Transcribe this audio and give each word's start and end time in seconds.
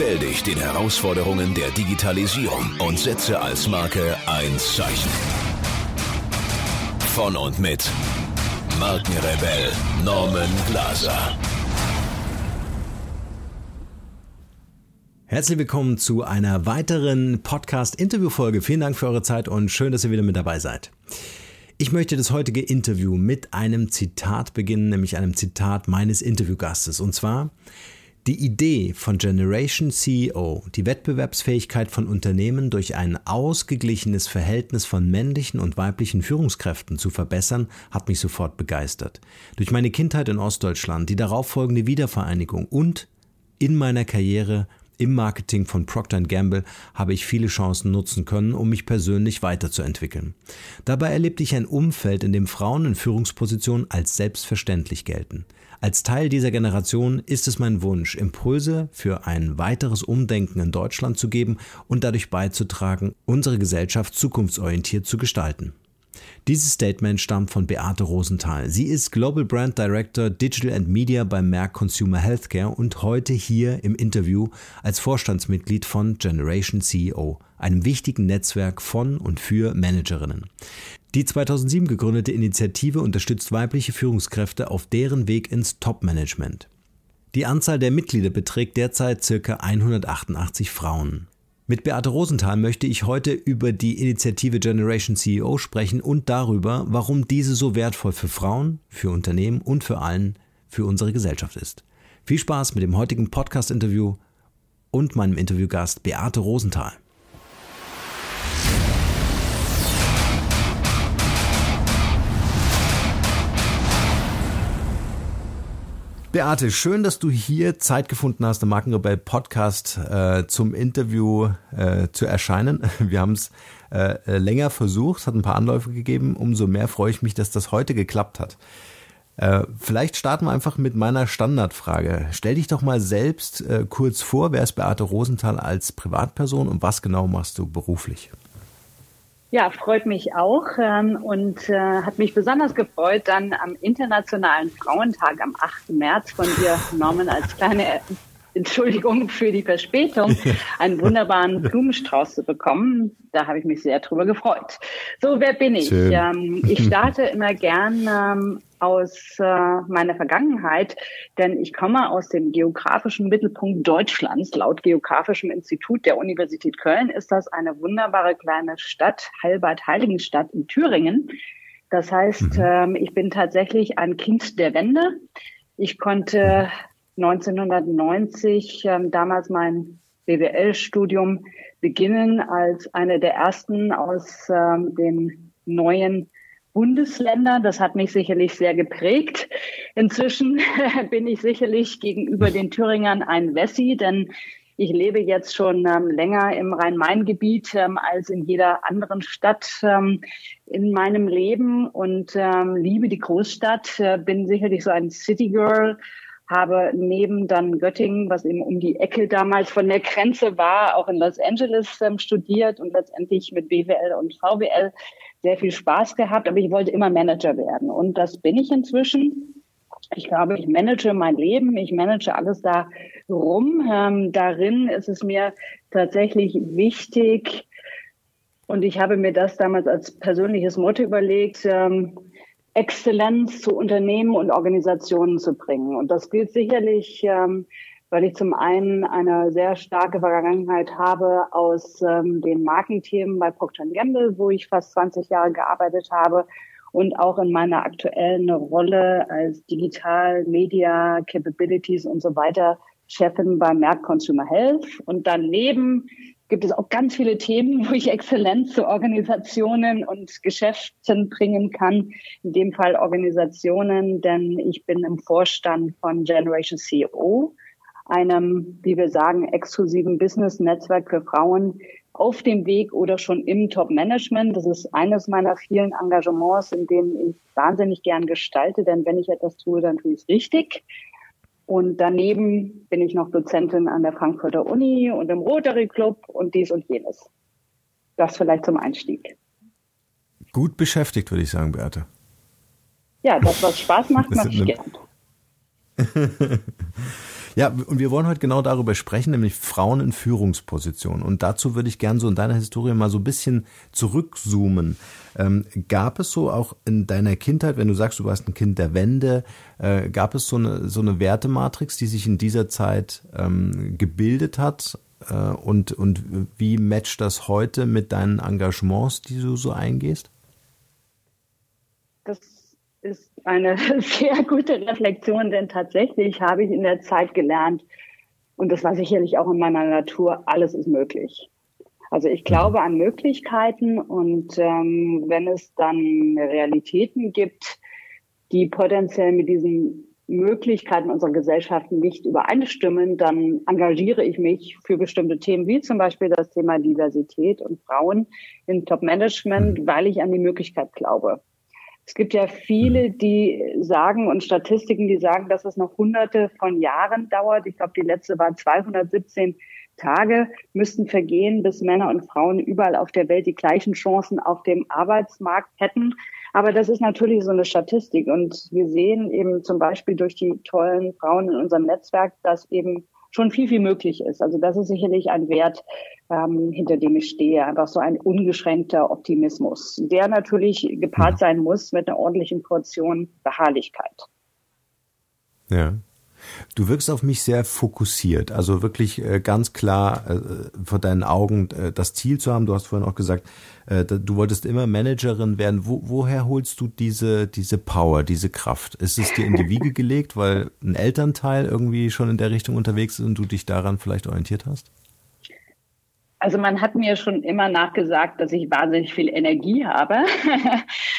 Stell 0.00 0.20
dich 0.20 0.44
den 0.44 0.58
Herausforderungen 0.58 1.54
der 1.54 1.70
Digitalisierung 1.72 2.70
und 2.78 3.00
setze 3.00 3.40
als 3.40 3.66
Marke 3.66 4.16
ein 4.26 4.56
Zeichen. 4.56 5.10
Von 7.16 7.34
und 7.34 7.58
mit 7.58 7.90
Markenrebell 8.78 9.72
Norman 10.04 10.48
Glaser. 10.70 11.36
Herzlich 15.26 15.58
willkommen 15.58 15.98
zu 15.98 16.22
einer 16.22 16.64
weiteren 16.64 17.42
Podcast-Interview-Folge. 17.42 18.62
Vielen 18.62 18.78
Dank 18.78 18.94
für 18.94 19.08
eure 19.08 19.22
Zeit 19.22 19.48
und 19.48 19.68
schön, 19.68 19.90
dass 19.90 20.04
ihr 20.04 20.12
wieder 20.12 20.22
mit 20.22 20.36
dabei 20.36 20.60
seid. 20.60 20.92
Ich 21.76 21.90
möchte 21.90 22.16
das 22.16 22.30
heutige 22.30 22.60
Interview 22.60 23.16
mit 23.16 23.52
einem 23.52 23.90
Zitat 23.90 24.54
beginnen, 24.54 24.90
nämlich 24.90 25.16
einem 25.16 25.34
Zitat 25.34 25.88
meines 25.88 26.22
Interviewgastes. 26.22 27.00
Und 27.00 27.16
zwar, 27.16 27.50
die 28.28 28.44
Idee 28.44 28.92
von 28.92 29.16
Generation 29.16 29.90
CEO, 29.90 30.62
die 30.74 30.84
Wettbewerbsfähigkeit 30.84 31.90
von 31.90 32.06
Unternehmen 32.06 32.68
durch 32.68 32.94
ein 32.94 33.18
ausgeglichenes 33.26 34.28
Verhältnis 34.28 34.84
von 34.84 35.10
männlichen 35.10 35.58
und 35.60 35.78
weiblichen 35.78 36.20
Führungskräften 36.20 36.98
zu 36.98 37.08
verbessern, 37.08 37.68
hat 37.90 38.06
mich 38.06 38.20
sofort 38.20 38.58
begeistert. 38.58 39.22
Durch 39.56 39.70
meine 39.70 39.90
Kindheit 39.90 40.28
in 40.28 40.38
Ostdeutschland, 40.38 41.08
die 41.08 41.16
darauffolgende 41.16 41.86
Wiedervereinigung 41.86 42.66
und 42.66 43.08
in 43.58 43.74
meiner 43.74 44.04
Karriere 44.04 44.68
im 44.98 45.14
Marketing 45.14 45.64
von 45.64 45.86
Procter 45.86 46.20
Gamble 46.20 46.64
habe 46.92 47.14
ich 47.14 47.24
viele 47.24 47.46
Chancen 47.46 47.92
nutzen 47.92 48.26
können, 48.26 48.52
um 48.52 48.68
mich 48.68 48.84
persönlich 48.84 49.42
weiterzuentwickeln. 49.42 50.34
Dabei 50.84 51.12
erlebte 51.12 51.44
ich 51.44 51.54
ein 51.54 51.64
Umfeld, 51.64 52.24
in 52.24 52.34
dem 52.34 52.46
Frauen 52.46 52.84
in 52.84 52.94
Führungspositionen 52.94 53.90
als 53.90 54.16
selbstverständlich 54.16 55.06
gelten. 55.06 55.46
Als 55.80 56.02
Teil 56.02 56.28
dieser 56.28 56.50
Generation 56.50 57.22
ist 57.24 57.46
es 57.46 57.60
mein 57.60 57.82
Wunsch, 57.82 58.16
Impulse 58.16 58.88
für 58.90 59.26
ein 59.26 59.58
weiteres 59.58 60.02
Umdenken 60.02 60.58
in 60.58 60.72
Deutschland 60.72 61.18
zu 61.18 61.28
geben 61.28 61.58
und 61.86 62.02
dadurch 62.02 62.30
beizutragen, 62.30 63.14
unsere 63.26 63.58
Gesellschaft 63.58 64.14
zukunftsorientiert 64.14 65.06
zu 65.06 65.18
gestalten. 65.18 65.72
Dieses 66.48 66.72
Statement 66.72 67.20
stammt 67.20 67.50
von 67.50 67.68
Beate 67.68 68.02
Rosenthal. 68.02 68.70
Sie 68.70 68.86
ist 68.86 69.12
Global 69.12 69.44
Brand 69.44 69.78
Director 69.78 70.30
Digital 70.30 70.72
and 70.72 70.88
Media 70.88 71.22
bei 71.22 71.42
Merck 71.42 71.74
Consumer 71.74 72.18
Healthcare 72.18 72.70
und 72.70 73.02
heute 73.02 73.32
hier 73.32 73.84
im 73.84 73.94
Interview 73.94 74.48
als 74.82 74.98
Vorstandsmitglied 74.98 75.84
von 75.84 76.18
Generation 76.18 76.80
CEO, 76.80 77.38
einem 77.56 77.84
wichtigen 77.84 78.26
Netzwerk 78.26 78.82
von 78.82 79.18
und 79.18 79.38
für 79.38 79.74
Managerinnen. 79.74 80.46
Die 81.14 81.24
2007 81.24 81.88
gegründete 81.88 82.32
Initiative 82.32 83.00
unterstützt 83.00 83.50
weibliche 83.50 83.92
Führungskräfte 83.92 84.70
auf 84.70 84.86
deren 84.86 85.26
Weg 85.26 85.50
ins 85.50 85.78
Top-Management. 85.78 86.68
Die 87.34 87.46
Anzahl 87.46 87.78
der 87.78 87.90
Mitglieder 87.90 88.28
beträgt 88.28 88.76
derzeit 88.76 89.26
ca. 89.26 89.54
188 89.54 90.70
Frauen. 90.70 91.26
Mit 91.66 91.84
Beate 91.84 92.10
Rosenthal 92.10 92.56
möchte 92.56 92.86
ich 92.86 93.04
heute 93.04 93.32
über 93.32 93.72
die 93.72 94.00
Initiative 94.00 94.60
Generation 94.60 95.16
CEO 95.16 95.56
sprechen 95.56 96.02
und 96.02 96.28
darüber, 96.28 96.84
warum 96.88 97.26
diese 97.26 97.54
so 97.54 97.74
wertvoll 97.74 98.12
für 98.12 98.28
Frauen, 98.28 98.80
für 98.88 99.10
Unternehmen 99.10 99.60
und 99.62 99.84
für 99.84 99.98
allen, 99.98 100.36
für 100.68 100.84
unsere 100.84 101.12
Gesellschaft 101.12 101.56
ist. 101.56 101.84
Viel 102.24 102.38
Spaß 102.38 102.74
mit 102.74 102.82
dem 102.82 102.96
heutigen 102.96 103.30
Podcast-Interview 103.30 104.16
und 104.90 105.16
meinem 105.16 105.38
Interviewgast 105.38 106.02
Beate 106.02 106.40
Rosenthal. 106.40 106.92
Beate, 116.30 116.70
schön, 116.70 117.02
dass 117.02 117.18
du 117.18 117.30
hier 117.30 117.78
Zeit 117.78 118.10
gefunden 118.10 118.44
hast, 118.44 118.62
im 118.62 118.68
Markenrebell 118.68 119.16
Podcast 119.16 119.96
äh, 119.96 120.46
zum 120.46 120.74
Interview 120.74 121.48
äh, 121.74 122.08
zu 122.12 122.26
erscheinen. 122.26 122.82
Wir 122.98 123.20
haben 123.20 123.32
es 123.32 123.50
äh, 123.90 124.36
länger 124.36 124.68
versucht, 124.68 125.20
es 125.20 125.26
hat 125.26 125.34
ein 125.34 125.40
paar 125.40 125.54
Anläufe 125.54 125.90
gegeben. 125.90 126.36
Umso 126.36 126.66
mehr 126.66 126.86
freue 126.86 127.10
ich 127.10 127.22
mich, 127.22 127.32
dass 127.32 127.50
das 127.50 127.72
heute 127.72 127.94
geklappt 127.94 128.40
hat. 128.40 128.58
Äh, 129.36 129.62
vielleicht 129.78 130.16
starten 130.16 130.44
wir 130.44 130.52
einfach 130.52 130.76
mit 130.76 130.94
meiner 130.94 131.26
Standardfrage. 131.26 132.26
Stell 132.32 132.56
dich 132.56 132.66
doch 132.66 132.82
mal 132.82 133.00
selbst 133.00 133.62
äh, 133.62 133.86
kurz 133.88 134.20
vor, 134.20 134.52
wer 134.52 134.62
ist 134.62 134.72
Beate 134.72 135.04
Rosenthal 135.04 135.58
als 135.58 135.92
Privatperson 135.92 136.68
und 136.68 136.82
was 136.82 137.00
genau 137.00 137.26
machst 137.26 137.56
du 137.58 137.66
beruflich? 137.66 138.30
Ja, 139.50 139.70
freut 139.70 140.04
mich 140.04 140.34
auch 140.34 140.66
ähm, 140.78 141.16
und 141.22 141.70
äh, 141.70 141.78
hat 141.78 142.18
mich 142.18 142.34
besonders 142.34 142.74
gefreut, 142.74 143.22
dann 143.26 143.54
am 143.54 143.76
Internationalen 143.80 144.70
Frauentag 144.70 145.40
am 145.40 145.56
8. 145.58 145.88
März 145.88 146.32
von 146.32 146.44
dir, 146.56 146.78
Norman, 146.92 147.30
als 147.30 147.56
kleine 147.56 148.00
Entschuldigung 148.58 149.28
für 149.28 149.52
die 149.52 149.62
Verspätung, 149.62 150.36
einen 150.78 151.00
wunderbaren 151.00 151.62
Blumenstrauß 151.62 152.34
zu 152.34 152.44
bekommen. 152.44 153.16
Da 153.32 153.46
habe 153.46 153.58
ich 153.58 153.64
mich 153.64 153.82
sehr 153.82 154.00
drüber 154.00 154.26
gefreut. 154.26 154.78
So, 155.20 155.40
wer 155.40 155.52
bin 155.52 155.74
ich? 155.74 155.90
Ähm, 155.92 156.62
ich 156.66 156.84
starte 156.84 157.22
immer 157.22 157.54
gern 157.54 158.08
ähm, 158.08 158.62
aus 158.80 159.36
äh, 159.38 159.80
meiner 159.88 160.14
Vergangenheit, 160.14 160.96
denn 161.36 161.60
ich 161.60 161.72
komme 161.72 162.10
aus 162.10 162.28
dem 162.28 162.52
geografischen 162.52 163.28
Mittelpunkt 163.28 163.86
Deutschlands. 163.86 164.54
Laut 164.54 164.82
Geografischem 164.82 165.50
Institut 165.50 166.04
der 166.06 166.16
Universität 166.16 166.78
Köln 166.78 167.10
ist 167.10 167.32
das 167.32 167.48
eine 167.48 167.80
wunderbare 167.80 168.34
kleine 168.34 168.76
Stadt, 168.78 169.30
Halbert-Heiligenstadt 169.42 170.52
in 170.52 170.66
Thüringen. 170.66 171.30
Das 171.90 172.12
heißt, 172.12 172.58
mhm. 172.58 172.62
ähm, 172.64 172.96
ich 172.96 173.14
bin 173.14 173.30
tatsächlich 173.30 173.98
ein 173.98 174.16
Kind 174.16 174.58
der 174.58 174.74
Wende. 174.74 175.20
Ich 175.76 175.98
konnte 175.98 176.68
1990 177.18 178.84
ähm, 178.86 179.10
damals 179.10 179.50
mein 179.50 179.98
BWL-Studium 180.26 181.44
beginnen 181.80 182.40
als 182.40 182.92
eine 182.94 183.18
der 183.18 183.34
ersten 183.34 183.92
aus 183.92 184.48
ähm, 184.48 184.94
den 184.94 185.52
neuen 185.64 186.30
Bundesländern. 186.72 187.62
Das 187.62 187.80
hat 187.80 187.96
mich 187.96 188.12
sicherlich 188.12 188.54
sehr 188.54 188.74
geprägt. 188.74 189.48
Inzwischen 189.94 190.60
bin 191.10 191.26
ich 191.26 191.40
sicherlich 191.40 192.00
gegenüber 192.00 192.50
den 192.50 192.70
Thüringern 192.70 193.22
ein 193.22 193.54
Wessi, 193.54 193.96
denn 193.96 194.30
ich 194.76 194.92
lebe 194.92 195.18
jetzt 195.18 195.56
schon 195.56 195.86
ähm, 195.88 196.08
länger 196.08 196.56
im 196.56 196.72
Rhein-Main-Gebiet 196.72 197.74
ähm, 197.74 197.98
als 197.98 198.30
in 198.30 198.44
jeder 198.44 198.88
anderen 198.88 199.22
Stadt 199.22 199.68
ähm, 199.82 200.20
in 200.66 200.92
meinem 200.92 201.26
Leben 201.26 201.88
und 201.88 202.36
ähm, 202.36 202.76
liebe 202.76 203.08
die 203.08 203.18
Großstadt, 203.18 203.98
äh, 203.98 204.18
bin 204.18 204.46
sicherlich 204.46 204.84
so 204.84 204.90
ein 204.90 205.10
City 205.10 205.48
Girl, 205.48 205.98
habe 206.48 206.92
neben 206.94 207.46
dann 207.46 207.78
Göttingen, 207.78 208.30
was 208.30 208.44
eben 208.44 208.62
um 208.62 208.80
die 208.80 208.96
Ecke 208.96 209.28
damals 209.28 209.70
von 209.70 209.88
der 209.88 210.00
Grenze 210.00 210.56
war, 210.56 210.96
auch 210.96 211.08
in 211.08 211.18
Los 211.18 211.38
Angeles 211.38 212.00
ähm, 212.00 212.18
studiert 212.18 212.80
und 212.80 212.92
letztendlich 212.92 213.52
mit 213.52 213.68
BWL 213.68 214.14
und 214.18 214.34
VWL 214.34 214.92
sehr 215.42 215.58
viel 215.58 215.70
Spaß 215.70 216.16
gehabt, 216.16 216.48
aber 216.48 216.58
ich 216.58 216.70
wollte 216.70 216.90
immer 216.90 217.10
Manager 217.10 217.56
werden 217.56 217.90
und 217.90 218.18
das 218.18 218.38
bin 218.38 218.56
ich 218.56 218.72
inzwischen. 218.72 219.62
Ich 220.14 220.28
glaube, 220.28 220.58
ich 220.58 220.66
manage 220.66 221.12
mein 221.12 221.36
Leben, 221.36 221.76
ich 221.76 221.92
manage 221.92 222.34
alles 222.34 222.62
da 222.62 222.88
rum. 223.28 223.86
Ähm, 223.92 224.32
darin 224.32 224.88
ist 224.88 225.08
es 225.08 225.22
mir 225.22 225.52
tatsächlich 225.90 226.54
wichtig, 226.54 227.68
und 228.68 228.82
ich 228.84 229.00
habe 229.00 229.16
mir 229.16 229.32
das 229.32 229.56
damals 229.56 229.86
als 229.86 230.10
persönliches 230.10 230.76
Motto 230.76 231.02
überlegt, 231.02 231.64
ähm, 231.64 232.12
Exzellenz 232.74 233.60
zu 233.60 233.74
Unternehmen 233.74 234.34
und 234.34 234.50
Organisationen 234.50 235.38
zu 235.38 235.54
bringen. 235.54 235.96
Und 235.96 236.10
das 236.10 236.30
gilt 236.30 236.52
sicherlich, 236.52 237.22
ähm, 237.24 237.66
weil 238.10 238.24
ich 238.24 238.34
zum 238.34 238.54
einen 238.54 239.04
eine 239.04 239.52
sehr 239.52 239.76
starke 239.76 240.20
Vergangenheit 240.20 240.90
habe 240.96 241.46
aus 241.50 242.00
ähm, 242.02 242.40
den 242.40 242.62
Markenthemen 242.62 243.38
bei 243.38 243.50
Procter 243.50 243.84
Gamble, 243.86 244.38
wo 244.38 244.50
ich 244.50 244.68
fast 244.68 244.92
20 244.92 245.28
Jahre 245.28 245.52
gearbeitet 245.52 246.08
habe 246.10 246.46
und 246.92 247.18
auch 247.18 247.38
in 247.38 247.52
meiner 247.52 247.84
aktuellen 247.84 248.48
Rolle 248.50 249.28
als 249.30 249.64
Digital 249.66 250.44
Media 250.44 251.20
Capabilities 251.30 252.06
und 252.06 252.22
so 252.22 252.34
weiter 252.34 252.78
Chefin 253.08 253.58
bei 253.58 253.74
Merck 253.74 254.02
Consumer 254.02 254.46
Health. 254.46 254.86
Und 255.04 255.26
daneben 255.26 256.06
gibt 256.48 256.64
es 256.64 256.72
auch 256.72 256.88
ganz 256.88 257.14
viele 257.16 257.38
Themen, 257.38 257.88
wo 257.88 257.92
ich 257.92 258.10
Exzellenz 258.10 258.72
zu 258.72 258.86
Organisationen 258.86 260.04
und 260.04 260.42
Geschäften 260.42 261.28
bringen 261.28 261.70
kann. 261.70 262.10
In 262.42 262.52
dem 262.52 262.72
Fall 262.72 262.96
Organisationen, 262.96 264.20
denn 264.20 264.58
ich 264.58 264.84
bin 264.84 265.04
im 265.04 265.18
Vorstand 265.18 265.94
von 266.00 266.24
Generation 266.24 266.78
CEO, 266.78 267.54
einem, 268.06 268.78
wie 268.82 268.96
wir 268.96 269.10
sagen, 269.10 269.48
exklusiven 269.48 270.18
Business-Netzwerk 270.18 271.10
für 271.10 271.20
Frauen, 271.20 271.80
auf 272.18 272.42
dem 272.42 272.66
Weg 272.66 272.92
oder 272.92 273.16
schon 273.16 273.44
im 273.44 273.70
Top-Management. 273.70 274.56
Das 274.56 274.66
ist 274.66 274.92
eines 274.92 275.28
meiner 275.28 275.56
vielen 275.56 275.92
Engagements, 275.92 276.72
in 276.72 276.86
denen 276.86 277.30
ich 277.30 277.36
wahnsinnig 277.54 278.02
gern 278.02 278.26
gestalte, 278.26 278.82
denn 278.82 279.04
wenn 279.06 279.18
ich 279.18 279.28
etwas 279.28 279.56
tue, 279.56 279.80
dann 279.80 279.98
tue 279.98 280.14
ich 280.14 280.22
es 280.22 280.28
richtig. 280.28 280.82
Und 281.68 281.98
daneben 281.98 282.86
bin 282.88 283.02
ich 283.02 283.12
noch 283.12 283.30
Dozentin 283.30 283.88
an 283.88 284.02
der 284.02 284.14
Frankfurter 284.14 284.64
Uni 284.64 285.10
und 285.10 285.28
im 285.28 285.40
Rotary 285.40 285.86
Club 285.86 286.26
und 286.26 286.54
dies 286.54 286.70
und 286.70 286.88
jenes. 286.88 287.28
Das 288.16 288.38
vielleicht 288.38 288.64
zum 288.64 288.78
Einstieg. 288.78 289.36
Gut 290.52 290.78
beschäftigt, 290.78 291.30
würde 291.30 291.42
ich 291.42 291.50
sagen, 291.50 291.72
Beate. 291.72 292.06
Ja, 293.22 293.38
das, 293.38 293.62
was 293.62 293.80
Spaß 293.80 294.08
macht, 294.08 294.30
mache 294.34 294.48
ich 294.48 294.64
gern. 294.64 294.92
Ja, 297.56 297.68
und 297.68 297.98
wir 297.98 298.10
wollen 298.10 298.26
heute 298.26 298.40
genau 298.40 298.62
darüber 298.62 298.94
sprechen, 298.94 299.30
nämlich 299.30 299.54
Frauen 299.54 300.00
in 300.00 300.12
Führungspositionen. 300.12 301.22
Und 301.22 301.42
dazu 301.42 301.74
würde 301.74 301.88
ich 301.88 301.98
gerne 301.98 302.20
so 302.20 302.28
in 302.28 302.34
deiner 302.34 302.54
Historie 302.54 302.94
mal 302.94 303.10
so 303.10 303.18
ein 303.18 303.24
bisschen 303.24 303.66
zurückzoomen. 303.92 304.96
Ähm, 305.36 305.64
gab 305.88 306.18
es 306.18 306.30
so 306.30 306.50
auch 306.50 306.76
in 306.84 307.06
deiner 307.06 307.36
Kindheit, 307.36 307.76
wenn 307.76 307.88
du 307.88 307.94
sagst, 307.94 308.18
du 308.18 308.24
warst 308.24 308.48
ein 308.48 308.54
Kind 308.54 308.78
der 308.78 308.94
Wende, 308.94 309.44
äh, 309.78 310.08
gab 310.08 310.34
es 310.34 310.46
so 310.46 310.56
eine, 310.56 310.88
so 310.88 311.00
eine 311.00 311.20
Wertematrix, 311.20 311.96
die 311.96 312.06
sich 312.06 312.26
in 312.26 312.38
dieser 312.38 312.68
Zeit 312.68 313.22
ähm, 313.34 313.96
gebildet 313.98 314.58
hat? 314.58 314.98
Äh, 315.28 315.34
und, 315.34 315.92
und 315.92 316.22
wie 316.56 316.78
matcht 316.78 317.20
das 317.20 317.48
heute 317.48 317.86
mit 317.86 318.12
deinen 318.12 318.38
Engagements, 318.38 319.22
die 319.22 319.40
du 319.40 319.56
so 319.56 319.72
eingehst? 319.72 320.30
Das 322.24 322.38
eine 323.48 323.76
sehr 324.00 324.44
gute 324.44 324.86
Reflexion, 324.86 325.50
denn 325.50 325.68
tatsächlich 325.68 326.40
habe 326.40 326.64
ich 326.64 326.70
in 326.70 326.82
der 326.82 327.00
Zeit 327.00 327.34
gelernt, 327.34 327.84
und 328.56 328.72
das 328.72 328.82
war 328.82 328.96
sicherlich 328.96 329.38
auch 329.38 329.50
in 329.50 329.58
meiner 329.58 329.84
Natur, 329.84 330.42
alles 330.46 330.74
ist 330.74 330.88
möglich. 330.88 331.48
Also 332.10 332.28
ich 332.28 332.44
glaube 332.44 332.80
an 332.80 332.96
Möglichkeiten 332.96 334.00
und 334.00 334.58
ähm, 334.58 335.24
wenn 335.28 335.46
es 335.46 335.74
dann 335.74 336.36
Realitäten 336.36 337.32
gibt, 337.32 337.78
die 338.50 338.66
potenziell 338.66 339.32
mit 339.32 339.48
diesen 339.48 340.08
Möglichkeiten 340.26 341.10
unserer 341.10 341.30
Gesellschaften 341.30 342.00
nicht 342.00 342.26
übereinstimmen, 342.26 343.16
dann 343.16 343.60
engagiere 343.66 344.24
ich 344.24 344.38
mich 344.38 344.76
für 344.84 344.98
bestimmte 344.98 345.38
Themen, 345.38 345.66
wie 345.66 345.80
zum 345.80 345.98
Beispiel 345.98 346.28
das 346.28 346.50
Thema 346.50 346.78
Diversität 346.78 347.60
und 347.60 347.80
Frauen 347.82 348.26
im 348.66 348.84
Top-Management, 348.84 349.86
weil 349.86 350.06
ich 350.06 350.20
an 350.22 350.32
die 350.32 350.38
Möglichkeit 350.38 350.92
glaube. 350.94 351.40
Es 352.08 352.14
gibt 352.14 352.32
ja 352.32 352.46
viele, 352.46 353.10
mhm. 353.10 353.18
die 353.18 353.74
sagen 353.80 354.28
und 354.28 354.42
Statistiken, 354.42 355.08
die 355.08 355.18
sagen, 355.18 355.50
dass 355.50 355.66
es 355.66 355.76
noch 355.76 355.98
hunderte 355.98 356.48
von 356.58 356.80
Jahren 356.80 357.28
dauert. 357.28 357.66
Ich 357.66 357.76
glaube, 357.76 357.92
die 357.94 358.00
letzte 358.00 358.38
war 358.38 358.56
217 358.56 359.54
Tage 359.98 360.48
müssten 360.72 361.06
vergehen, 361.06 361.62
bis 361.62 361.82
Männer 361.82 362.08
und 362.08 362.24
Frauen 362.24 362.60
überall 362.60 362.96
auf 362.96 363.12
der 363.12 363.28
Welt 363.28 363.46
die 363.46 363.54
gleichen 363.54 363.92
Chancen 363.92 364.40
auf 364.40 364.62
dem 364.62 364.86
Arbeitsmarkt 364.88 365.68
hätten. 365.76 366.14
Aber 366.54 366.72
das 366.72 366.88
ist 366.88 367.02
natürlich 367.02 367.44
so 367.44 367.50
eine 367.50 367.66
Statistik. 367.66 368.26
Und 368.26 368.68
wir 368.70 368.88
sehen 368.88 369.30
eben 369.30 369.62
zum 369.62 369.78
Beispiel 369.78 370.16
durch 370.16 370.34
die 370.34 370.58
tollen 370.64 371.12
Frauen 371.12 371.50
in 371.50 371.56
unserem 371.56 371.84
Netzwerk, 371.84 372.32
dass 372.42 372.70
eben 372.70 373.06
schon 373.30 373.50
viel, 373.50 373.68
viel 373.68 373.80
möglich 373.80 374.22
ist. 374.22 374.42
Also 374.42 374.58
das 374.58 374.76
ist 374.76 374.88
sicherlich 374.88 375.30
ein 375.30 375.48
Wert, 375.48 375.84
ähm, 376.30 376.72
hinter 376.72 376.96
dem 376.96 377.16
ich 377.16 377.30
stehe. 377.30 377.64
Einfach 377.64 377.88
so 377.88 378.00
ein 378.00 378.18
ungeschränkter 378.18 379.10
Optimismus, 379.10 380.00
der 380.02 380.28
natürlich 380.28 380.88
gepaart 380.90 381.38
sein 381.38 381.58
muss 381.58 381.92
mit 381.92 382.08
einer 382.08 382.18
ordentlichen 382.18 382.62
Portion 382.62 383.28
Beharrlichkeit. 383.44 384.26
Ja. 385.70 385.98
Du 386.74 386.88
wirkst 386.88 387.10
auf 387.10 387.22
mich 387.22 387.42
sehr 387.42 387.64
fokussiert, 387.64 388.52
also 388.52 388.82
wirklich 388.82 389.22
äh, 389.22 389.40
ganz 389.40 389.72
klar 389.72 390.30
äh, 390.30 390.40
vor 390.84 390.98
deinen 390.98 391.24
Augen 391.24 391.70
äh, 391.70 391.92
das 391.92 392.14
Ziel 392.14 392.38
zu 392.38 392.52
haben. 392.52 392.66
Du 392.66 392.74
hast 392.74 392.86
vorhin 392.86 393.08
auch 393.08 393.14
gesagt, 393.14 393.48
du 393.86 394.36
wolltest 394.36 394.66
immer 394.66 394.86
Managerin 394.86 395.56
werden. 395.56 395.86
Wo, 395.86 396.02
woher 396.04 396.46
holst 396.46 396.78
du 396.78 396.88
diese, 396.88 397.46
diese 397.46 397.78
Power, 397.78 398.22
diese 398.22 398.50
Kraft? 398.50 398.96
Ist 398.96 399.18
es 399.18 399.32
dir 399.32 399.46
in 399.46 399.56
die 399.56 399.70
Wiege 399.70 399.94
gelegt, 399.94 400.36
weil 400.36 400.70
ein 400.82 400.94
Elternteil 400.94 401.64
irgendwie 401.64 402.10
schon 402.10 402.28
in 402.28 402.36
der 402.36 402.50
Richtung 402.50 402.76
unterwegs 402.76 403.18
ist 403.18 403.24
und 403.24 403.36
du 403.36 403.46
dich 403.46 403.64
daran 403.64 403.96
vielleicht 403.96 404.26
orientiert 404.26 404.66
hast? 404.66 404.90
Also 406.40 406.56
man 406.56 406.80
hat 406.80 406.94
mir 406.94 407.16
schon 407.16 407.42
immer 407.42 407.68
nachgesagt, 407.68 408.40
dass 408.40 408.52
ich 408.52 408.70
wahnsinnig 408.70 409.12
viel 409.12 409.28
Energie 409.28 409.84
habe. 409.84 410.24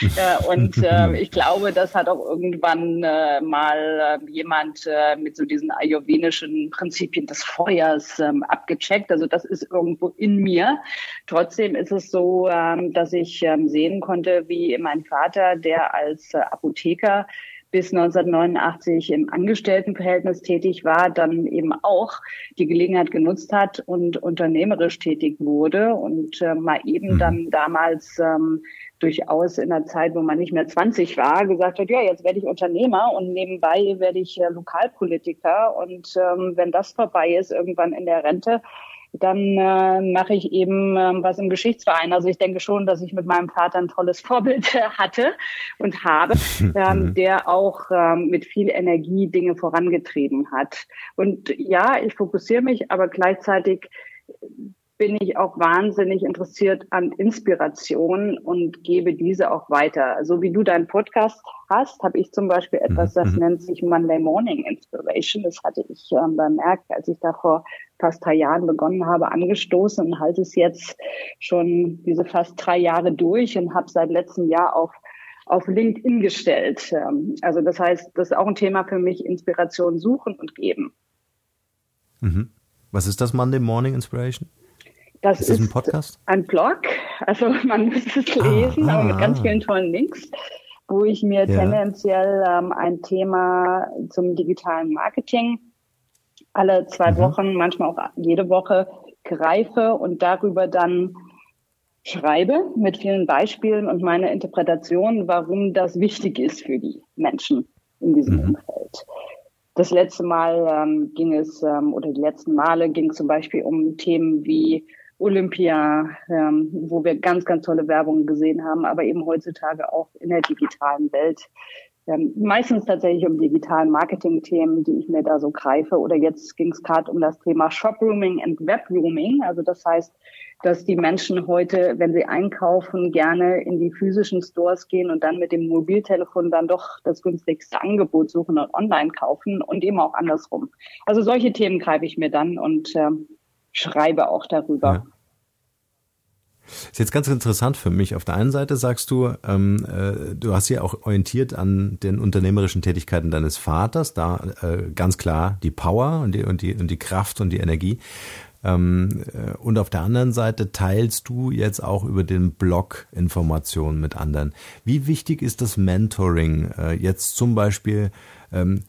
Äh, 0.01 0.47
und 0.47 0.77
äh, 0.77 1.19
ich 1.19 1.29
glaube, 1.29 1.73
das 1.73 1.93
hat 1.93 2.07
auch 2.07 2.25
irgendwann 2.25 3.03
äh, 3.03 3.41
mal 3.41 4.19
äh, 4.21 4.31
jemand 4.31 4.87
mit 5.17 5.35
so 5.35 5.43
diesen 5.43 5.71
ayurvedischen 5.71 6.69
Prinzipien 6.69 7.25
des 7.25 7.43
Feuers 7.43 8.17
ähm, 8.19 8.43
abgecheckt. 8.43 9.11
Also 9.11 9.27
das 9.27 9.43
ist 9.43 9.69
irgendwo 9.69 10.09
in 10.15 10.37
mir. 10.37 10.79
Trotzdem 11.27 11.75
ist 11.75 11.91
es 11.91 12.11
so, 12.11 12.47
ähm, 12.49 12.93
dass 12.93 13.11
ich 13.11 13.43
ähm, 13.43 13.67
sehen 13.67 13.99
konnte, 13.99 14.45
wie 14.47 14.77
mein 14.77 15.03
Vater, 15.03 15.57
der 15.57 15.93
als 15.93 16.33
äh, 16.33 16.37
Apotheker 16.37 17.27
bis 17.71 17.93
1989 17.93 19.11
im 19.11 19.31
Angestelltenverhältnis 19.31 20.41
tätig 20.41 20.83
war, 20.83 21.09
dann 21.09 21.45
eben 21.45 21.73
auch 21.83 22.13
die 22.57 22.65
Gelegenheit 22.65 23.11
genutzt 23.11 23.53
hat 23.53 23.83
und 23.85 24.17
unternehmerisch 24.17 24.97
tätig 24.99 25.37
wurde 25.39 25.93
und 25.93 26.41
äh, 26.41 26.55
mal 26.55 26.79
eben 26.85 27.15
mhm. 27.15 27.19
dann 27.19 27.49
damals 27.51 28.17
ähm, 28.19 28.63
durchaus 28.99 29.57
in 29.57 29.71
einer 29.71 29.85
Zeit, 29.85 30.15
wo 30.15 30.21
man 30.21 30.39
nicht 30.39 30.51
mehr 30.51 30.67
20 30.67 31.15
war, 31.17 31.45
gesagt 31.45 31.79
hat, 31.79 31.89
ja, 31.89 32.01
jetzt 32.01 32.23
werde 32.23 32.39
ich 32.39 32.45
Unternehmer 32.45 33.13
und 33.13 33.33
nebenbei 33.33 33.95
werde 33.99 34.19
ich 34.19 34.39
äh, 34.41 34.49
Lokalpolitiker 34.49 35.75
und 35.77 36.15
ähm, 36.17 36.53
wenn 36.55 36.71
das 36.71 36.93
vorbei 36.93 37.35
ist, 37.35 37.51
irgendwann 37.51 37.93
in 37.93 38.05
der 38.05 38.23
Rente, 38.23 38.61
dann 39.13 39.37
äh, 39.37 40.01
mache 40.01 40.33
ich 40.33 40.51
eben 40.51 40.95
äh, 40.95 41.23
was 41.23 41.39
im 41.39 41.49
Geschichtsverein. 41.49 42.13
Also 42.13 42.27
ich 42.27 42.37
denke 42.37 42.59
schon, 42.59 42.85
dass 42.85 43.01
ich 43.01 43.13
mit 43.13 43.25
meinem 43.25 43.49
Vater 43.49 43.79
ein 43.79 43.87
tolles 43.87 44.21
Vorbild 44.21 44.73
äh, 44.75 44.81
hatte 44.81 45.33
und 45.77 46.03
habe, 46.03 46.35
ähm, 46.75 46.99
mhm. 46.99 47.13
der 47.15 47.47
auch 47.47 47.89
ähm, 47.91 48.27
mit 48.27 48.45
viel 48.45 48.69
Energie 48.69 49.27
Dinge 49.27 49.55
vorangetrieben 49.55 50.51
hat. 50.51 50.85
Und 51.15 51.53
ja, 51.57 52.01
ich 52.01 52.15
fokussiere 52.15 52.61
mich, 52.61 52.91
aber 52.91 53.07
gleichzeitig 53.07 53.89
bin 54.99 55.17
ich 55.21 55.37
auch 55.37 55.57
wahnsinnig 55.57 56.23
interessiert 56.23 56.85
an 56.89 57.13
Inspiration 57.13 58.37
und 58.37 58.83
gebe 58.83 59.13
diese 59.15 59.49
auch 59.49 59.69
weiter. 59.69 60.17
So 60.23 60.41
wie 60.41 60.51
du 60.51 60.61
deinen 60.61 60.87
Podcast 60.87 61.41
hast, 61.69 62.03
habe 62.03 62.19
ich 62.19 62.33
zum 62.33 62.49
Beispiel 62.49 62.79
etwas, 62.79 63.13
das 63.13 63.31
mhm. 63.31 63.39
nennt 63.39 63.63
sich 63.63 63.81
Monday 63.81 64.19
Morning 64.19 64.65
Inspiration. 64.65 65.43
Das 65.43 65.57
hatte 65.63 65.85
ich 65.87 66.11
ähm, 66.11 66.35
bemerkt, 66.35 66.83
als 66.89 67.07
ich 67.07 67.17
da 67.21 67.31
vor 67.31 67.63
fast 67.97 68.23
drei 68.23 68.33
Jahren 68.33 68.67
begonnen 68.67 69.05
habe, 69.05 69.31
angestoßen 69.31 70.05
und 70.05 70.19
halte 70.19 70.41
es 70.41 70.53
jetzt 70.55 70.97
schon 71.39 72.03
diese 72.03 72.25
fast 72.25 72.53
drei 72.57 72.77
Jahre 72.77 73.13
durch 73.13 73.57
und 73.57 73.73
habe 73.73 73.89
seit 73.89 74.09
letztem 74.09 74.49
Jahr 74.49 74.75
auf 74.75 74.91
auf 75.45 75.67
LinkedIn 75.67 76.19
gestellt. 76.19 76.93
Ähm, 76.93 77.35
also 77.41 77.61
das 77.61 77.79
heißt, 77.79 78.11
das 78.15 78.31
ist 78.31 78.37
auch 78.37 78.45
ein 78.45 78.55
Thema 78.55 78.83
für 78.83 78.99
mich, 78.99 79.25
Inspiration 79.25 79.97
suchen 79.97 80.35
und 80.35 80.53
geben. 80.55 80.93
Mhm. 82.19 82.51
Was 82.91 83.07
ist 83.07 83.21
das 83.21 83.33
Monday 83.33 83.59
Morning 83.59 83.95
Inspiration? 83.95 84.49
Das 85.21 85.41
ist, 85.41 85.49
das 85.49 85.59
ein 85.59 85.69
Podcast? 85.69 86.19
Ein 86.25 86.45
Blog. 86.45 86.81
Also 87.21 87.49
man 87.65 87.89
müsste 87.89 88.19
es 88.19 88.35
lesen, 88.35 88.89
ah, 88.89 88.99
aber 88.99 89.03
mit 89.03 89.19
ganz 89.19 89.39
vielen 89.41 89.59
tollen 89.59 89.91
Links, 89.91 90.29
wo 90.87 91.03
ich 91.03 91.23
mir 91.23 91.45
ja. 91.45 91.59
tendenziell 91.59 92.43
ähm, 92.47 92.71
ein 92.71 93.01
Thema 93.01 93.87
zum 94.09 94.35
digitalen 94.35 94.93
Marketing 94.93 95.59
alle 96.53 96.87
zwei 96.87 97.11
mhm. 97.11 97.17
Wochen, 97.17 97.53
manchmal 97.53 97.89
auch 97.89 97.97
jede 98.15 98.49
Woche 98.49 98.87
greife 99.23 99.93
und 99.95 100.21
darüber 100.21 100.67
dann 100.67 101.15
schreibe 102.03 102.71
mit 102.75 102.97
vielen 102.97 103.27
Beispielen 103.27 103.87
und 103.87 104.01
meiner 104.01 104.31
Interpretation, 104.31 105.27
warum 105.27 105.73
das 105.73 105.99
wichtig 105.99 106.39
ist 106.39 106.63
für 106.63 106.79
die 106.79 107.01
Menschen 107.15 107.67
in 107.99 108.13
diesem 108.13 108.35
mhm. 108.35 108.41
Umfeld. 108.41 109.05
Das 109.75 109.91
letzte 109.91 110.23
Mal 110.23 110.67
ähm, 110.69 111.13
ging 111.13 111.33
es, 111.33 111.61
ähm, 111.63 111.93
oder 111.93 112.11
die 112.11 112.21
letzten 112.21 112.55
Male 112.55 112.89
ging 112.89 113.11
es 113.11 113.17
zum 113.17 113.27
Beispiel 113.27 113.63
um 113.63 113.95
Themen 113.97 114.43
wie 114.43 114.85
Olympia, 115.19 116.09
ähm, 116.29 116.69
wo 116.71 117.03
wir 117.03 117.19
ganz, 117.19 117.45
ganz 117.45 117.65
tolle 117.65 117.87
Werbung 117.87 118.25
gesehen 118.25 118.63
haben, 118.63 118.85
aber 118.85 119.03
eben 119.03 119.25
heutzutage 119.25 119.91
auch 119.91 120.09
in 120.19 120.29
der 120.29 120.41
digitalen 120.41 121.11
Welt. 121.11 121.41
Ähm, 122.07 122.33
meistens 122.35 122.85
tatsächlich 122.85 123.27
um 123.27 123.37
digitalen 123.37 123.91
Marketing-Themen, 123.91 124.83
die 124.83 124.97
ich 124.97 125.09
mir 125.09 125.21
da 125.21 125.39
so 125.39 125.51
greife. 125.51 125.99
Oder 125.99 126.15
jetzt 126.15 126.57
ging 126.57 126.71
es 126.71 126.81
gerade 126.81 127.11
um 127.11 127.19
das 127.19 127.37
Thema 127.39 127.69
Shoprooming 127.69 128.41
und 128.43 128.65
Webrooming. 128.65 129.43
Also 129.43 129.61
das 129.61 129.85
heißt, 129.85 130.11
dass 130.63 130.85
die 130.85 130.95
Menschen 130.95 131.45
heute, 131.45 131.95
wenn 131.97 132.13
sie 132.13 132.25
einkaufen, 132.25 133.11
gerne 133.11 133.61
in 133.61 133.79
die 133.79 133.91
physischen 133.91 134.41
Stores 134.41 134.87
gehen 134.87 135.11
und 135.11 135.23
dann 135.23 135.37
mit 135.37 135.51
dem 135.51 135.67
Mobiltelefon 135.67 136.49
dann 136.49 136.67
doch 136.67 136.99
das 137.03 137.21
günstigste 137.21 137.81
Angebot 137.81 138.31
suchen 138.31 138.57
und 138.57 138.73
online 138.73 139.11
kaufen 139.11 139.61
und 139.61 139.83
eben 139.83 139.99
auch 139.99 140.15
andersrum. 140.15 140.69
Also 141.05 141.21
solche 141.21 141.53
Themen 141.53 141.77
greife 141.79 142.05
ich 142.05 142.17
mir 142.17 142.31
dann 142.31 142.57
und 142.57 142.95
äh, 142.95 143.09
schreibe 143.79 144.29
auch 144.29 144.45
darüber. 144.47 144.93
Ja. 144.93 145.03
Ist 146.91 146.99
jetzt 146.99 147.11
ganz 147.11 147.27
interessant 147.27 147.77
für 147.77 147.89
mich. 147.89 148.15
Auf 148.15 148.25
der 148.25 148.35
einen 148.35 148.51
Seite 148.51 148.77
sagst 148.77 149.09
du, 149.09 149.33
ähm, 149.43 149.85
äh, 149.85 150.35
du 150.35 150.53
hast 150.53 150.69
ja 150.69 150.81
auch 150.81 151.01
orientiert 151.03 151.53
an 151.53 151.97
den 152.03 152.19
unternehmerischen 152.19 152.81
Tätigkeiten 152.81 153.31
deines 153.31 153.57
Vaters, 153.57 154.13
da 154.13 154.39
äh, 154.61 154.91
ganz 154.93 155.17
klar 155.17 155.57
die 155.63 155.71
Power 155.71 156.21
und 156.21 156.33
die, 156.33 156.43
und 156.43 156.61
die, 156.61 156.75
und 156.75 156.91
die 156.91 156.99
Kraft 156.99 157.41
und 157.41 157.49
die 157.49 157.57
Energie. 157.57 157.99
Ähm, 158.63 159.23
äh, 159.33 159.57
und 159.57 159.79
auf 159.79 159.89
der 159.89 160.01
anderen 160.01 160.33
Seite 160.33 160.71
teilst 160.71 161.29
du 161.29 161.49
jetzt 161.49 161.81
auch 161.81 162.03
über 162.03 162.23
den 162.23 162.51
Blog 162.51 163.07
Informationen 163.11 163.99
mit 163.99 164.17
anderen. 164.17 164.53
Wie 164.83 165.07
wichtig 165.07 165.41
ist 165.41 165.61
das 165.61 165.77
Mentoring 165.77 166.71
äh, 166.77 166.93
jetzt 166.93 167.35
zum 167.35 167.55
Beispiel 167.55 168.11
ähm, 168.51 168.81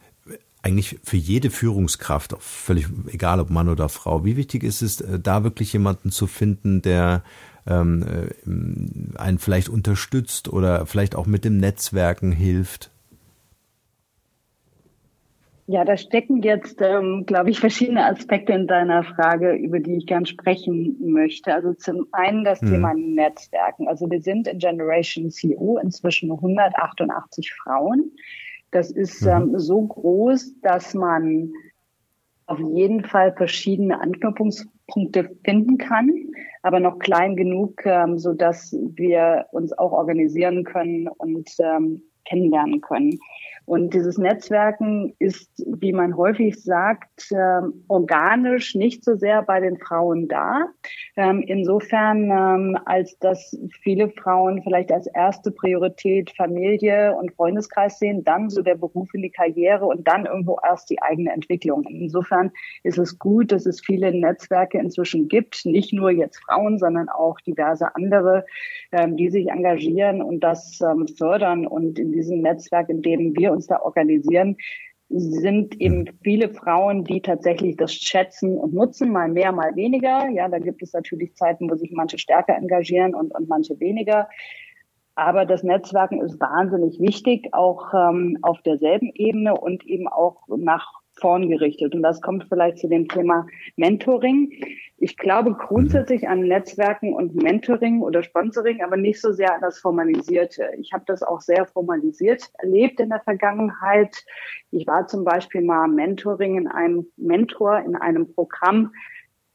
eigentlich 0.62 0.98
für 1.02 1.16
jede 1.16 1.50
Führungskraft, 1.50 2.36
völlig 2.40 2.86
egal 3.08 3.40
ob 3.40 3.50
Mann 3.50 3.68
oder 3.68 3.88
Frau, 3.88 4.24
wie 4.24 4.36
wichtig 4.36 4.62
ist 4.62 4.82
es, 4.82 5.00
äh, 5.00 5.18
da 5.18 5.44
wirklich 5.44 5.72
jemanden 5.72 6.10
zu 6.10 6.26
finden, 6.26 6.82
der 6.82 7.22
ähm, 7.66 8.04
einen 9.16 9.38
vielleicht 9.38 9.68
unterstützt 9.68 10.52
oder 10.52 10.86
vielleicht 10.86 11.14
auch 11.14 11.26
mit 11.26 11.44
dem 11.44 11.58
Netzwerken 11.58 12.32
hilft? 12.32 12.90
Ja, 15.66 15.84
da 15.84 15.96
stecken 15.96 16.42
jetzt, 16.42 16.82
ähm, 16.82 17.26
glaube 17.26 17.50
ich, 17.50 17.60
verschiedene 17.60 18.04
Aspekte 18.04 18.52
in 18.52 18.66
deiner 18.66 19.04
Frage, 19.04 19.52
über 19.52 19.78
die 19.78 19.98
ich 19.98 20.06
gern 20.06 20.26
sprechen 20.26 20.96
möchte. 21.00 21.54
Also 21.54 21.74
zum 21.74 22.08
einen 22.10 22.42
das 22.42 22.60
hm. 22.60 22.70
Thema 22.70 22.92
Netzwerken. 22.94 23.86
Also 23.86 24.10
wir 24.10 24.20
sind 24.20 24.48
in 24.48 24.58
Generation 24.58 25.30
CO 25.30 25.78
inzwischen 25.78 26.32
188 26.32 27.52
Frauen. 27.54 28.10
Das 28.70 28.90
ist 28.90 29.22
mhm. 29.22 29.28
ähm, 29.28 29.58
so 29.58 29.82
groß, 29.82 30.60
dass 30.62 30.94
man 30.94 31.52
auf 32.46 32.58
jeden 32.58 33.04
Fall 33.04 33.32
verschiedene 33.36 34.00
Anknüpfungspunkte 34.00 35.36
finden 35.44 35.78
kann, 35.78 36.10
aber 36.62 36.80
noch 36.80 36.98
klein 36.98 37.36
genug, 37.36 37.84
ähm, 37.86 38.18
so 38.18 38.32
dass 38.32 38.76
wir 38.94 39.46
uns 39.52 39.72
auch 39.72 39.92
organisieren 39.92 40.64
können 40.64 41.06
und 41.08 41.48
ähm, 41.60 42.02
kennenlernen 42.24 42.80
können. 42.80 43.18
Und 43.70 43.94
dieses 43.94 44.18
Netzwerken 44.18 45.14
ist, 45.20 45.48
wie 45.64 45.92
man 45.92 46.16
häufig 46.16 46.60
sagt, 46.60 47.30
äh, 47.30 47.60
organisch 47.86 48.74
nicht 48.74 49.04
so 49.04 49.14
sehr 49.14 49.42
bei 49.42 49.60
den 49.60 49.78
Frauen 49.78 50.26
da. 50.26 50.64
Ähm, 51.16 51.44
insofern, 51.46 52.32
ähm, 52.32 52.78
als 52.84 53.16
dass 53.20 53.56
viele 53.80 54.08
Frauen 54.08 54.60
vielleicht 54.64 54.90
als 54.90 55.06
erste 55.06 55.52
Priorität 55.52 56.32
Familie 56.36 57.14
und 57.14 57.32
Freundeskreis 57.34 58.00
sehen, 58.00 58.24
dann 58.24 58.50
so 58.50 58.60
der 58.60 58.74
Beruf 58.74 59.14
in 59.14 59.22
die 59.22 59.30
Karriere 59.30 59.84
und 59.84 60.08
dann 60.08 60.26
irgendwo 60.26 60.58
erst 60.64 60.90
die 60.90 61.00
eigene 61.00 61.30
Entwicklung. 61.30 61.84
Insofern 61.84 62.50
ist 62.82 62.98
es 62.98 63.20
gut, 63.20 63.52
dass 63.52 63.66
es 63.66 63.80
viele 63.80 64.12
Netzwerke 64.12 64.78
inzwischen 64.78 65.28
gibt, 65.28 65.64
nicht 65.64 65.92
nur 65.92 66.10
jetzt 66.10 66.42
Frauen, 66.42 66.80
sondern 66.80 67.08
auch 67.08 67.38
diverse 67.38 67.94
andere, 67.94 68.44
ähm, 68.90 69.16
die 69.16 69.30
sich 69.30 69.48
engagieren 69.48 70.22
und 70.22 70.40
das 70.40 70.80
ähm, 70.80 71.06
fördern. 71.06 71.68
Und 71.68 72.00
in 72.00 72.10
diesem 72.10 72.40
Netzwerk, 72.40 72.88
in 72.88 73.02
dem 73.02 73.36
wir 73.36 73.59
uns 73.60 73.66
da 73.66 73.80
organisieren, 73.82 74.56
sind 75.10 75.80
eben 75.80 76.06
viele 76.22 76.48
Frauen, 76.48 77.04
die 77.04 77.20
tatsächlich 77.20 77.76
das 77.76 77.92
schätzen 77.92 78.56
und 78.56 78.72
nutzen, 78.72 79.10
mal 79.10 79.28
mehr, 79.28 79.52
mal 79.52 79.74
weniger. 79.74 80.28
Ja, 80.30 80.48
da 80.48 80.58
gibt 80.58 80.82
es 80.82 80.92
natürlich 80.92 81.34
Zeiten, 81.34 81.68
wo 81.70 81.74
sich 81.74 81.90
manche 81.92 82.16
stärker 82.16 82.56
engagieren 82.56 83.14
und, 83.14 83.34
und 83.34 83.48
manche 83.48 83.78
weniger. 83.80 84.28
Aber 85.16 85.44
das 85.44 85.62
Netzwerken 85.64 86.20
ist 86.22 86.40
wahnsinnig 86.40 87.00
wichtig, 87.00 87.52
auch 87.52 87.92
ähm, 87.92 88.38
auf 88.42 88.62
derselben 88.62 89.10
Ebene 89.14 89.54
und 89.54 89.84
eben 89.84 90.08
auch 90.08 90.46
nach 90.48 90.99
vorn 91.20 91.48
gerichtet. 91.48 91.94
Und 91.94 92.02
das 92.02 92.20
kommt 92.20 92.46
vielleicht 92.48 92.78
zu 92.78 92.88
dem 92.88 93.08
Thema 93.08 93.46
Mentoring. 93.76 94.52
Ich 94.98 95.16
glaube 95.16 95.54
grundsätzlich 95.54 96.28
an 96.28 96.40
Netzwerken 96.40 97.14
und 97.14 97.34
Mentoring 97.34 98.00
oder 98.00 98.22
Sponsoring, 98.22 98.82
aber 98.82 98.96
nicht 98.96 99.20
so 99.20 99.32
sehr 99.32 99.54
an 99.54 99.60
das 99.60 99.78
Formalisierte. 99.78 100.70
Ich 100.78 100.92
habe 100.92 101.04
das 101.06 101.22
auch 101.22 101.40
sehr 101.40 101.66
formalisiert 101.66 102.50
erlebt 102.58 103.00
in 103.00 103.10
der 103.10 103.20
Vergangenheit. 103.20 104.16
Ich 104.70 104.86
war 104.86 105.06
zum 105.06 105.24
Beispiel 105.24 105.62
mal 105.62 105.88
Mentoring 105.88 106.58
in 106.58 106.68
einem 106.68 107.06
Mentor 107.16 107.78
in 107.78 107.96
einem 107.96 108.32
Programm 108.34 108.92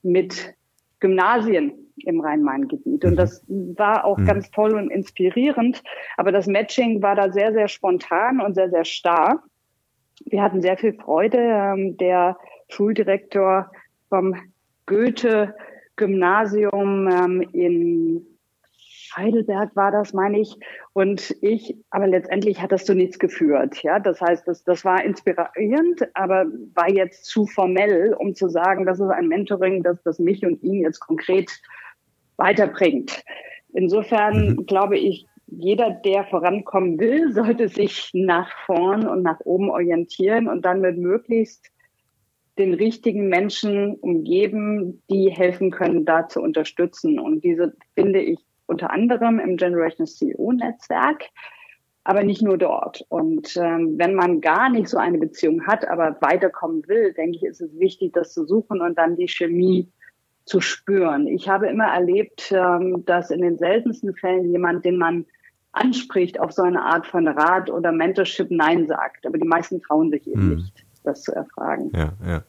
mit 0.02 0.56
Gymnasien 1.00 1.86
im 1.98 2.20
Rhein-Main-Gebiet. 2.20 3.06
Und 3.06 3.12
mhm. 3.12 3.16
das 3.16 3.44
war 3.48 4.06
auch 4.06 4.18
mhm. 4.18 4.26
ganz 4.26 4.52
toll 4.52 4.76
und 4.76 4.90
inspirierend. 4.90 5.84
Aber 6.18 6.32
das 6.32 6.48
Matching 6.48 7.02
war 7.02 7.16
da 7.16 7.32
sehr, 7.32 7.54
sehr 7.54 7.68
spontan 7.68 8.42
und 8.42 8.56
sehr, 8.56 8.70
sehr 8.70 8.86
starr. 8.86 9.44
Wir 10.26 10.42
hatten 10.42 10.62
sehr 10.62 10.78
viel 10.78 10.94
Freude. 10.94 11.38
Ähm, 11.38 11.96
der 11.98 12.38
Schuldirektor 12.70 13.72
vom 14.10 14.36
Goethe-Gymnasium 14.88 17.10
ähm, 17.10 17.42
in 17.54 18.26
Heidelberg 19.16 19.76
war 19.76 19.92
das, 19.92 20.14
meine 20.14 20.40
ich. 20.40 20.56
Und 20.94 21.36
ich, 21.42 21.76
aber 21.90 22.08
letztendlich 22.08 22.62
hat 22.62 22.72
das 22.72 22.86
zu 22.86 22.94
nichts 22.94 23.20
geführt. 23.20 23.82
Ja, 23.84 24.00
das 24.00 24.22
heißt, 24.22 24.48
das, 24.48 24.64
das 24.64 24.86
war 24.86 25.04
inspirierend, 25.04 26.08
aber 26.14 26.46
war 26.74 26.90
jetzt 26.90 27.26
zu 27.26 27.46
formell, 27.46 28.14
um 28.14 28.36
zu 28.36 28.50
sagen, 28.50 28.86
das 28.86 29.00
ist 29.00 29.10
ein 29.10 29.28
Mentoring, 29.28 29.84
das, 29.84 30.02
das 30.04 30.20
mich 30.20 30.46
und 30.46 30.62
ihn 30.64 30.82
jetzt 30.82 31.00
konkret 31.00 31.52
weiterbringt. 32.38 33.24
Insofern 33.74 34.50
mhm. 34.50 34.66
glaube 34.66 34.98
ich, 34.98 35.28
jeder, 35.48 35.92
der 35.92 36.26
vorankommen 36.26 37.00
will, 37.00 37.32
sollte 37.34 37.68
sich 37.68 38.12
nach 38.14 38.50
vorn 38.66 39.08
und 39.08 39.24
nach 39.24 39.40
oben 39.42 39.70
orientieren 39.70 40.48
und 40.48 40.66
dann 40.66 40.82
mit 40.82 40.98
möglichst 40.98 41.72
den 42.58 42.74
richtigen 42.74 43.28
Menschen 43.28 43.96
umgeben, 43.96 45.04
die 45.10 45.30
helfen 45.30 45.72
können, 45.72 46.06
da 46.06 46.28
zu 46.28 46.42
unterstützen. 46.42 47.20
Und 47.20 47.44
diese 47.44 47.76
finde 47.96 48.22
ich 48.22 48.40
unter 48.66 48.92
anderem 48.92 49.40
im 49.40 49.58
Generation 49.58 50.08
CEO 50.08 50.54
Netzwerk, 50.54 51.26
aber 52.06 52.24
nicht 52.24 52.42
nur 52.42 52.58
dort. 52.58 53.06
Und 53.10 53.58
ähm, 53.58 53.98
wenn 53.98 54.16
man 54.16 54.40
gar 54.40 54.70
nicht 54.70 54.88
so 54.88 54.98
eine 54.98 55.18
Beziehung 55.18 55.68
hat, 55.68 55.88
aber 55.88 56.18
weiterkommen 56.22 56.88
will, 56.88 57.14
denke 57.14 57.38
ich, 57.38 57.44
ist 57.44 57.62
es 57.62 57.78
wichtig, 57.78 58.14
das 58.14 58.34
zu 58.34 58.46
suchen 58.46 58.80
und 58.80 58.98
dann 58.98 59.18
die 59.18 59.28
Chemie 59.28 59.92
zu 60.46 60.62
spüren. 60.62 61.28
Ich 61.28 61.50
habe 61.50 61.68
immer 61.68 61.88
erlebt, 61.88 62.52
ähm, 62.56 63.04
dass 63.06 63.32
in 63.32 63.42
den 63.42 63.58
seltensten 63.58 64.16
Fällen 64.16 64.52
jemand, 64.52 64.86
den 64.86 64.98
man 64.98 65.26
anspricht, 65.72 66.40
auf 66.40 66.52
so 66.52 66.62
eine 66.62 66.84
Art 66.84 67.06
von 67.08 67.28
Rat 67.28 67.70
oder 67.70 67.92
Mentorship 67.92 68.50
Nein 68.50 68.88
sagt. 68.88 69.26
Aber 69.26 69.38
die 69.38 69.48
meisten 69.48 69.82
trauen 69.82 70.12
sich 70.12 70.28
eben 70.28 70.42
hm. 70.42 70.56
nicht 70.56 70.86
das 71.04 71.24
zu 71.24 71.34
erfragen. 71.34 71.92
Ja, 71.94 72.14
ja. 72.26 72.44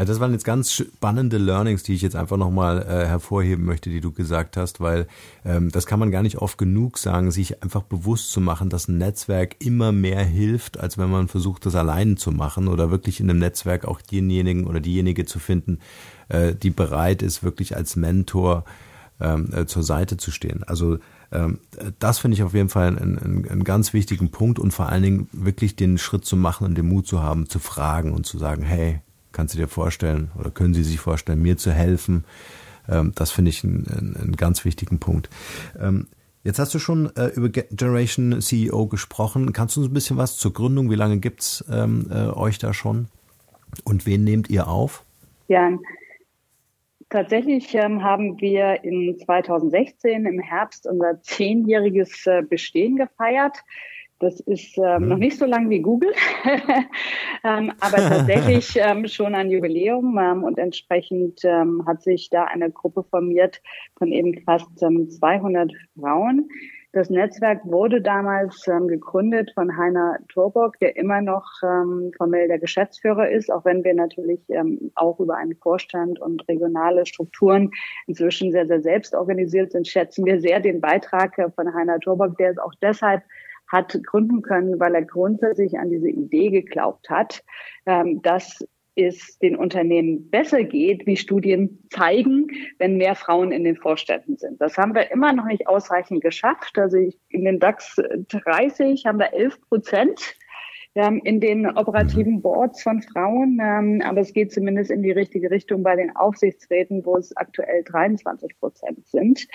Also 0.00 0.14
das 0.14 0.20
waren 0.20 0.32
jetzt 0.32 0.46
ganz 0.46 0.72
spannende 0.72 1.36
Learnings, 1.36 1.82
die 1.82 1.92
ich 1.92 2.00
jetzt 2.00 2.16
einfach 2.16 2.38
nochmal 2.38 2.80
äh, 2.80 3.06
hervorheben 3.06 3.66
möchte, 3.66 3.90
die 3.90 4.00
du 4.00 4.12
gesagt 4.12 4.56
hast, 4.56 4.80
weil 4.80 5.06
ähm, 5.44 5.70
das 5.70 5.84
kann 5.84 6.00
man 6.00 6.10
gar 6.10 6.22
nicht 6.22 6.38
oft 6.38 6.56
genug 6.56 6.96
sagen, 6.96 7.30
sich 7.30 7.62
einfach 7.62 7.82
bewusst 7.82 8.32
zu 8.32 8.40
machen, 8.40 8.70
dass 8.70 8.88
ein 8.88 8.96
Netzwerk 8.96 9.56
immer 9.62 9.92
mehr 9.92 10.24
hilft, 10.24 10.80
als 10.80 10.96
wenn 10.96 11.10
man 11.10 11.28
versucht, 11.28 11.66
das 11.66 11.74
allein 11.74 12.16
zu 12.16 12.32
machen 12.32 12.66
oder 12.66 12.90
wirklich 12.90 13.20
in 13.20 13.28
einem 13.28 13.40
Netzwerk 13.40 13.84
auch 13.84 14.00
denjenigen 14.00 14.66
oder 14.66 14.80
diejenige 14.80 15.26
zu 15.26 15.38
finden, 15.38 15.80
äh, 16.30 16.54
die 16.54 16.70
bereit 16.70 17.22
ist, 17.22 17.42
wirklich 17.42 17.76
als 17.76 17.96
Mentor 17.96 18.64
ähm, 19.20 19.50
äh, 19.52 19.66
zur 19.66 19.82
Seite 19.82 20.16
zu 20.16 20.30
stehen. 20.30 20.64
Also 20.64 20.98
ähm, 21.32 21.60
das 21.98 22.18
finde 22.18 22.36
ich 22.36 22.42
auf 22.42 22.54
jeden 22.54 22.68
Fall 22.68 22.88
einen, 22.88 23.18
einen, 23.18 23.48
einen, 23.48 23.64
ganz 23.64 23.92
wichtigen 23.92 24.30
Punkt 24.30 24.58
und 24.58 24.72
vor 24.72 24.88
allen 24.88 25.02
Dingen 25.02 25.28
wirklich 25.32 25.76
den 25.76 25.98
Schritt 25.98 26.24
zu 26.24 26.36
machen 26.36 26.66
und 26.66 26.76
den 26.76 26.88
Mut 26.88 27.06
zu 27.06 27.22
haben, 27.22 27.48
zu 27.48 27.58
fragen 27.58 28.12
und 28.12 28.26
zu 28.26 28.38
sagen, 28.38 28.62
hey, 28.62 29.00
kannst 29.32 29.54
du 29.54 29.58
dir 29.58 29.68
vorstellen 29.68 30.30
oder 30.38 30.50
können 30.50 30.74
Sie 30.74 30.82
sich 30.82 30.98
vorstellen, 30.98 31.40
mir 31.40 31.56
zu 31.56 31.72
helfen? 31.72 32.24
Ähm, 32.88 33.12
das 33.14 33.30
finde 33.30 33.50
ich 33.50 33.62
einen, 33.62 34.16
einen, 34.16 34.36
ganz 34.36 34.64
wichtigen 34.64 34.98
Punkt. 34.98 35.30
Ähm, 35.78 36.08
jetzt 36.42 36.58
hast 36.58 36.74
du 36.74 36.78
schon 36.78 37.14
äh, 37.16 37.28
über 37.28 37.48
Generation 37.48 38.40
CEO 38.40 38.86
gesprochen. 38.86 39.52
Kannst 39.52 39.76
du 39.76 39.80
uns 39.80 39.90
ein 39.90 39.94
bisschen 39.94 40.16
was 40.16 40.36
zur 40.36 40.52
Gründung? 40.52 40.90
Wie 40.90 40.96
lange 40.96 41.18
gibt's 41.18 41.64
ähm, 41.70 42.06
äh, 42.10 42.26
euch 42.26 42.58
da 42.58 42.72
schon? 42.72 43.06
Und 43.84 44.04
wen 44.04 44.24
nehmt 44.24 44.50
ihr 44.50 44.66
auf? 44.66 45.04
Ja, 45.46 45.70
tatsächlich 47.10 47.74
ähm, 47.74 48.02
haben 48.02 48.40
wir 48.40 48.82
in 48.84 49.18
2016 49.18 50.24
im 50.24 50.40
Herbst 50.40 50.86
unser 50.86 51.20
zehnjähriges 51.22 52.26
äh, 52.26 52.42
Bestehen 52.42 52.96
gefeiert. 52.96 53.58
Das 54.20 54.38
ist 54.40 54.76
ähm, 54.76 55.02
mhm. 55.02 55.08
noch 55.08 55.16
nicht 55.16 55.38
so 55.38 55.46
lang 55.46 55.70
wie 55.70 55.80
Google, 55.80 56.12
ähm, 57.44 57.72
aber 57.80 57.96
tatsächlich 58.08 58.76
ähm, 58.76 59.08
schon 59.08 59.34
ein 59.34 59.50
Jubiläum 59.50 60.18
ähm, 60.18 60.44
und 60.44 60.58
entsprechend 60.58 61.40
ähm, 61.44 61.84
hat 61.86 62.02
sich 62.02 62.28
da 62.28 62.44
eine 62.44 62.70
Gruppe 62.70 63.02
formiert 63.02 63.62
von 63.96 64.12
eben 64.12 64.38
fast 64.42 64.82
ähm, 64.82 65.08
200 65.08 65.72
Frauen. 65.98 66.48
Das 66.92 67.08
Netzwerk 67.08 67.60
wurde 67.64 68.02
damals 68.02 68.66
ähm, 68.66 68.88
gegründet 68.88 69.52
von 69.54 69.76
Heiner 69.76 70.18
Torbock, 70.28 70.76
der 70.80 70.96
immer 70.96 71.20
noch 71.20 71.46
ähm, 71.62 72.10
formell 72.16 72.48
der 72.48 72.58
Geschäftsführer 72.58 73.30
ist, 73.30 73.48
auch 73.52 73.64
wenn 73.64 73.84
wir 73.84 73.94
natürlich 73.94 74.40
ähm, 74.48 74.90
auch 74.96 75.20
über 75.20 75.36
einen 75.36 75.54
Vorstand 75.54 76.20
und 76.20 76.46
regionale 76.48 77.06
Strukturen 77.06 77.70
inzwischen 78.08 78.50
sehr, 78.50 78.66
sehr 78.66 78.82
selbst 78.82 79.14
organisiert 79.14 79.70
sind, 79.70 79.86
schätzen 79.86 80.24
wir 80.24 80.40
sehr 80.40 80.58
den 80.58 80.80
Beitrag 80.80 81.36
von 81.54 81.72
Heiner 81.72 82.00
Torbock, 82.00 82.36
der 82.38 82.50
es 82.50 82.58
auch 82.58 82.74
deshalb 82.82 83.22
hat 83.68 83.96
gründen 84.02 84.42
können, 84.42 84.80
weil 84.80 84.96
er 84.96 85.04
grundsätzlich 85.04 85.78
an 85.78 85.90
diese 85.90 86.08
Idee 86.08 86.50
geglaubt 86.50 87.08
hat, 87.08 87.44
ähm, 87.86 88.20
dass 88.22 88.66
es 89.02 89.38
den 89.38 89.56
Unternehmen 89.56 90.30
besser 90.30 90.64
geht, 90.64 91.06
wie 91.06 91.16
Studien 91.16 91.82
zeigen, 91.90 92.48
wenn 92.78 92.96
mehr 92.96 93.14
Frauen 93.14 93.52
in 93.52 93.64
den 93.64 93.76
Vorständen 93.76 94.36
sind. 94.36 94.60
Das 94.60 94.76
haben 94.76 94.94
wir 94.94 95.10
immer 95.10 95.32
noch 95.32 95.46
nicht 95.46 95.66
ausreichend 95.66 96.22
geschafft. 96.22 96.78
Also 96.78 96.98
in 97.28 97.44
den 97.44 97.58
DAX 97.58 97.96
30 98.28 99.06
haben 99.06 99.18
wir 99.18 99.32
11 99.32 99.60
Prozent 99.68 100.36
ähm, 100.94 101.20
in 101.24 101.40
den 101.40 101.66
operativen 101.66 102.42
Boards 102.42 102.82
von 102.82 103.00
Frauen, 103.02 103.58
ähm, 103.62 104.02
aber 104.04 104.20
es 104.20 104.32
geht 104.32 104.52
zumindest 104.52 104.90
in 104.90 105.02
die 105.02 105.12
richtige 105.12 105.50
Richtung 105.50 105.82
bei 105.82 105.94
den 105.94 106.14
Aufsichtsräten, 106.16 107.04
wo 107.04 107.16
es 107.16 107.36
aktuell 107.36 107.84
23 107.84 108.58
Prozent 108.58 109.06
sind. 109.06 109.46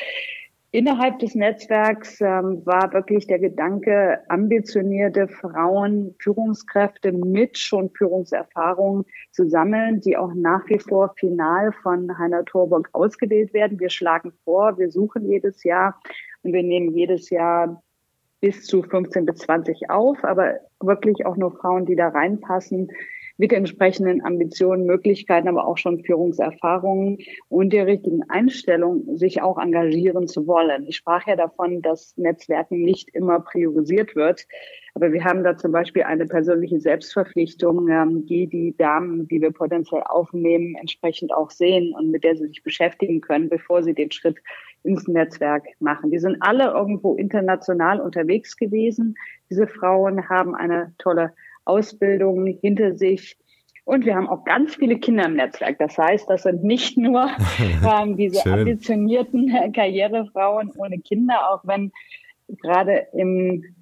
Innerhalb 0.75 1.19
des 1.19 1.35
Netzwerks 1.35 2.19
ähm, 2.19 2.61
war 2.65 2.91
wirklich 2.91 3.27
der 3.27 3.39
Gedanke, 3.39 4.19
ambitionierte 4.27 5.29
Frauen, 5.29 6.13
Führungskräfte 6.19 7.13
mit 7.13 7.57
schon 7.57 7.89
Führungserfahrung 7.91 9.05
zu 9.31 9.47
sammeln, 9.47 10.01
die 10.01 10.17
auch 10.17 10.33
nach 10.33 10.67
wie 10.67 10.79
vor 10.79 11.13
final 11.15 11.71
von 11.81 12.17
Heiner 12.17 12.43
Torburg 12.43 12.89
ausgewählt 12.91 13.53
werden. 13.53 13.79
Wir 13.79 13.89
schlagen 13.89 14.33
vor, 14.43 14.77
wir 14.77 14.91
suchen 14.91 15.25
jedes 15.29 15.63
Jahr 15.63 15.97
und 16.43 16.51
wir 16.51 16.61
nehmen 16.61 16.93
jedes 16.93 17.29
Jahr 17.29 17.81
bis 18.41 18.65
zu 18.65 18.83
15 18.83 19.25
bis 19.25 19.37
20 19.37 19.89
auf, 19.89 20.25
aber 20.25 20.55
wirklich 20.81 21.25
auch 21.25 21.37
nur 21.37 21.55
Frauen, 21.55 21.85
die 21.85 21.95
da 21.95 22.09
reinpassen, 22.09 22.91
mit 23.37 23.51
entsprechenden 23.51 24.23
Ambitionen, 24.23 24.85
Möglichkeiten, 24.85 25.47
aber 25.47 25.67
auch 25.67 25.77
schon 25.77 26.03
Führungserfahrungen 26.03 27.17
und 27.49 27.73
der 27.73 27.85
richtigen 27.85 28.23
Einstellung, 28.29 29.17
sich 29.17 29.41
auch 29.41 29.57
engagieren 29.57 30.27
zu 30.27 30.47
wollen. 30.47 30.85
Ich 30.87 30.97
sprach 30.97 31.27
ja 31.27 31.35
davon, 31.35 31.81
dass 31.81 32.15
Netzwerken 32.17 32.81
nicht 32.81 33.09
immer 33.13 33.39
priorisiert 33.41 34.15
wird. 34.15 34.45
Aber 34.93 35.11
wir 35.11 35.25
haben 35.25 35.43
da 35.43 35.57
zum 35.57 35.73
Beispiel 35.73 36.03
eine 36.03 36.25
persönliche 36.25 36.79
Selbstverpflichtung, 36.79 37.89
ähm, 37.89 38.25
die 38.25 38.47
die 38.47 38.77
Damen, 38.77 39.27
die 39.27 39.41
wir 39.41 39.51
potenziell 39.51 40.03
aufnehmen, 40.03 40.75
entsprechend 40.79 41.33
auch 41.33 41.51
sehen 41.51 41.93
und 41.93 42.11
mit 42.11 42.23
der 42.23 42.37
sie 42.37 42.47
sich 42.47 42.63
beschäftigen 42.63 43.19
können, 43.19 43.49
bevor 43.49 43.83
sie 43.83 43.93
den 43.93 44.11
Schritt 44.11 44.37
ins 44.83 45.05
Netzwerk 45.07 45.65
machen. 45.79 46.11
Die 46.11 46.19
sind 46.19 46.37
alle 46.39 46.71
irgendwo 46.71 47.15
international 47.15 47.99
unterwegs 47.99 48.55
gewesen. 48.55 49.15
Diese 49.49 49.67
Frauen 49.67 50.29
haben 50.29 50.55
eine 50.55 50.93
tolle 50.97 51.33
Ausbildung 51.65 52.45
hinter 52.61 52.95
sich. 52.95 53.37
Und 53.83 54.05
wir 54.05 54.15
haben 54.15 54.27
auch 54.27 54.43
ganz 54.45 54.75
viele 54.75 54.97
Kinder 54.97 55.25
im 55.25 55.35
Netzwerk. 55.35 55.77
Das 55.77 55.97
heißt, 55.97 56.27
das 56.29 56.43
sind 56.43 56.63
nicht 56.63 56.97
nur 56.97 57.29
ähm, 57.87 58.17
diese 58.17 58.43
ambitionierten 58.45 59.73
Karrierefrauen 59.73 60.71
ohne 60.75 60.99
Kinder, 60.99 61.51
auch 61.51 61.61
wenn 61.65 61.91
gerade 62.61 63.07
im 63.13 63.74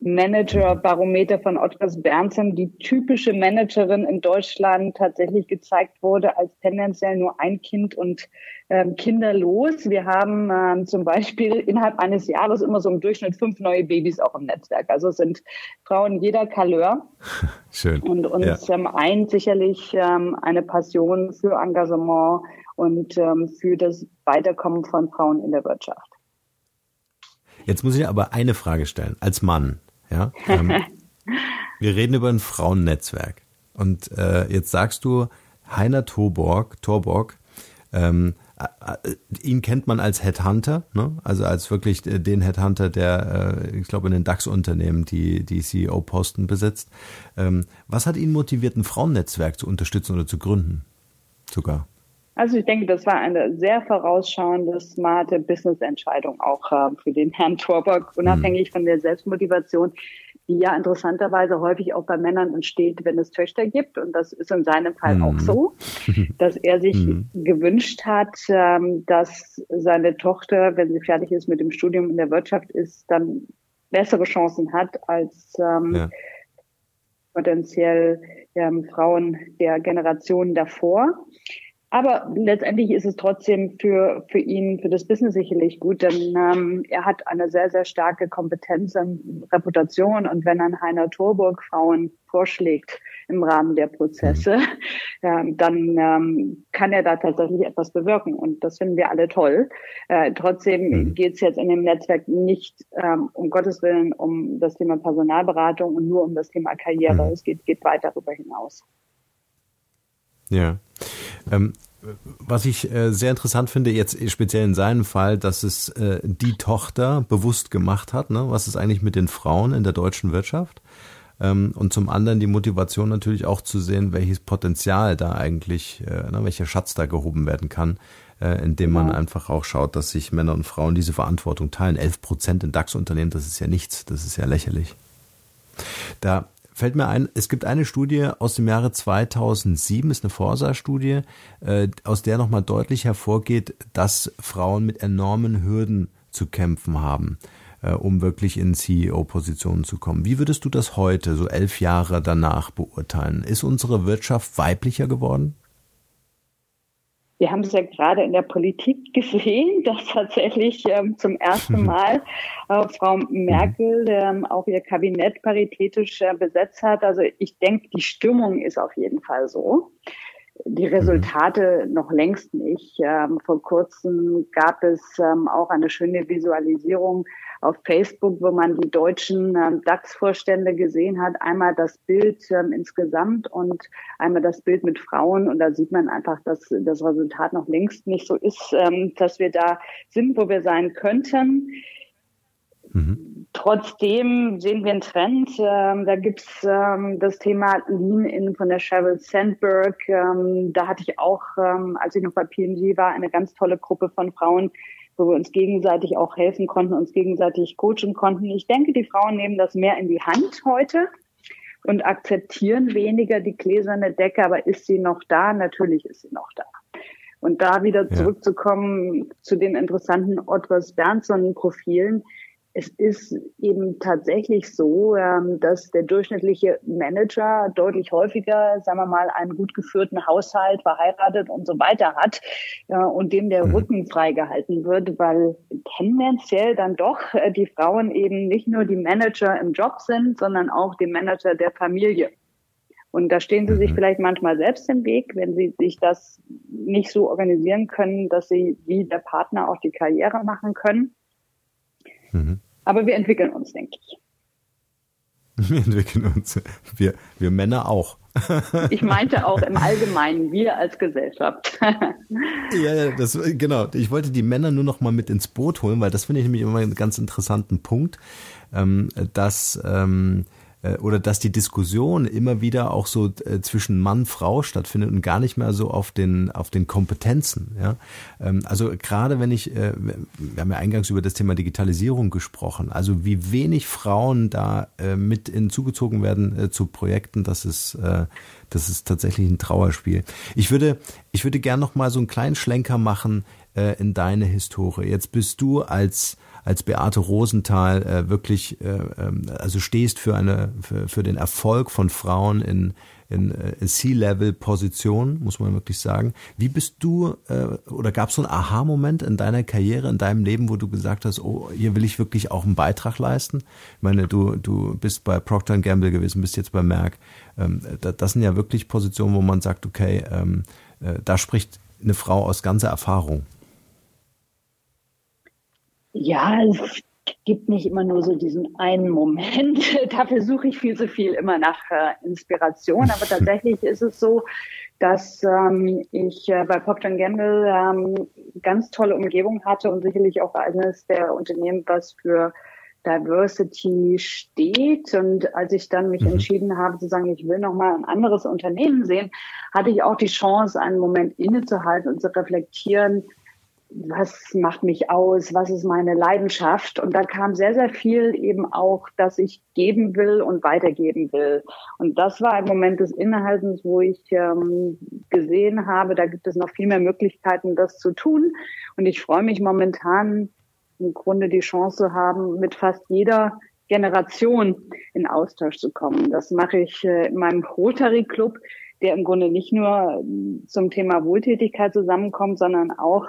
Manager-Barometer 0.00 1.38
von 1.40 1.58
Otters 1.58 2.00
Berndsen 2.00 2.54
die 2.56 2.70
typische 2.78 3.32
Managerin 3.32 4.04
in 4.04 4.20
Deutschland 4.20 4.96
tatsächlich 4.96 5.46
gezeigt 5.46 6.02
wurde 6.02 6.36
als 6.38 6.58
tendenziell 6.60 7.16
nur 7.16 7.38
ein 7.38 7.60
Kind 7.60 7.94
und 7.94 8.28
ähm, 8.70 8.96
kinderlos. 8.96 9.90
Wir 9.90 10.06
haben 10.06 10.50
ähm, 10.50 10.86
zum 10.86 11.04
Beispiel 11.04 11.56
innerhalb 11.56 11.98
eines 11.98 12.28
Jahres 12.28 12.62
immer 12.62 12.80
so 12.80 12.88
im 12.88 13.00
Durchschnitt 13.00 13.36
fünf 13.36 13.60
neue 13.60 13.84
Babys 13.84 14.20
auch 14.20 14.34
im 14.34 14.46
Netzwerk. 14.46 14.88
Also 14.88 15.08
es 15.08 15.18
sind 15.18 15.42
Frauen 15.84 16.22
jeder 16.22 16.46
Couleur. 16.46 17.06
Schön. 17.70 18.00
Und 18.00 18.26
uns 18.26 18.68
ja. 18.68 18.74
ähm, 18.74 18.86
eint 18.86 19.30
sicherlich 19.30 19.92
ähm, 19.94 20.36
eine 20.40 20.62
Passion 20.62 21.34
für 21.34 21.60
Engagement 21.60 22.42
und 22.76 23.18
ähm, 23.18 23.48
für 23.48 23.76
das 23.76 24.06
Weiterkommen 24.24 24.84
von 24.84 25.10
Frauen 25.10 25.44
in 25.44 25.52
der 25.52 25.64
Wirtschaft. 25.64 26.08
Jetzt 27.66 27.84
muss 27.84 27.98
ich 27.98 28.08
aber 28.08 28.32
eine 28.32 28.54
Frage 28.54 28.86
stellen, 28.86 29.16
als 29.20 29.42
Mann. 29.42 29.80
Ja, 30.10 30.32
ähm, 30.46 30.70
wir 31.80 31.94
reden 31.94 32.14
über 32.14 32.28
ein 32.28 32.40
Frauennetzwerk. 32.40 33.42
Und 33.72 34.10
äh, 34.12 34.50
jetzt 34.52 34.70
sagst 34.70 35.04
du, 35.04 35.28
Heiner 35.70 36.04
Torborg, 36.04 36.82
Torborg, 36.82 37.38
ähm, 37.92 38.34
äh, 38.58 39.14
ihn 39.42 39.62
kennt 39.62 39.86
man 39.86 40.00
als 40.00 40.22
Headhunter, 40.22 40.84
ne? 40.92 41.16
also 41.24 41.44
als 41.44 41.70
wirklich 41.70 42.02
den 42.02 42.40
Headhunter, 42.40 42.90
der, 42.90 43.62
äh, 43.72 43.78
ich 43.78 43.88
glaube, 43.88 44.08
in 44.08 44.12
den 44.12 44.24
DAX-Unternehmen 44.24 45.04
die, 45.04 45.44
die 45.44 45.62
CEO-Posten 45.62 46.46
besitzt. 46.46 46.90
Ähm, 47.36 47.64
was 47.86 48.06
hat 48.06 48.16
ihn 48.16 48.32
motiviert, 48.32 48.76
ein 48.76 48.84
Frauennetzwerk 48.84 49.58
zu 49.58 49.66
unterstützen 49.66 50.14
oder 50.14 50.26
zu 50.26 50.38
gründen? 50.38 50.84
Sogar. 51.50 51.88
Also 52.40 52.56
ich 52.56 52.64
denke, 52.64 52.86
das 52.86 53.04
war 53.04 53.16
eine 53.16 53.54
sehr 53.58 53.82
vorausschauende, 53.82 54.80
smarte 54.80 55.40
Business-Entscheidung 55.40 56.40
auch 56.40 56.72
äh, 56.72 56.96
für 57.02 57.12
den 57.12 57.30
Herrn 57.32 57.58
Torbock, 57.58 58.14
unabhängig 58.16 58.70
mhm. 58.70 58.72
von 58.72 58.84
der 58.86 58.98
Selbstmotivation, 58.98 59.92
die 60.48 60.58
ja 60.58 60.74
interessanterweise 60.74 61.60
häufig 61.60 61.92
auch 61.92 62.06
bei 62.06 62.16
Männern 62.16 62.54
entsteht, 62.54 63.04
wenn 63.04 63.18
es 63.18 63.30
Töchter 63.30 63.66
gibt. 63.66 63.98
Und 63.98 64.12
das 64.12 64.32
ist 64.32 64.50
in 64.50 64.64
seinem 64.64 64.94
Fall 64.94 65.16
mhm. 65.16 65.22
auch 65.22 65.38
so, 65.38 65.74
dass 66.38 66.56
er 66.56 66.80
sich 66.80 66.96
mhm. 66.96 67.28
gewünscht 67.34 68.06
hat, 68.06 68.34
ähm, 68.48 69.04
dass 69.04 69.62
seine 69.68 70.16
Tochter, 70.16 70.78
wenn 70.78 70.94
sie 70.94 71.00
fertig 71.02 71.32
ist 71.32 71.46
mit 71.46 71.60
dem 71.60 71.70
Studium 71.70 72.08
in 72.08 72.16
der 72.16 72.30
Wirtschaft 72.30 72.70
ist, 72.70 73.04
dann 73.10 73.48
bessere 73.90 74.24
Chancen 74.24 74.72
hat 74.72 74.98
als 75.10 75.52
ähm, 75.58 75.94
ja. 75.94 76.10
potenziell 77.34 78.22
ähm, 78.54 78.84
Frauen 78.84 79.36
der 79.60 79.78
Generation 79.78 80.54
davor. 80.54 81.26
Aber 81.92 82.30
letztendlich 82.36 82.92
ist 82.92 83.04
es 83.04 83.16
trotzdem 83.16 83.76
für, 83.80 84.24
für 84.30 84.38
ihn, 84.38 84.78
für 84.78 84.88
das 84.88 85.04
Business 85.04 85.34
sicherlich 85.34 85.80
gut, 85.80 86.02
denn 86.02 86.36
ähm, 86.36 86.84
er 86.88 87.04
hat 87.04 87.26
eine 87.26 87.50
sehr, 87.50 87.68
sehr 87.68 87.84
starke 87.84 88.28
Kompetenz 88.28 88.94
und 88.94 89.48
Reputation. 89.52 90.28
Und 90.28 90.44
wenn 90.44 90.60
ein 90.60 90.80
Heiner 90.80 91.10
Torburg 91.10 91.64
Frauen 91.64 92.12
vorschlägt 92.26 93.00
im 93.26 93.42
Rahmen 93.42 93.74
der 93.74 93.88
Prozesse, 93.88 94.58
äh, 95.22 95.52
dann 95.52 95.96
ähm, 95.98 96.64
kann 96.70 96.92
er 96.92 97.02
da 97.02 97.16
tatsächlich 97.16 97.66
etwas 97.66 97.90
bewirken. 97.90 98.34
Und 98.34 98.62
das 98.62 98.78
finden 98.78 98.96
wir 98.96 99.10
alle 99.10 99.26
toll. 99.26 99.68
Äh, 100.06 100.32
trotzdem 100.32 100.90
mhm. 100.90 101.14
geht 101.14 101.34
es 101.34 101.40
jetzt 101.40 101.58
in 101.58 101.68
dem 101.68 101.82
Netzwerk 101.82 102.28
nicht 102.28 102.86
ähm, 103.02 103.30
um 103.32 103.50
Gottes 103.50 103.82
Willen 103.82 104.12
um 104.12 104.60
das 104.60 104.76
Thema 104.76 104.96
Personalberatung 104.96 105.96
und 105.96 106.08
nur 106.08 106.22
um 106.22 106.36
das 106.36 106.50
Thema 106.50 106.76
Karriere. 106.76 107.26
Mhm. 107.26 107.32
Es 107.32 107.42
geht, 107.42 107.66
geht 107.66 107.82
weit 107.82 108.04
darüber 108.04 108.30
hinaus. 108.30 108.84
Ja. 110.50 110.78
Ähm, 111.50 111.72
was 112.38 112.64
ich 112.64 112.90
äh, 112.90 113.12
sehr 113.12 113.30
interessant 113.30 113.68
finde, 113.68 113.90
jetzt 113.90 114.16
speziell 114.30 114.64
in 114.64 114.74
seinem 114.74 115.04
Fall, 115.04 115.36
dass 115.36 115.62
es 115.62 115.90
äh, 115.90 116.20
die 116.22 116.54
Tochter 116.54 117.24
bewusst 117.28 117.70
gemacht 117.70 118.12
hat, 118.12 118.30
ne? 118.30 118.46
was 118.48 118.68
ist 118.68 118.76
eigentlich 118.76 119.02
mit 119.02 119.16
den 119.16 119.28
Frauen 119.28 119.74
in 119.74 119.84
der 119.84 119.92
deutschen 119.92 120.32
Wirtschaft? 120.32 120.80
Ähm, 121.40 121.72
und 121.74 121.92
zum 121.92 122.08
anderen 122.08 122.40
die 122.40 122.46
Motivation 122.46 123.08
natürlich 123.08 123.44
auch 123.44 123.60
zu 123.60 123.80
sehen, 123.80 124.12
welches 124.12 124.40
Potenzial 124.40 125.16
da 125.16 125.32
eigentlich, 125.32 126.02
äh, 126.06 126.30
ne, 126.30 126.40
welcher 126.42 126.66
Schatz 126.66 126.94
da 126.94 127.06
gehoben 127.06 127.46
werden 127.46 127.68
kann, 127.68 127.98
äh, 128.40 128.62
indem 128.62 128.92
man 128.92 129.08
ja. 129.08 129.14
einfach 129.14 129.48
auch 129.48 129.64
schaut, 129.64 129.96
dass 129.96 130.10
sich 130.10 130.32
Männer 130.32 130.52
und 130.52 130.64
Frauen 130.64 130.94
diese 130.94 131.12
Verantwortung 131.12 131.70
teilen. 131.70 131.96
11 131.96 132.20
Prozent 132.20 132.64
in 132.64 132.72
DAX-Unternehmen, 132.72 133.30
das 133.30 133.46
ist 133.46 133.58
ja 133.58 133.66
nichts, 133.66 134.04
das 134.04 134.26
ist 134.26 134.36
ja 134.36 134.44
lächerlich. 134.44 134.96
Da 136.20 136.48
fällt 136.80 136.96
mir 136.96 137.06
ein, 137.06 137.28
es 137.34 137.48
gibt 137.48 137.64
eine 137.64 137.84
Studie 137.84 138.28
aus 138.38 138.54
dem 138.54 138.66
Jahre 138.66 138.90
2007, 138.90 140.10
ist 140.10 140.24
eine 140.24 140.30
Forsa-Studie, 140.30 141.20
äh, 141.60 141.88
aus 142.04 142.22
der 142.22 142.38
nochmal 142.38 142.62
deutlich 142.62 143.04
hervorgeht, 143.04 143.74
dass 143.92 144.32
Frauen 144.40 144.86
mit 144.86 145.02
enormen 145.02 145.62
Hürden 145.62 146.08
zu 146.30 146.46
kämpfen 146.46 147.00
haben. 147.00 147.38
äh, 147.82 147.92
um 147.92 148.20
wirklich 148.20 148.58
in 148.58 148.74
CEO-Positionen 148.74 149.84
zu 149.84 149.98
kommen. 149.98 150.26
Wie 150.26 150.38
würdest 150.38 150.66
du 150.66 150.68
das 150.68 150.98
heute, 150.98 151.34
so 151.36 151.48
elf 151.48 151.80
Jahre 151.80 152.20
danach, 152.20 152.70
beurteilen? 152.70 153.42
Ist 153.42 153.62
unsere 153.62 154.04
Wirtschaft 154.04 154.58
weiblicher 154.58 155.06
geworden? 155.06 155.54
Wir 157.40 157.50
haben 157.50 157.60
es 157.60 157.72
ja 157.72 157.80
gerade 157.80 158.22
in 158.22 158.32
der 158.32 158.42
Politik 158.42 158.98
gesehen, 159.14 159.82
dass 159.84 160.04
tatsächlich 160.06 160.84
ähm, 160.86 161.16
zum 161.16 161.36
ersten 161.36 161.84
Mal 161.84 162.22
äh, 162.68 162.86
Frau 162.98 163.16
Merkel 163.30 164.04
ähm, 164.08 164.44
auch 164.44 164.66
ihr 164.66 164.82
Kabinett 164.82 165.40
paritätisch 165.40 166.20
äh, 166.20 166.34
besetzt 166.34 166.82
hat. 166.82 167.02
Also 167.02 167.22
ich 167.38 167.58
denke, 167.58 167.88
die 167.96 168.02
Stimmung 168.02 168.60
ist 168.60 168.78
auf 168.78 168.94
jeden 168.94 169.22
Fall 169.22 169.48
so. 169.48 169.90
Die 170.64 170.86
Resultate 170.86 171.84
mhm. 171.86 171.92
noch 171.92 172.10
längst 172.10 172.52
nicht. 172.54 172.98
Ähm, 173.02 173.38
vor 173.44 173.62
kurzem 173.62 174.46
gab 174.52 174.82
es 174.82 175.00
ähm, 175.18 175.48
auch 175.48 175.70
eine 175.70 175.90
schöne 175.90 176.28
Visualisierung 176.28 177.24
auf 177.60 177.76
Facebook, 177.84 178.40
wo 178.40 178.50
man 178.50 178.78
die 178.80 178.90
deutschen 178.90 179.56
ähm, 179.56 179.82
DAX-Vorstände 179.84 180.74
gesehen 180.74 181.20
hat. 181.20 181.34
Einmal 181.40 181.74
das 181.74 181.98
Bild 181.98 182.42
ähm, 182.50 182.72
insgesamt 182.72 183.50
und 183.50 183.82
einmal 184.18 184.42
das 184.42 184.62
Bild 184.62 184.82
mit 184.84 184.98
Frauen. 184.98 185.48
Und 185.48 185.58
da 185.58 185.72
sieht 185.72 185.92
man 185.92 186.08
einfach, 186.08 186.40
dass 186.44 186.60
das 186.70 187.04
Resultat 187.04 187.52
noch 187.52 187.68
längst 187.68 188.06
nicht 188.06 188.26
so 188.26 188.36
ist, 188.36 188.72
ähm, 188.72 189.12
dass 189.16 189.38
wir 189.38 189.50
da 189.50 189.78
sind, 190.08 190.36
wo 190.36 190.48
wir 190.48 190.62
sein 190.62 190.94
könnten. 190.94 191.70
Mhm. 192.92 193.46
Trotzdem 193.52 194.60
sehen 194.60 194.84
wir 194.84 194.92
einen 194.92 195.00
Trend. 195.00 195.50
Ähm, 195.58 196.06
da 196.06 196.16
gibt's 196.16 196.64
ähm, 196.64 197.18
das 197.18 197.38
Thema 197.38 197.82
Lean-In 197.88 198.54
von 198.54 198.68
der 198.68 198.78
Sheryl 198.78 199.18
Sandberg. 199.18 199.96
Ähm, 200.08 200.72
da 200.72 200.86
hatte 200.86 201.04
ich 201.06 201.18
auch, 201.18 201.42
ähm, 201.58 201.98
als 202.00 202.14
ich 202.14 202.22
noch 202.22 202.32
bei 202.32 202.44
PNG 202.44 202.96
war, 202.96 203.12
eine 203.12 203.28
ganz 203.28 203.54
tolle 203.54 203.76
Gruppe 203.76 204.08
von 204.08 204.32
Frauen, 204.32 204.70
wo 205.16 205.28
wir 205.28 205.34
uns 205.34 205.50
gegenseitig 205.50 206.16
auch 206.16 206.36
helfen 206.36 206.66
konnten, 206.66 206.94
uns 206.94 207.12
gegenseitig 207.12 207.76
coachen 207.76 208.14
konnten. 208.14 208.46
Ich 208.46 208.66
denke, 208.66 208.92
die 208.92 209.04
Frauen 209.04 209.36
nehmen 209.36 209.58
das 209.58 209.74
mehr 209.74 209.98
in 209.98 210.08
die 210.08 210.20
Hand 210.20 210.62
heute 210.64 211.08
und 211.84 212.04
akzeptieren 212.04 212.94
weniger 212.94 213.40
die 213.40 213.56
gläserne 213.56 214.12
Decke, 214.12 214.44
aber 214.44 214.66
ist 214.66 214.86
sie 214.86 214.98
noch 214.98 215.20
da? 215.28 215.52
Natürlich 215.52 216.04
ist 216.04 216.22
sie 216.22 216.32
noch 216.32 216.48
da. 216.54 216.64
Und 217.40 217.62
da 217.62 217.82
wieder 217.82 218.08
zurückzukommen 218.10 219.14
ja. 219.14 219.24
zu 219.40 219.56
den 219.56 219.74
interessanten 219.74 220.38
Ottwas 220.38 220.92
Berndson-Profilen 220.94 222.22
es 222.72 222.88
ist 222.88 223.34
eben 223.58 223.98
tatsächlich 223.98 224.74
so, 224.74 225.16
ähm, 225.16 225.58
dass 225.58 225.90
der 225.90 226.04
durchschnittliche 226.04 226.78
Manager 226.86 227.68
deutlich 227.74 228.12
häufiger, 228.12 228.80
sagen 228.84 228.98
wir 228.98 229.06
mal, 229.06 229.28
einen 229.34 229.56
gut 229.56 229.74
geführten 229.74 230.24
Haushalt, 230.26 230.82
verheiratet 230.82 231.50
und 231.50 231.66
so 231.66 231.78
weiter 231.78 232.14
hat 232.14 232.40
und 232.86 233.32
dem 233.32 233.50
der 233.50 233.66
mhm. 233.66 233.74
Rücken 233.74 234.06
freigehalten 234.06 234.84
wird, 234.84 235.18
weil 235.18 235.56
tendenziell 235.96 236.76
dann 236.76 236.96
doch 236.96 237.18
äh, 237.34 237.50
die 237.50 237.66
Frauen 237.66 238.10
eben 238.10 238.48
nicht 238.48 238.68
nur 238.68 238.84
die 238.84 238.96
Manager 238.96 239.58
im 239.60 239.72
Job 239.72 240.00
sind, 240.00 240.38
sondern 240.38 240.70
auch 240.70 240.94
die 240.96 241.06
Manager 241.06 241.54
der 241.54 241.72
Familie. 241.72 242.30
Und 243.12 243.28
da 243.30 243.40
stehen 243.40 243.66
sie 243.66 243.76
sich 243.76 243.90
mhm. 243.90 243.94
vielleicht 243.96 244.20
manchmal 244.20 244.56
selbst 244.56 244.88
im 244.88 245.04
Weg, 245.04 245.32
wenn 245.34 245.54
sie 245.54 245.74
sich 245.78 245.98
das 245.98 246.40
nicht 246.68 247.10
so 247.10 247.28
organisieren 247.28 247.88
können, 247.88 248.28
dass 248.28 248.48
sie 248.48 248.78
wie 248.86 249.04
der 249.04 249.18
Partner 249.18 249.68
auch 249.68 249.78
die 249.82 249.90
Karriere 249.90 250.44
machen 250.44 250.74
können. 250.74 251.14
Mhm. 252.32 252.60
Aber 252.84 253.06
wir 253.06 253.14
entwickeln 253.14 253.52
uns, 253.52 253.72
denke 253.72 253.96
ich. 254.00 254.16
Wir 255.68 255.78
entwickeln 255.78 256.32
uns. 256.34 256.58
Wir, 256.96 257.12
wir 257.38 257.50
Männer 257.50 257.86
auch. 257.86 258.16
Ich 258.90 259.02
meinte 259.02 259.46
auch 259.46 259.60
im 259.60 259.76
Allgemeinen, 259.76 260.52
wir 260.52 260.76
als 260.78 260.98
Gesellschaft. 260.98 261.78
Ja, 262.72 262.94
ja, 262.94 263.10
das, 263.10 263.38
genau. 263.58 263.88
Ich 263.92 264.10
wollte 264.12 264.30
die 264.30 264.44
Männer 264.44 264.70
nur 264.70 264.84
noch 264.84 265.00
mal 265.00 265.10
mit 265.10 265.28
ins 265.28 265.48
Boot 265.48 265.82
holen, 265.82 266.00
weil 266.00 266.10
das 266.10 266.26
finde 266.26 266.40
ich 266.40 266.44
nämlich 266.44 266.62
immer 266.62 266.78
einen 266.78 266.94
ganz 266.94 267.18
interessanten 267.18 267.82
Punkt, 267.82 268.18
ähm, 268.72 269.08
dass 269.34 269.80
ähm, 269.84 270.44
äh, 270.46 270.59
oder 271.00 271.18
dass 271.18 271.38
die 271.38 271.52
Diskussion 271.52 272.24
immer 272.24 272.60
wieder 272.60 272.92
auch 272.92 273.06
so 273.06 273.32
äh, 273.44 273.60
zwischen 273.60 273.98
Mann 273.98 274.24
Frau 274.24 274.62
stattfindet 274.62 275.10
und 275.10 275.20
gar 275.20 275.38
nicht 275.38 275.56
mehr 275.56 275.72
so 275.72 275.90
auf 275.90 276.10
den 276.10 276.50
auf 276.50 276.70
den 276.70 276.86
Kompetenzen 276.86 277.76
ja. 277.80 277.96
Ähm, 278.40 278.62
also 278.64 278.90
gerade 278.96 279.40
wenn 279.40 279.50
ich 279.50 279.76
äh, 279.76 279.92
wir 279.96 280.60
haben 280.60 280.70
ja 280.70 280.78
eingangs 280.78 281.10
über 281.10 281.20
das 281.20 281.34
Thema 281.34 281.54
Digitalisierung 281.54 282.30
gesprochen. 282.30 282.90
Also 282.90 283.24
wie 283.24 283.52
wenig 283.52 283.86
Frauen 283.86 284.50
da 284.50 284.88
mit 285.16 285.48
hinzugezogen 285.48 286.22
werden 286.22 286.70
zu 286.70 286.86
Projekten 286.86 287.44
das 287.44 287.64
ist 287.64 287.98
das 288.70 288.88
ist 288.88 289.06
tatsächlich 289.06 289.48
ein 289.48 289.58
Trauerspiel. 289.58 290.24
Ich 290.54 290.70
würde 290.70 290.98
ich 291.32 291.44
würde 291.44 291.60
gern 291.60 291.80
noch 291.80 291.94
mal 291.94 292.10
so 292.10 292.18
einen 292.18 292.26
kleinen 292.26 292.54
Schlenker 292.54 292.98
machen 292.98 293.44
in 293.98 294.14
deine 294.14 294.44
Historie. 294.44 295.08
Jetzt 295.08 295.32
bist 295.32 295.60
du 295.60 295.82
als 295.82 296.36
als 296.64 296.82
Beate 296.82 297.20
Rosenthal 297.20 298.02
äh, 298.02 298.28
wirklich, 298.28 298.80
äh, 298.80 298.98
ähm, 299.18 299.42
also 299.58 299.80
stehst 299.80 300.18
für 300.18 300.36
eine, 300.36 300.72
für, 300.80 301.08
für 301.08 301.22
den 301.22 301.36
Erfolg 301.36 301.90
von 301.90 302.10
Frauen 302.10 302.60
in, 302.60 302.94
in, 303.30 303.52
äh, 303.52 303.72
in 303.80 303.88
C-Level-Positionen, 303.88 305.42
muss 305.42 305.60
man 305.60 305.72
wirklich 305.72 305.98
sagen. 305.98 306.34
Wie 306.56 306.68
bist 306.68 306.96
du, 306.98 307.36
äh, 307.48 307.64
oder 307.90 308.12
gab 308.12 308.28
es 308.28 308.34
so 308.34 308.42
einen 308.42 308.50
Aha-Moment 308.50 309.22
in 309.22 309.36
deiner 309.36 309.62
Karriere, 309.62 310.08
in 310.08 310.18
deinem 310.18 310.44
Leben, 310.44 310.68
wo 310.68 310.76
du 310.76 310.88
gesagt 310.88 311.24
hast, 311.24 311.40
oh, 311.40 311.70
hier 311.74 311.94
will 311.94 312.04
ich 312.04 312.18
wirklich 312.18 312.50
auch 312.50 312.64
einen 312.64 312.74
Beitrag 312.74 313.18
leisten? 313.18 313.58
Ich 313.58 314.02
meine, 314.02 314.28
du, 314.28 314.56
du 314.56 314.96
bist 314.96 315.24
bei 315.24 315.40
Procter 315.40 315.78
Gamble 315.78 316.10
gewesen, 316.10 316.40
bist 316.40 316.56
jetzt 316.56 316.72
bei 316.72 316.82
Merck. 316.82 317.18
Ähm, 317.56 317.80
das 318.00 318.32
sind 318.32 318.42
ja 318.42 318.56
wirklich 318.56 318.88
Positionen, 318.88 319.34
wo 319.34 319.40
man 319.40 319.60
sagt, 319.60 319.86
okay, 319.86 320.24
ähm, 320.30 320.64
äh, 321.00 321.14
da 321.24 321.38
spricht 321.38 321.80
eine 322.02 322.14
Frau 322.14 322.44
aus 322.44 322.62
ganzer 322.62 322.88
Erfahrung. 322.88 323.44
Ja, 326.12 326.62
es 326.64 327.02
gibt 327.44 327.68
nicht 327.68 327.86
immer 327.86 328.04
nur 328.04 328.22
so 328.22 328.34
diesen 328.34 328.74
einen 328.78 329.08
Moment. 329.08 329.78
Dafür 330.12 330.42
suche 330.42 330.68
ich 330.68 330.78
viel 330.78 330.96
zu 330.96 331.08
viel 331.08 331.34
immer 331.34 331.58
nach 331.58 331.78
äh, 331.90 332.26
Inspiration. 332.26 333.10
Aber 333.10 333.26
tatsächlich 333.28 333.82
ist 333.82 334.02
es 334.02 334.18
so, 334.18 334.42
dass 334.98 335.42
ähm, 335.42 336.04
ich 336.12 336.48
äh, 336.48 336.64
bei 336.64 336.78
Procter 336.78 337.10
Gamble 337.10 337.66
ähm, 337.66 338.28
ganz 338.62 338.90
tolle 338.90 339.14
Umgebung 339.14 339.64
hatte 339.64 339.90
und 339.90 340.02
sicherlich 340.02 340.42
auch 340.42 340.54
eines 340.54 341.06
der 341.06 341.32
Unternehmen, 341.34 341.84
was 341.86 342.12
für 342.20 342.52
Diversity 343.06 344.18
steht. 344.18 345.14
Und 345.14 345.54
als 345.54 345.72
ich 345.72 345.88
dann 345.88 346.10
mich 346.10 346.22
mhm. 346.22 346.32
entschieden 346.32 346.76
habe 346.76 346.98
zu 346.98 347.08
sagen, 347.08 347.32
ich 347.32 347.48
will 347.48 347.58
noch 347.58 347.72
mal 347.72 347.94
ein 347.94 348.04
anderes 348.04 348.44
Unternehmen 348.44 349.06
sehen, 349.06 349.30
hatte 349.72 349.90
ich 349.90 350.02
auch 350.02 350.16
die 350.16 350.26
Chance, 350.26 350.80
einen 350.80 350.98
Moment 350.98 351.38
innezuhalten 351.38 352.12
und 352.12 352.20
zu 352.20 352.28
reflektieren, 352.34 353.24
was 353.92 354.54
macht 354.54 354.82
mich 354.82 355.10
aus, 355.10 355.52
was 355.52 355.70
ist 355.70 355.84
meine 355.84 356.14
Leidenschaft. 356.14 357.00
Und 357.00 357.14
da 357.14 357.22
kam 357.22 357.54
sehr, 357.54 357.74
sehr 357.74 357.90
viel 357.90 358.34
eben 358.36 358.72
auch, 358.72 359.08
dass 359.16 359.38
ich 359.38 359.62
geben 359.74 360.16
will 360.16 360.42
und 360.42 360.62
weitergeben 360.62 361.32
will. 361.32 361.62
Und 361.98 362.18
das 362.18 362.40
war 362.40 362.52
ein 362.52 362.64
Moment 362.64 363.00
des 363.00 363.10
Innehaltens, 363.10 363.84
wo 363.84 364.00
ich 364.00 364.22
ähm, 364.30 364.98
gesehen 365.28 365.86
habe, 365.86 366.14
da 366.14 366.26
gibt 366.26 366.46
es 366.46 366.56
noch 366.56 366.70
viel 366.70 366.86
mehr 366.86 367.00
Möglichkeiten, 367.00 367.74
das 367.74 367.98
zu 367.98 368.12
tun. 368.12 368.52
Und 368.96 369.06
ich 369.06 369.20
freue 369.20 369.42
mich 369.42 369.60
momentan 369.60 370.50
im 370.98 371.14
Grunde 371.14 371.48
die 371.48 371.60
Chance 371.60 371.96
zu 371.96 372.12
haben, 372.12 372.60
mit 372.60 372.74
fast 372.74 373.02
jeder 373.08 373.58
Generation 373.88 374.76
in 375.14 375.26
Austausch 375.26 375.78
zu 375.78 375.90
kommen. 375.90 376.30
Das 376.30 376.50
mache 376.52 376.78
ich 376.78 377.04
äh, 377.04 377.26
in 377.26 377.34
meinem 377.34 377.64
Rotary 377.64 378.24
Club, 378.24 378.58
der 379.02 379.14
im 379.14 379.24
Grunde 379.24 379.50
nicht 379.50 379.72
nur 379.72 380.22
zum 380.66 380.90
Thema 380.90 381.24
Wohltätigkeit 381.24 381.92
zusammenkommt, 381.92 382.58
sondern 382.58 382.90
auch 382.92 383.26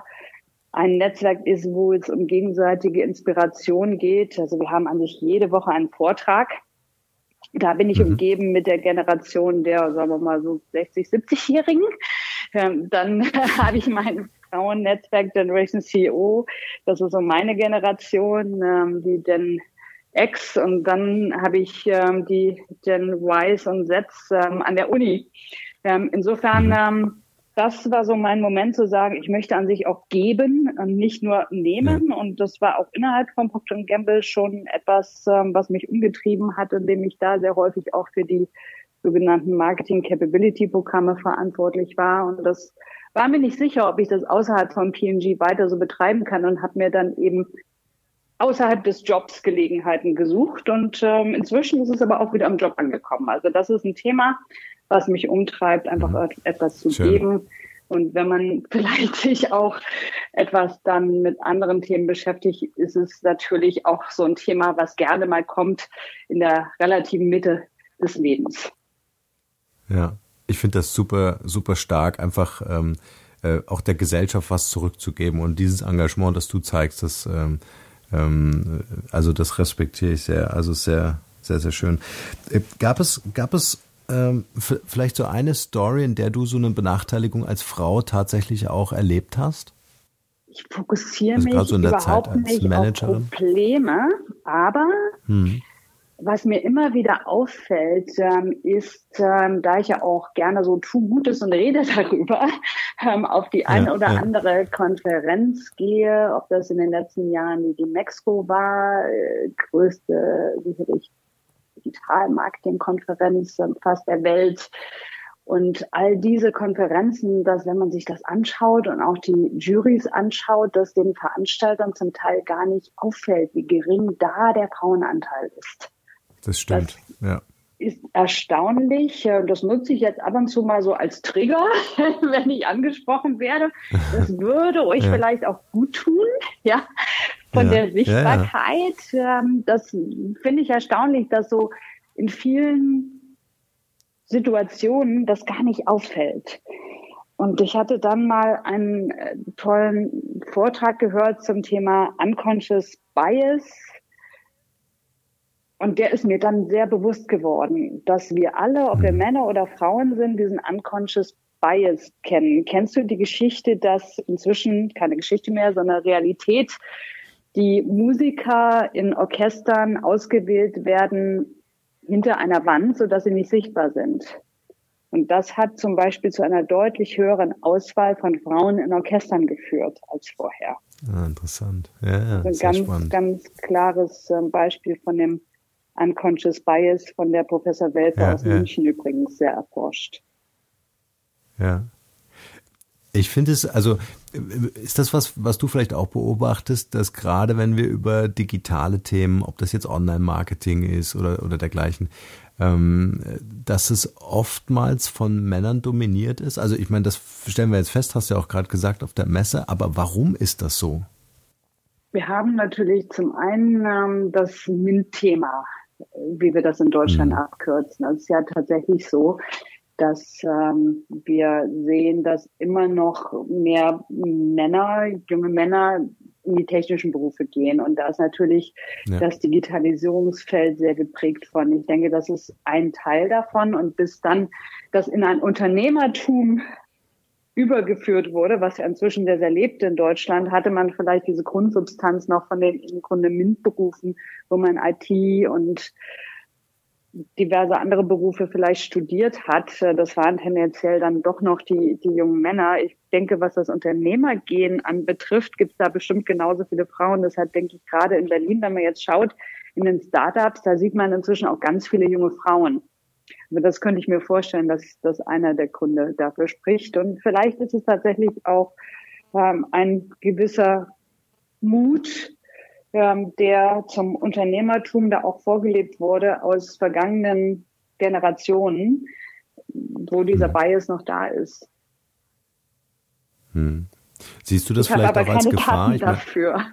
ein 0.73 0.97
Netzwerk 0.97 1.45
ist, 1.45 1.65
wo 1.65 1.93
es 1.93 2.09
um 2.09 2.27
gegenseitige 2.27 3.03
Inspiration 3.03 3.97
geht. 3.97 4.39
Also 4.39 4.59
wir 4.59 4.69
haben 4.69 4.87
an 4.87 4.99
sich 4.99 5.19
jede 5.19 5.51
Woche 5.51 5.71
einen 5.71 5.89
Vortrag. 5.89 6.49
Da 7.53 7.73
bin 7.73 7.89
ich 7.89 7.99
mhm. 7.99 8.11
umgeben 8.11 8.51
mit 8.53 8.67
der 8.67 8.77
Generation 8.77 9.63
der, 9.63 9.93
sagen 9.93 10.09
wir 10.09 10.17
mal, 10.17 10.41
so 10.41 10.61
60, 10.71 11.07
70-Jährigen. 11.07 11.83
Ähm, 12.53 12.89
dann 12.89 13.23
habe 13.57 13.77
ich 13.77 13.87
mein 13.87 14.29
Frauennetzwerk 14.49 15.33
Generation 15.33 15.81
CEO. 15.81 16.45
Das 16.85 17.01
ist 17.01 17.11
so 17.11 17.19
meine 17.19 17.55
Generation, 17.55 18.61
ähm, 18.63 19.03
die 19.03 19.21
Gen 19.21 19.59
X. 20.13 20.55
Und 20.55 20.85
dann 20.85 21.33
habe 21.41 21.57
ich 21.57 21.85
ähm, 21.85 22.25
die 22.25 22.61
Gen 22.83 23.21
Ys 23.21 23.67
und 23.67 23.87
Zs 23.87 24.31
an 24.31 24.75
der 24.77 24.89
Uni. 24.89 25.29
insofern 25.83 26.67
mhm 26.67 27.20
das 27.61 27.91
war 27.91 28.05
so 28.05 28.15
mein 28.15 28.41
Moment 28.41 28.75
zu 28.75 28.87
sagen, 28.87 29.17
ich 29.17 29.29
möchte 29.29 29.55
an 29.55 29.67
sich 29.67 29.85
auch 29.85 30.09
geben 30.09 30.73
und 30.79 30.95
nicht 30.95 31.21
nur 31.21 31.45
nehmen. 31.51 32.07
Ja. 32.09 32.15
Und 32.15 32.39
das 32.39 32.59
war 32.59 32.79
auch 32.79 32.87
innerhalb 32.91 33.29
von 33.35 33.49
Procter 33.49 33.83
Gamble 33.83 34.23
schon 34.23 34.65
etwas, 34.65 35.25
ähm, 35.27 35.53
was 35.53 35.69
mich 35.69 35.87
umgetrieben 35.87 36.57
hat, 36.57 36.73
indem 36.73 37.03
ich 37.03 37.19
da 37.19 37.37
sehr 37.39 37.55
häufig 37.55 37.93
auch 37.93 38.07
für 38.09 38.23
die 38.23 38.47
sogenannten 39.03 39.53
Marketing 39.53 40.01
Capability 40.01 40.69
Programme 40.69 41.17
verantwortlich 41.17 41.95
war. 41.97 42.25
Und 42.25 42.43
das 42.43 42.73
war 43.13 43.27
mir 43.27 43.37
nicht 43.37 43.59
sicher, 43.59 43.87
ob 43.87 43.99
ich 43.99 44.07
das 44.07 44.23
außerhalb 44.23 44.73
von 44.73 44.91
PNG 44.91 45.39
weiter 45.39 45.69
so 45.69 45.77
betreiben 45.77 46.23
kann 46.23 46.45
und 46.45 46.63
habe 46.63 46.79
mir 46.79 46.89
dann 46.89 47.15
eben 47.17 47.45
außerhalb 48.41 48.83
des 48.83 49.03
Jobs 49.05 49.43
Gelegenheiten 49.43 50.15
gesucht. 50.15 50.69
Und 50.69 51.01
ähm, 51.03 51.33
inzwischen 51.33 51.81
ist 51.81 51.89
es 51.89 52.01
aber 52.01 52.19
auch 52.19 52.33
wieder 52.33 52.47
am 52.47 52.57
Job 52.57 52.73
angekommen. 52.77 53.29
Also 53.29 53.49
das 53.49 53.69
ist 53.69 53.85
ein 53.85 53.95
Thema, 53.95 54.39
was 54.89 55.07
mich 55.07 55.29
umtreibt, 55.29 55.87
einfach 55.87 56.09
mhm. 56.09 56.29
etwas 56.43 56.79
zu 56.79 56.89
Schön. 56.89 57.09
geben, 57.09 57.47
Und 57.87 58.13
wenn 58.13 58.27
man 58.27 58.63
vielleicht 58.71 59.15
sich 59.17 59.51
auch 59.51 59.77
etwas 60.31 60.81
dann 60.83 61.21
mit 61.21 61.41
anderen 61.43 61.81
Themen 61.81 62.07
beschäftigt, 62.07 62.63
ist 62.77 62.95
es 62.95 63.21
natürlich 63.21 63.85
auch 63.85 64.09
so 64.11 64.23
ein 64.23 64.35
Thema, 64.35 64.77
was 64.77 64.95
gerne 64.95 65.25
mal 65.25 65.43
kommt 65.43 65.89
in 66.29 66.39
der 66.39 66.71
relativen 66.79 67.27
Mitte 67.27 67.63
des 68.01 68.15
Lebens. 68.15 68.71
Ja, 69.89 70.15
ich 70.47 70.57
finde 70.57 70.79
das 70.79 70.93
super, 70.93 71.39
super 71.43 71.75
stark, 71.75 72.19
einfach 72.19 72.61
ähm, 72.67 72.95
äh, 73.43 73.59
auch 73.67 73.81
der 73.81 73.95
Gesellschaft 73.95 74.49
was 74.49 74.69
zurückzugeben 74.69 75.41
und 75.41 75.59
dieses 75.59 75.81
Engagement, 75.81 76.37
das 76.37 76.47
du 76.47 76.59
zeigst, 76.59 77.03
das 77.03 77.25
ähm, 77.25 77.59
ähm, 78.11 78.81
also 79.11 79.33
das 79.33 79.59
respektiere 79.59 80.13
ich 80.13 80.23
sehr. 80.23 80.53
Also 80.53 80.73
sehr, 80.73 81.19
sehr, 81.41 81.59
sehr 81.59 81.71
schön. 81.71 81.99
Äh, 82.49 82.61
gab 82.79 82.99
es, 82.99 83.21
gab 83.33 83.53
es 83.53 83.79
ähm, 84.09 84.45
vielleicht 84.85 85.15
so 85.15 85.25
eine 85.25 85.53
Story, 85.53 86.03
in 86.03 86.15
der 86.15 86.29
du 86.29 86.45
so 86.45 86.57
eine 86.57 86.69
Benachteiligung 86.71 87.45
als 87.45 87.61
Frau 87.61 88.01
tatsächlich 88.01 88.69
auch 88.69 88.91
erlebt 88.93 89.37
hast? 89.37 89.73
Ich 90.47 90.65
fokussiere 90.69 91.35
also 91.35 91.49
mich 91.49 91.67
so 91.67 91.77
überhaupt 91.77 92.35
nicht 92.35 92.63
Managerin? 92.63 93.15
auf 93.15 93.29
Probleme, 93.29 94.09
aber 94.43 94.85
hm. 95.27 95.61
Was 96.23 96.45
mir 96.45 96.63
immer 96.63 96.93
wieder 96.93 97.27
auffällt, 97.27 98.11
ähm, 98.17 98.55
ist, 98.63 99.19
ähm, 99.19 99.61
da 99.61 99.79
ich 99.79 99.89
ja 99.89 100.01
auch 100.01 100.33
gerne 100.33 100.63
so 100.63 100.77
tu 100.77 101.07
Gutes 101.07 101.41
und 101.41 101.53
rede 101.53 101.81
darüber, 101.95 102.47
ähm, 103.01 103.25
auf 103.25 103.49
die 103.49 103.65
eine 103.65 103.87
ja, 103.87 103.93
oder 103.93 104.13
ja. 104.13 104.19
andere 104.21 104.65
Konferenz 104.65 105.75
gehe, 105.75 106.33
ob 106.35 106.49
das 106.49 106.69
in 106.69 106.77
den 106.77 106.91
letzten 106.91 107.31
Jahren 107.31 107.75
die 107.75 107.85
Mexiko 107.85 108.47
war, 108.47 109.05
äh, 109.07 109.49
größte 109.69 110.55
sicherlich 110.63 111.11
Digital-Marketing-Konferenz 111.77 113.57
fast 113.81 114.07
der 114.07 114.23
Welt. 114.23 114.69
Und 115.43 115.87
all 115.91 116.17
diese 116.17 116.51
Konferenzen, 116.51 117.43
dass 117.43 117.65
wenn 117.65 117.77
man 117.77 117.91
sich 117.91 118.05
das 118.05 118.23
anschaut 118.23 118.87
und 118.87 119.01
auch 119.01 119.17
die 119.17 119.51
Juries 119.57 120.07
anschaut, 120.07 120.75
dass 120.75 120.93
den 120.93 121.15
Veranstaltern 121.15 121.95
zum 121.95 122.13
Teil 122.13 122.43
gar 122.43 122.65
nicht 122.67 122.93
auffällt, 122.95 123.53
wie 123.55 123.65
gering 123.65 124.17
da 124.19 124.53
der 124.53 124.69
Frauenanteil 124.69 125.51
ist. 125.57 125.91
Das 126.43 126.59
stimmt, 126.59 126.97
das 127.07 127.21
ja. 127.21 127.41
Ist 127.77 127.99
erstaunlich. 128.13 129.27
Das 129.47 129.63
nutze 129.63 129.93
ich 129.93 130.01
jetzt 130.01 130.21
ab 130.21 130.35
und 130.35 130.47
zu 130.47 130.61
mal 130.61 130.83
so 130.83 130.93
als 130.93 131.21
Trigger, 131.23 131.65
wenn 131.97 132.49
ich 132.51 132.67
angesprochen 132.67 133.39
werde. 133.39 133.71
Das 134.11 134.37
würde 134.37 134.85
euch 134.85 135.03
ja. 135.03 135.11
vielleicht 135.11 135.45
auch 135.45 135.59
gut 135.71 135.93
tun, 135.95 136.27
ja, 136.63 136.87
von 137.53 137.67
ja, 137.67 137.71
der 137.71 137.91
Sichtbarkeit. 137.91 138.95
Ja. 139.11 139.39
Ähm, 139.39 139.63
das 139.65 139.89
finde 139.89 140.61
ich 140.61 140.69
erstaunlich, 140.69 141.29
dass 141.29 141.49
so 141.49 141.71
in 142.15 142.29
vielen 142.29 143.37
Situationen 144.25 145.25
das 145.25 145.45
gar 145.45 145.63
nicht 145.63 145.87
auffällt. 145.87 146.61
Und 147.35 147.59
ich 147.59 147.75
hatte 147.75 147.97
dann 147.97 148.27
mal 148.27 148.59
einen 148.63 149.09
äh, 149.09 149.35
tollen 149.57 150.41
Vortrag 150.51 150.99
gehört 150.99 151.43
zum 151.43 151.63
Thema 151.63 152.13
Unconscious 152.19 152.97
Bias. 153.15 153.67
Und 155.81 155.97
der 155.97 156.13
ist 156.13 156.25
mir 156.25 156.37
dann 156.37 156.69
sehr 156.69 156.85
bewusst 156.85 157.27
geworden, 157.27 158.03
dass 158.05 158.35
wir 158.35 158.55
alle, 158.55 158.91
ob 158.91 159.01
wir 159.01 159.11
mhm. 159.11 159.17
Männer 159.17 159.47
oder 159.47 159.65
Frauen 159.65 160.15
sind, 160.15 160.37
diesen 160.37 160.59
Unconscious 160.69 161.35
Bias 161.59 162.11
kennen. 162.23 162.65
Kennst 162.65 162.95
du 162.95 163.03
die 163.03 163.17
Geschichte, 163.17 163.77
dass 163.77 164.19
inzwischen 164.27 164.93
keine 164.93 165.15
Geschichte 165.15 165.51
mehr, 165.51 165.73
sondern 165.73 166.03
Realität 166.03 166.71
die 167.55 167.81
Musiker 167.81 168.89
in 168.93 169.15
Orchestern 169.15 169.97
ausgewählt 169.97 170.85
werden 170.85 171.47
hinter 172.05 172.37
einer 172.37 172.63
Wand, 172.65 172.97
sodass 172.97 173.23
sie 173.23 173.31
nicht 173.31 173.49
sichtbar 173.49 173.91
sind. 173.91 174.23
Und 175.09 175.29
das 175.29 175.57
hat 175.57 175.79
zum 175.79 175.95
Beispiel 175.95 176.31
zu 176.31 176.43
einer 176.43 176.63
deutlich 176.63 177.17
höheren 177.17 177.53
Auswahl 177.61 178.15
von 178.15 178.39
Frauen 178.39 178.77
in 178.77 178.93
Orchestern 178.93 179.47
geführt 179.47 179.99
als 180.07 180.29
vorher. 180.29 180.77
Ah, 181.11 181.25
interessant. 181.25 181.91
Ja, 182.01 182.11
ja, 182.11 182.41
ein 182.43 182.53
ganz, 182.57 182.77
spannend. 182.77 183.09
ganz 183.09 183.43
klares 183.63 184.29
ähm, 184.29 184.51
Beispiel 184.51 184.95
von 185.03 185.17
dem 185.17 185.41
Unconscious 186.01 186.59
Bias 186.59 187.05
von 187.15 187.31
der 187.31 187.43
Professor 187.43 187.93
Welfer 187.93 188.21
ja, 188.21 188.33
aus 188.33 188.43
München 188.43 188.85
übrigens 188.85 189.37
sehr 189.37 189.51
erforscht. 189.51 190.21
Ja. 191.57 191.83
Ich 193.13 193.29
finde 193.29 193.51
es, 193.51 193.65
also 193.65 193.97
ist 194.81 194.97
das 194.97 195.13
was, 195.13 195.33
was 195.35 195.57
du 195.57 195.67
vielleicht 195.67 195.93
auch 195.93 196.07
beobachtest, 196.07 196.95
dass 196.95 197.11
gerade 197.11 197.57
wenn 197.57 197.75
wir 197.75 197.85
über 197.85 198.29
digitale 198.29 199.01
Themen, 199.01 199.43
ob 199.43 199.57
das 199.57 199.73
jetzt 199.73 199.85
Online-Marketing 199.85 200.83
ist 200.83 201.15
oder, 201.15 201.43
oder 201.43 201.57
dergleichen, 201.57 202.09
ähm, 202.59 203.19
dass 203.65 203.89
es 203.89 204.15
oftmals 204.17 205.09
von 205.09 205.43
Männern 205.43 205.81
dominiert 205.81 206.39
ist? 206.39 206.57
Also 206.57 206.75
ich 206.75 206.89
meine, 206.89 207.03
das 207.03 207.19
stellen 207.47 207.71
wir 207.71 207.79
jetzt 207.79 207.89
fest, 207.89 208.15
hast 208.15 208.29
du 208.29 208.35
ja 208.35 208.39
auch 208.39 208.47
gerade 208.47 208.69
gesagt 208.69 209.03
auf 209.03 209.11
der 209.11 209.25
Messe, 209.25 209.67
aber 209.67 209.97
warum 209.97 210.33
ist 210.35 210.61
das 210.61 210.77
so? 210.77 211.03
Wir 212.13 212.27
haben 212.27 212.55
natürlich 212.55 213.09
zum 213.09 213.35
einen 213.35 213.85
ähm, 213.85 214.31
das 214.31 214.67
MINT-Thema, 214.67 215.65
wie 216.15 216.53
wir 216.53 216.61
das 216.61 216.79
in 216.79 216.89
Deutschland 216.89 217.31
hm. 217.31 217.39
abkürzen. 217.39 218.05
Das 218.05 218.17
ist 218.17 218.29
ja 218.29 218.41
tatsächlich 218.41 219.07
so, 219.09 219.37
dass 219.97 220.41
ähm, 220.43 221.03
wir 221.09 221.69
sehen, 221.85 222.23
dass 222.23 222.49
immer 222.57 222.87
noch 222.87 223.45
mehr 223.47 224.03
Männer, 224.09 225.05
junge 225.29 225.49
Männer 225.49 226.07
in 226.43 226.55
die 226.55 226.65
technischen 226.65 227.11
Berufe 227.11 227.45
gehen. 227.45 227.79
Und 227.79 227.95
da 227.97 228.07
ist 228.07 228.19
natürlich 228.19 228.73
ja. 229.07 229.19
das 229.19 229.37
Digitalisierungsfeld 229.39 230.79
sehr 230.79 230.95
geprägt 230.95 231.45
von. 231.45 231.71
Ich 231.71 231.85
denke, 231.85 232.09
das 232.09 232.29
ist 232.29 232.55
ein 232.63 232.91
Teil 232.93 233.29
davon. 233.29 233.75
Und 233.75 233.95
bis 233.95 234.21
dann 234.21 234.49
das 234.91 235.07
in 235.07 235.23
ein 235.23 235.39
Unternehmertum 235.39 236.61
übergeführt 237.55 238.31
wurde, 238.31 238.61
was 238.61 238.77
ja 238.77 238.85
inzwischen 238.85 239.25
sehr, 239.25 239.37
sehr 239.37 239.49
lebt 239.49 239.83
in 239.83 239.95
Deutschland, 239.95 240.51
hatte 240.51 240.69
man 240.69 240.93
vielleicht 240.93 241.27
diese 241.27 241.43
Grundsubstanz 241.43 242.27
noch 242.27 242.47
von 242.47 242.61
den 242.61 242.79
im 242.79 243.01
Grunde 243.01 243.29
MINT-Berufen, 243.29 244.15
wo 244.49 244.57
man 244.57 244.77
IT 244.77 245.47
und 245.49 245.91
diverse 247.37 247.77
andere 247.77 248.03
Berufe 248.03 248.47
vielleicht 248.47 248.83
studiert 248.83 249.45
hat. 249.47 249.81
Das 249.81 250.15
waren 250.15 250.37
tendenziell 250.37 251.01
dann 251.01 251.21
doch 251.21 251.41
noch 251.41 251.61
die, 251.61 251.99
die 252.01 252.15
jungen 252.15 252.39
Männer. 252.39 252.81
Ich 252.81 252.95
denke, 253.11 253.41
was 253.41 253.55
das 253.55 253.67
Unternehmergehen 253.67 254.83
anbetrifft, 254.85 255.57
gibt 255.57 255.71
es 255.71 255.77
da 255.77 255.89
bestimmt 255.89 256.25
genauso 256.25 256.63
viele 256.63 256.85
Frauen. 256.85 257.21
Deshalb 257.21 257.51
denke 257.51 257.75
ich 257.75 257.85
gerade 257.85 258.15
in 258.15 258.29
Berlin, 258.29 258.61
wenn 258.61 258.73
man 258.73 258.83
jetzt 258.83 259.03
schaut, 259.03 259.35
in 259.75 259.85
den 259.85 260.01
Startups, 260.01 260.61
da 260.61 260.77
sieht 260.77 260.95
man 260.95 261.11
inzwischen 261.11 261.47
auch 261.47 261.59
ganz 261.59 261.87
viele 261.87 262.07
junge 262.07 262.31
Frauen. 262.31 262.81
Das 263.51 263.81
könnte 263.81 263.99
ich 263.99 264.07
mir 264.07 264.21
vorstellen, 264.21 264.67
dass 264.67 264.81
das 265.01 265.19
einer 265.21 265.53
der 265.53 265.67
Gründe 265.67 266.13
dafür 266.17 266.47
spricht. 266.47 266.95
Und 266.95 267.21
vielleicht 267.21 267.59
ist 267.59 267.73
es 267.73 267.83
tatsächlich 267.83 268.29
auch 268.45 268.73
ähm, 269.33 269.65
ein 269.71 270.09
gewisser 270.21 270.87
Mut, 271.59 272.31
ähm, 272.93 273.33
der 273.37 273.85
zum 273.87 274.15
Unternehmertum 274.15 275.09
da 275.09 275.23
auch 275.23 275.41
vorgelebt 275.41 275.99
wurde 275.99 276.43
aus 276.43 276.77
vergangenen 276.77 277.65
Generationen, 277.97 279.05
wo 279.67 280.23
dieser 280.23 280.47
hm. 280.47 280.53
Bias 280.53 280.87
noch 280.87 281.03
da 281.03 281.27
ist. 281.27 281.69
Hm. 283.53 283.87
Siehst 284.43 284.69
du 284.69 284.73
das 284.73 284.87
ich 284.87 284.93
vielleicht 284.93 285.17
auch 285.17 285.27
als 285.27 285.49
Gefahr? 285.49 285.93
Ich 285.93 286.01
dafür. 286.01 286.65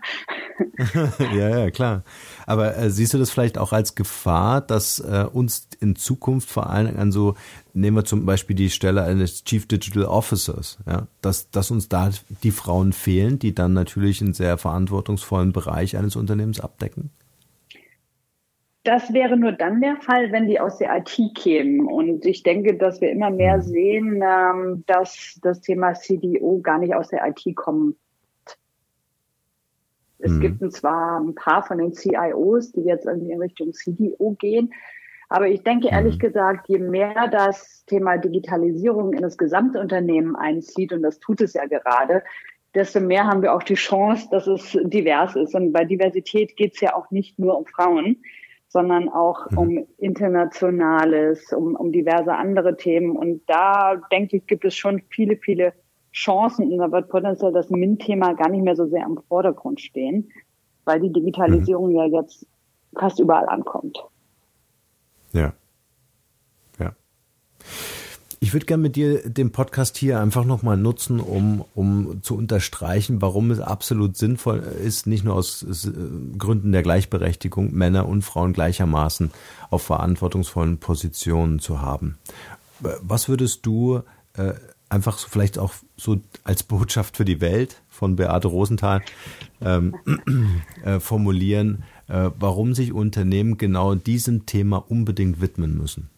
ja, 1.35 1.49
ja, 1.49 1.71
klar. 1.71 2.03
Aber 2.47 2.77
äh, 2.77 2.91
siehst 2.91 3.15
du 3.15 3.19
das 3.19 3.31
vielleicht 3.31 3.59
auch 3.59 3.73
als 3.73 3.95
Gefahr, 3.95 4.61
dass 4.61 5.01
äh, 5.01 5.27
uns 5.33 5.69
in 5.81 5.97
Zukunft 5.97 6.51
vor 6.51 6.71
allem 6.71 6.99
an 6.99 7.13
so, 7.13 7.35
nehmen 7.75 7.97
wir 7.97 8.05
zum 8.05 8.27
Beispiel 8.27 8.57
die 8.57 8.71
Stelle 8.71 9.03
eines 9.03 9.45
Chief 9.45 9.67
Digital 9.67 10.05
Officers, 10.05 10.79
ja, 10.87 11.07
dass, 11.23 11.51
dass 11.51 11.71
uns 11.71 11.89
da 11.89 12.11
die 12.43 12.51
Frauen 12.51 12.93
fehlen, 12.93 13.39
die 13.39 13.55
dann 13.55 13.73
natürlich 13.73 14.21
einen 14.21 14.35
sehr 14.35 14.59
verantwortungsvollen 14.59 15.53
Bereich 15.53 15.97
eines 15.97 16.17
Unternehmens 16.17 16.61
abdecken? 16.61 17.11
Das 18.85 19.13
wäre 19.13 19.37
nur 19.37 19.53
dann 19.53 19.83
der 19.83 19.97
Fall, 19.97 20.33
wenn 20.33 20.47
die 20.47 20.61
aus 20.61 20.79
der 20.79 20.97
IT 20.97 21.35
kämen. 21.35 21.87
Und 21.87 22.25
ich 22.25 22.43
denke, 22.43 22.75
dass 22.77 23.03
wir 23.03 23.11
immer 23.11 23.31
mehr 23.31 23.59
mhm. 23.59 23.63
sehen, 23.63 24.25
ähm, 24.25 24.85
dass 24.87 25.39
das 25.43 25.61
Thema 25.61 25.93
CDO 25.93 26.61
gar 26.63 26.79
nicht 26.79 26.95
aus 26.95 27.09
der 27.09 27.27
IT 27.27 27.55
kommt. 27.55 27.97
Es 30.19 30.33
mhm. 30.33 30.41
gibt 30.41 30.73
zwar 30.73 31.21
ein 31.21 31.35
paar 31.35 31.63
von 31.63 31.79
den 31.79 31.93
CIOs, 31.93 32.73
die 32.73 32.83
jetzt 32.83 33.07
irgendwie 33.07 33.33
in 33.33 33.41
Richtung 33.41 33.73
CDO 33.73 34.37
gehen, 34.39 34.73
aber 35.29 35.49
ich 35.49 35.63
denke 35.63 35.89
ehrlich 35.89 36.15
mhm. 36.15 36.21
gesagt, 36.21 36.69
je 36.69 36.79
mehr 36.79 37.29
das 37.31 37.85
Thema 37.87 38.17
Digitalisierung 38.17 39.13
in 39.13 39.23
das 39.23 39.37
gesamte 39.37 39.81
Unternehmen 39.81 40.37
einzieht, 40.37 40.93
und 40.93 41.03
das 41.03 41.19
tut 41.21 41.41
es 41.41 41.55
ja 41.55 41.67
gerade, 41.67 42.23
desto 42.75 43.01
mehr 43.01 43.27
haben 43.27 43.43
wir 43.43 43.55
auch 43.55 43.63
die 43.63 43.75
Chance, 43.75 44.29
dass 44.31 44.47
es 44.47 44.79
divers 44.85 45.37
ist. 45.37 45.55
Und 45.55 45.73
bei 45.73 45.85
Diversität 45.85 46.57
geht 46.57 46.75
es 46.75 46.81
ja 46.81 46.95
auch 46.95 47.11
nicht 47.11 47.39
nur 47.39 47.59
um 47.59 47.67
Frauen, 47.67 48.23
sondern 48.69 49.09
auch 49.09 49.51
mhm. 49.51 49.59
um 49.59 49.87
Internationales, 49.99 51.53
um, 51.53 51.75
um 51.75 51.93
diverse 51.93 52.35
andere 52.35 52.77
Themen. 52.77 53.17
Und 53.17 53.43
da, 53.47 53.97
denke 54.11 54.39
ich, 54.39 54.47
gibt 54.47 54.65
es 54.65 54.77
schon 54.77 55.03
viele, 55.11 55.37
viele 55.37 55.73
Chancen. 56.19 56.71
Und 56.73 56.79
da 56.79 56.91
wird 56.91 57.09
potenziell 57.09 57.53
das 57.53 57.71
MINT-Thema 57.71 58.35
gar 58.35 58.49
nicht 58.49 58.65
mehr 58.65 58.77
so 58.77 58.87
sehr 58.87 59.05
im 59.07 59.19
Vordergrund 59.29 59.81
stehen, 59.81 60.31
weil 60.85 61.01
die 61.01 61.13
Digitalisierung 61.13 61.91
mhm. 61.91 61.97
ja 61.97 62.05
jetzt 62.07 62.47
fast 62.97 63.21
überall 63.21 63.49
ankommt. 63.49 63.99
Ja. 65.33 65.53
Ja. 66.79 66.93
Ich 68.41 68.53
würde 68.53 68.67
gerne 68.67 68.83
mit 68.83 68.97
dir 68.97 69.29
den 69.29 69.53
Podcast 69.53 69.97
hier 69.97 70.21
einfach 70.21 70.45
nochmal 70.45 70.77
nutzen, 70.77 71.21
um, 71.21 71.65
um 71.75 72.23
zu 72.23 72.37
unterstreichen, 72.37 73.21
warum 73.21 73.51
es 73.51 73.61
absolut 73.61 74.17
sinnvoll 74.17 74.59
ist, 74.59 75.07
nicht 75.07 75.25
nur 75.25 75.35
aus 75.35 75.67
Gründen 76.39 76.73
der 76.73 76.83
Gleichberechtigung 76.83 77.73
Männer 77.73 78.09
und 78.09 78.23
Frauen 78.23 78.53
gleichermaßen 78.53 79.31
auf 79.71 79.83
verantwortungsvollen 79.83 80.79
Positionen 80.79 81.59
zu 81.59 81.81
haben. 81.81 82.19
Was 82.81 83.29
würdest 83.29 83.67
du 83.67 84.03
äh, 84.35 84.55
einfach 84.89 85.19
so 85.19 85.29
vielleicht 85.29 85.59
auch 85.59 85.75
so 85.97 86.19
als 86.45 86.63
Botschaft 86.63 87.17
für 87.17 87.25
die 87.25 87.41
Welt 87.41 87.83
von 87.89 88.17
Beate 88.17 88.49
Rosenthal 88.49 89.03
ähm, 89.61 89.95
äh, 90.85 91.01
formulieren, 91.01 91.85
äh, 92.09 92.31
warum 92.39 92.75
sich 92.75 92.93
Unternehmen 92.93 93.59
genau 93.59 93.95
diesem 93.95 94.47
Thema 94.47 94.79
unbedingt 94.89 95.41
widmen 95.41 95.77
müssen? 95.77 96.11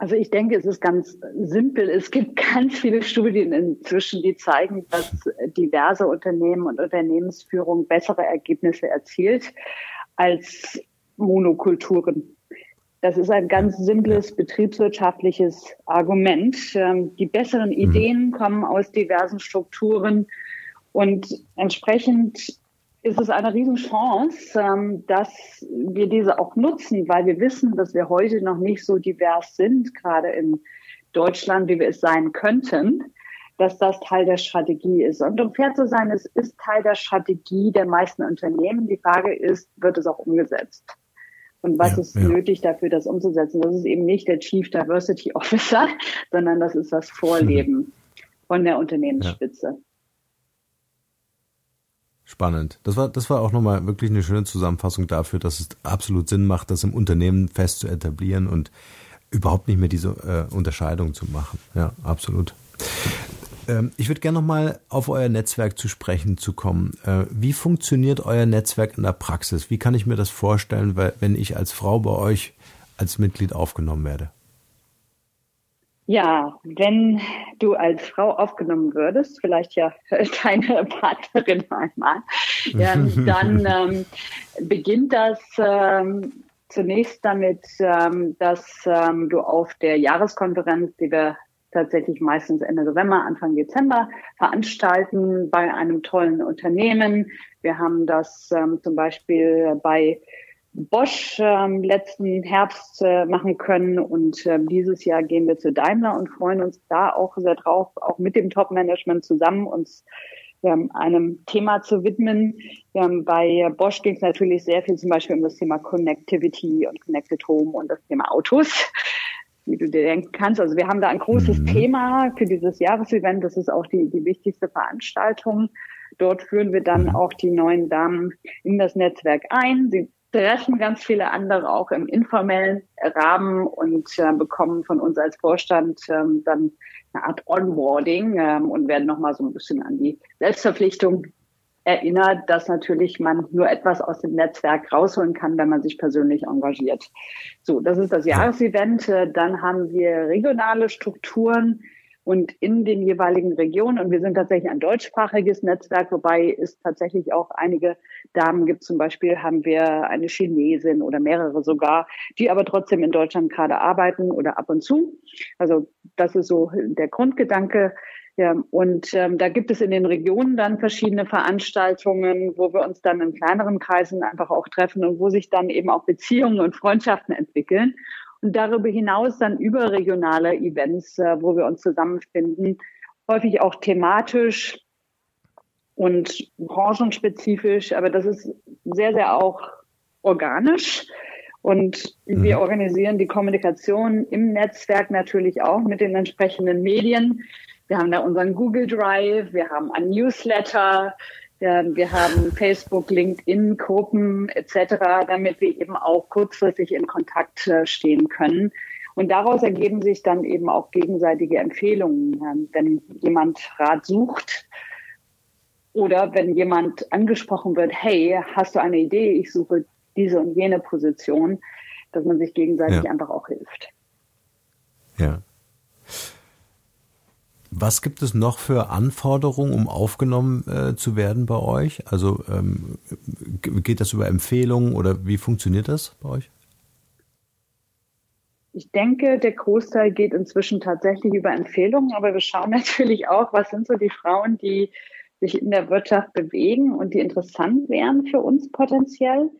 Also 0.00 0.14
ich 0.14 0.30
denke, 0.30 0.56
es 0.56 0.64
ist 0.64 0.80
ganz 0.80 1.18
simpel. 1.38 1.90
Es 1.90 2.10
gibt 2.10 2.36
ganz 2.54 2.78
viele 2.78 3.02
Studien 3.02 3.52
inzwischen, 3.52 4.22
die 4.22 4.34
zeigen, 4.34 4.86
dass 4.88 5.12
diverse 5.56 6.06
Unternehmen 6.06 6.66
und 6.66 6.80
Unternehmensführung 6.80 7.86
bessere 7.86 8.24
Ergebnisse 8.24 8.88
erzielt 8.88 9.52
als 10.16 10.80
Monokulturen. 11.18 12.34
Das 13.02 13.16
ist 13.16 13.30
ein 13.30 13.48
ganz 13.48 13.78
simples 13.78 14.34
betriebswirtschaftliches 14.34 15.74
Argument. 15.86 16.56
Ähm, 16.74 17.16
die 17.16 17.26
besseren 17.26 17.70
mhm. 17.70 17.78
Ideen 17.78 18.30
kommen 18.32 18.64
aus 18.64 18.92
diversen 18.92 19.40
Strukturen 19.40 20.26
und 20.92 21.28
entsprechend 21.56 22.58
ist 23.02 23.18
es 23.18 23.30
eine 23.30 23.54
Riesenchance, 23.54 24.60
ähm, 24.60 25.06
dass 25.06 25.30
wir 25.70 26.08
diese 26.08 26.38
auch 26.38 26.56
nutzen, 26.56 27.08
weil 27.08 27.24
wir 27.24 27.40
wissen, 27.40 27.74
dass 27.76 27.94
wir 27.94 28.08
heute 28.08 28.42
noch 28.42 28.58
nicht 28.58 28.84
so 28.84 28.98
divers 28.98 29.56
sind, 29.56 29.94
gerade 29.94 30.28
in 30.28 30.60
Deutschland, 31.12 31.68
wie 31.68 31.80
wir 31.80 31.88
es 31.88 32.00
sein 32.00 32.32
könnten, 32.32 33.14
dass 33.56 33.78
das 33.78 33.98
Teil 34.00 34.26
der 34.26 34.36
Strategie 34.36 35.02
ist. 35.04 35.22
Und 35.22 35.40
um 35.40 35.54
fair 35.54 35.72
zu 35.74 35.86
sein, 35.86 36.10
es 36.10 36.26
ist 36.26 36.58
Teil 36.58 36.82
der 36.82 36.94
Strategie 36.94 37.72
der 37.72 37.86
meisten 37.86 38.22
Unternehmen. 38.22 38.86
Die 38.86 38.98
Frage 38.98 39.34
ist, 39.34 39.70
wird 39.76 39.96
es 39.96 40.06
auch 40.06 40.18
umgesetzt? 40.18 40.84
Und 41.62 41.78
was 41.78 41.92
ja, 41.92 41.98
ist 41.98 42.14
ja. 42.14 42.22
nötig 42.22 42.60
dafür, 42.62 42.88
das 42.88 43.06
umzusetzen? 43.06 43.60
Das 43.60 43.74
ist 43.74 43.84
eben 43.84 44.04
nicht 44.04 44.28
der 44.28 44.38
Chief 44.38 44.70
Diversity 44.70 45.32
Officer, 45.34 45.88
sondern 46.30 46.60
das 46.60 46.74
ist 46.74 46.92
das 46.92 47.10
Vorleben 47.10 47.92
von 48.46 48.64
der 48.64 48.78
Unternehmensspitze. 48.78 49.66
Ja. 49.66 49.76
Spannend. 52.24 52.78
Das 52.84 52.96
war, 52.96 53.08
das 53.08 53.28
war 53.28 53.40
auch 53.40 53.50
nochmal 53.50 53.84
wirklich 53.86 54.08
eine 54.08 54.22
schöne 54.22 54.44
Zusammenfassung 54.44 55.08
dafür, 55.08 55.40
dass 55.40 55.58
es 55.58 55.68
absolut 55.82 56.28
Sinn 56.28 56.46
macht, 56.46 56.70
das 56.70 56.84
im 56.84 56.94
Unternehmen 56.94 57.48
fest 57.48 57.80
zu 57.80 57.88
etablieren 57.88 58.46
und 58.46 58.70
überhaupt 59.30 59.66
nicht 59.66 59.78
mehr 59.78 59.88
diese 59.88 60.10
äh, 60.50 60.54
Unterscheidung 60.54 61.12
zu 61.12 61.26
machen. 61.26 61.58
Ja, 61.74 61.92
absolut. 62.04 62.54
Ähm, 63.70 63.92
ich 63.96 64.08
würde 64.08 64.20
gerne 64.20 64.40
nochmal 64.40 64.80
auf 64.88 65.08
euer 65.08 65.28
Netzwerk 65.28 65.78
zu 65.78 65.88
sprechen 65.88 66.36
zu 66.36 66.52
kommen. 66.52 66.92
Äh, 67.04 67.24
wie 67.30 67.52
funktioniert 67.52 68.24
euer 68.24 68.46
Netzwerk 68.46 68.96
in 68.96 69.04
der 69.04 69.12
Praxis? 69.12 69.70
Wie 69.70 69.78
kann 69.78 69.94
ich 69.94 70.06
mir 70.06 70.16
das 70.16 70.30
vorstellen, 70.30 70.96
wenn 70.96 71.36
ich 71.36 71.56
als 71.56 71.72
Frau 71.72 72.00
bei 72.00 72.10
euch 72.10 72.54
als 72.96 73.18
Mitglied 73.18 73.54
aufgenommen 73.54 74.04
werde? 74.04 74.30
Ja, 76.06 76.58
wenn 76.64 77.20
du 77.60 77.74
als 77.74 78.02
Frau 78.08 78.32
aufgenommen 78.32 78.92
würdest, 78.94 79.38
vielleicht 79.40 79.76
ja 79.76 79.94
deine 80.42 80.84
Partnerin 80.86 81.64
einmal, 81.70 82.16
dann 82.74 83.64
ähm, 83.66 84.06
beginnt 84.60 85.12
das 85.12 85.38
ähm, 85.58 86.32
zunächst 86.68 87.24
damit, 87.24 87.64
ähm, 87.78 88.36
dass 88.40 88.80
ähm, 88.86 89.28
du 89.28 89.38
auf 89.38 89.72
der 89.74 89.98
Jahreskonferenz, 89.98 90.96
die 90.96 91.12
wir 91.12 91.36
tatsächlich 91.72 92.20
meistens 92.20 92.62
Ende 92.62 92.84
November, 92.84 93.22
Anfang 93.22 93.54
Dezember 93.54 94.08
veranstalten 94.36 95.50
bei 95.50 95.72
einem 95.72 96.02
tollen 96.02 96.42
Unternehmen. 96.42 97.30
Wir 97.62 97.78
haben 97.78 98.06
das 98.06 98.50
ähm, 98.54 98.80
zum 98.82 98.96
Beispiel 98.96 99.78
bei 99.82 100.20
Bosch 100.72 101.38
ähm, 101.40 101.82
letzten 101.82 102.42
Herbst 102.42 103.02
äh, 103.02 103.24
machen 103.26 103.58
können. 103.58 103.98
Und 103.98 104.46
ähm, 104.46 104.68
dieses 104.68 105.04
Jahr 105.04 105.22
gehen 105.22 105.48
wir 105.48 105.58
zu 105.58 105.72
Daimler 105.72 106.16
und 106.16 106.28
freuen 106.28 106.62
uns 106.62 106.80
da 106.88 107.12
auch 107.12 107.36
sehr 107.36 107.56
drauf, 107.56 107.88
auch 107.96 108.18
mit 108.18 108.36
dem 108.36 108.50
Top-Management 108.50 109.24
zusammen 109.24 109.66
uns 109.66 110.04
ähm, 110.62 110.90
einem 110.94 111.44
Thema 111.46 111.82
zu 111.82 112.04
widmen. 112.04 112.58
Ähm, 112.94 113.24
bei 113.24 113.68
Bosch 113.76 114.02
ging 114.02 114.14
es 114.14 114.20
natürlich 114.20 114.64
sehr 114.64 114.82
viel 114.82 114.96
zum 114.96 115.10
Beispiel 115.10 115.36
um 115.36 115.42
das 115.42 115.56
Thema 115.56 115.78
Connectivity 115.78 116.86
und 116.86 117.00
Connected 117.00 117.46
Home 117.48 117.70
und 117.70 117.88
das 117.88 118.00
Thema 118.06 118.30
Autos 118.30 118.90
wie 119.70 119.76
du 119.76 119.88
dir 119.88 120.02
denken 120.02 120.32
kannst. 120.32 120.60
Also 120.60 120.76
wir 120.76 120.88
haben 120.88 121.00
da 121.00 121.08
ein 121.08 121.18
großes 121.18 121.60
mhm. 121.60 121.66
Thema 121.66 122.32
für 122.36 122.44
dieses 122.44 122.78
Jahresevent. 122.78 123.44
Das 123.44 123.56
ist 123.56 123.70
auch 123.70 123.86
die, 123.86 124.10
die 124.10 124.24
wichtigste 124.24 124.68
Veranstaltung. 124.68 125.70
Dort 126.18 126.42
führen 126.42 126.72
wir 126.72 126.82
dann 126.82 127.04
mhm. 127.04 127.16
auch 127.16 127.32
die 127.32 127.50
neuen 127.50 127.88
Damen 127.88 128.32
in 128.64 128.78
das 128.78 128.96
Netzwerk 128.96 129.44
ein. 129.50 129.90
Sie 129.90 130.10
treffen 130.32 130.78
ganz 130.78 131.02
viele 131.02 131.30
andere 131.30 131.70
auch 131.70 131.90
im 131.90 132.06
informellen 132.06 132.82
Rahmen 133.02 133.66
und 133.66 134.08
äh, 134.18 134.32
bekommen 134.32 134.84
von 134.84 135.00
uns 135.00 135.18
als 135.18 135.36
Vorstand 135.36 136.00
ähm, 136.08 136.42
dann 136.44 136.72
eine 137.12 137.24
Art 137.24 137.42
Onboarding 137.46 138.38
ähm, 138.38 138.70
und 138.70 138.86
werden 138.86 139.06
nochmal 139.06 139.34
so 139.34 139.44
ein 139.44 139.52
bisschen 139.52 139.82
an 139.82 139.98
die 139.98 140.18
Selbstverpflichtung 140.38 141.26
erinnert, 141.84 142.48
dass 142.48 142.68
natürlich 142.68 143.20
man 143.20 143.46
nur 143.50 143.68
etwas 143.68 144.00
aus 144.00 144.20
dem 144.20 144.32
Netzwerk 144.34 144.92
rausholen 144.92 145.34
kann, 145.34 145.56
wenn 145.58 145.68
man 145.68 145.82
sich 145.82 145.98
persönlich 145.98 146.42
engagiert. 146.44 147.10
So, 147.62 147.80
das 147.80 147.98
ist 147.98 148.12
das 148.12 148.26
Jahresevent. 148.26 149.08
Dann 149.08 149.62
haben 149.62 149.90
wir 149.90 150.28
regionale 150.28 150.88
Strukturen 150.88 151.80
und 152.22 152.52
in 152.60 152.84
den 152.84 153.02
jeweiligen 153.02 153.54
Regionen. 153.54 153.98
Und 153.98 154.10
wir 154.10 154.20
sind 154.20 154.34
tatsächlich 154.34 154.70
ein 154.70 154.78
deutschsprachiges 154.78 155.62
Netzwerk, 155.62 156.12
wobei 156.12 156.54
es 156.60 156.78
tatsächlich 156.80 157.32
auch 157.32 157.50
einige 157.50 157.96
Damen 158.34 158.66
gibt. 158.66 158.84
Zum 158.84 158.98
Beispiel 158.98 159.38
haben 159.38 159.64
wir 159.64 160.04
eine 160.04 160.26
Chinesin 160.26 161.02
oder 161.02 161.18
mehrere 161.18 161.64
sogar, 161.64 162.06
die 162.38 162.50
aber 162.50 162.64
trotzdem 162.64 163.02
in 163.02 163.10
Deutschland 163.10 163.50
gerade 163.50 163.80
arbeiten 163.80 164.30
oder 164.30 164.58
ab 164.58 164.68
und 164.68 164.82
zu. 164.82 165.18
Also 165.58 165.88
das 166.16 166.36
ist 166.36 166.46
so 166.46 166.70
der 166.74 167.08
Grundgedanke. 167.08 167.94
Ja, 168.40 168.54
und 168.70 169.12
ähm, 169.12 169.36
da 169.36 169.50
gibt 169.50 169.70
es 169.70 169.82
in 169.82 169.90
den 169.90 170.06
Regionen 170.06 170.56
dann 170.56 170.78
verschiedene 170.78 171.26
Veranstaltungen, 171.26 172.56
wo 172.56 172.72
wir 172.72 172.80
uns 172.80 173.02
dann 173.02 173.20
in 173.20 173.34
kleineren 173.34 173.78
Kreisen 173.78 174.22
einfach 174.22 174.48
auch 174.48 174.66
treffen 174.68 175.04
und 175.04 175.18
wo 175.18 175.28
sich 175.28 175.50
dann 175.50 175.68
eben 175.68 175.90
auch 175.90 176.04
Beziehungen 176.04 176.58
und 176.58 176.74
Freundschaften 176.74 177.34
entwickeln. 177.34 177.96
Und 178.40 178.56
darüber 178.56 178.88
hinaus 178.88 179.36
dann 179.36 179.58
überregionale 179.58 180.54
Events, 180.54 181.18
äh, 181.18 181.36
wo 181.42 181.54
wir 181.54 181.66
uns 181.66 181.82
zusammenfinden, 181.82 182.78
häufig 183.28 183.60
auch 183.60 183.74
thematisch 183.74 184.78
und 185.94 186.50
branchenspezifisch, 186.56 187.92
aber 187.92 188.08
das 188.08 188.24
ist 188.24 188.50
sehr, 188.86 189.12
sehr 189.12 189.36
auch 189.36 189.68
organisch. 190.22 191.06
Und 191.60 192.16
mhm. 192.24 192.42
wir 192.42 192.58
organisieren 192.58 193.18
die 193.18 193.26
Kommunikation 193.26 194.24
im 194.30 194.54
Netzwerk 194.54 195.10
natürlich 195.10 195.60
auch 195.60 195.80
mit 195.80 196.00
den 196.00 196.14
entsprechenden 196.14 196.80
Medien. 196.80 197.44
Wir 197.90 197.98
haben 197.98 198.12
da 198.12 198.20
unseren 198.20 198.54
Google 198.54 198.86
Drive, 198.86 199.52
wir 199.52 199.68
haben 199.68 199.90
ein 199.90 200.10
Newsletter, 200.10 201.12
wir 201.58 202.12
haben 202.12 202.52
Facebook, 202.52 203.10
LinkedIn, 203.10 203.76
Gruppen 203.78 204.48
etc., 204.50 204.94
damit 205.26 205.60
wir 205.60 205.76
eben 205.76 205.96
auch 205.96 206.28
kurzfristig 206.28 206.94
in 206.94 207.08
Kontakt 207.08 207.66
äh, 207.66 207.84
stehen 207.86 208.28
können. 208.28 208.70
Und 209.16 209.28
daraus 209.32 209.64
ergeben 209.64 210.02
sich 210.02 210.22
dann 210.22 210.44
eben 210.44 210.68
auch 210.68 210.92
gegenseitige 210.92 211.58
Empfehlungen. 211.58 212.68
Wenn 212.70 213.02
jemand 213.22 213.58
Rat 213.76 214.06
sucht 214.06 214.64
oder 215.92 216.32
wenn 216.32 216.54
jemand 216.54 217.12
angesprochen 217.12 217.74
wird, 217.74 217.90
hey, 217.92 218.40
hast 218.54 218.76
du 218.76 218.80
eine 218.80 218.98
Idee, 218.98 219.32
ich 219.32 219.52
suche 219.52 219.84
diese 220.16 220.38
und 220.38 220.54
jene 220.54 220.78
Position, 220.78 221.58
dass 222.12 222.24
man 222.24 222.38
sich 222.38 222.54
gegenseitig 222.54 223.02
ja. 223.02 223.10
einfach 223.10 223.30
auch 223.30 223.48
hilft. 223.48 223.88
Ja. 225.18 225.42
Was 227.70 228.02
gibt 228.02 228.20
es 228.22 228.34
noch 228.34 228.58
für 228.58 228.90
Anforderungen, 228.90 229.72
um 229.72 229.88
aufgenommen 229.88 230.64
äh, 230.66 230.96
zu 230.96 231.14
werden 231.14 231.46
bei 231.46 231.58
euch? 231.58 232.06
Also 232.10 232.42
ähm, 232.48 232.98
geht 233.62 234.00
das 234.00 234.12
über 234.12 234.26
Empfehlungen 234.26 234.94
oder 234.94 235.24
wie 235.24 235.38
funktioniert 235.38 235.88
das 235.88 236.16
bei 236.20 236.28
euch? 236.30 236.50
Ich 238.72 238.90
denke, 238.90 239.38
der 239.38 239.52
Großteil 239.52 240.12
geht 240.12 240.32
inzwischen 240.32 240.80
tatsächlich 240.80 241.34
über 241.34 241.52
Empfehlungen, 241.52 242.12
aber 242.12 242.32
wir 242.32 242.40
schauen 242.40 242.70
natürlich 242.70 243.28
auch, 243.28 243.52
was 243.52 243.70
sind 243.70 243.86
so 243.86 243.94
die 243.94 244.10
Frauen, 244.10 244.58
die 244.58 244.90
sich 245.40 245.60
in 245.60 245.70
der 245.70 245.88
Wirtschaft 245.88 246.32
bewegen 246.32 246.94
und 246.94 247.14
die 247.14 247.20
interessant 247.20 247.88
wären 247.88 248.26
für 248.26 248.40
uns 248.40 248.70
potenziell 248.70 249.50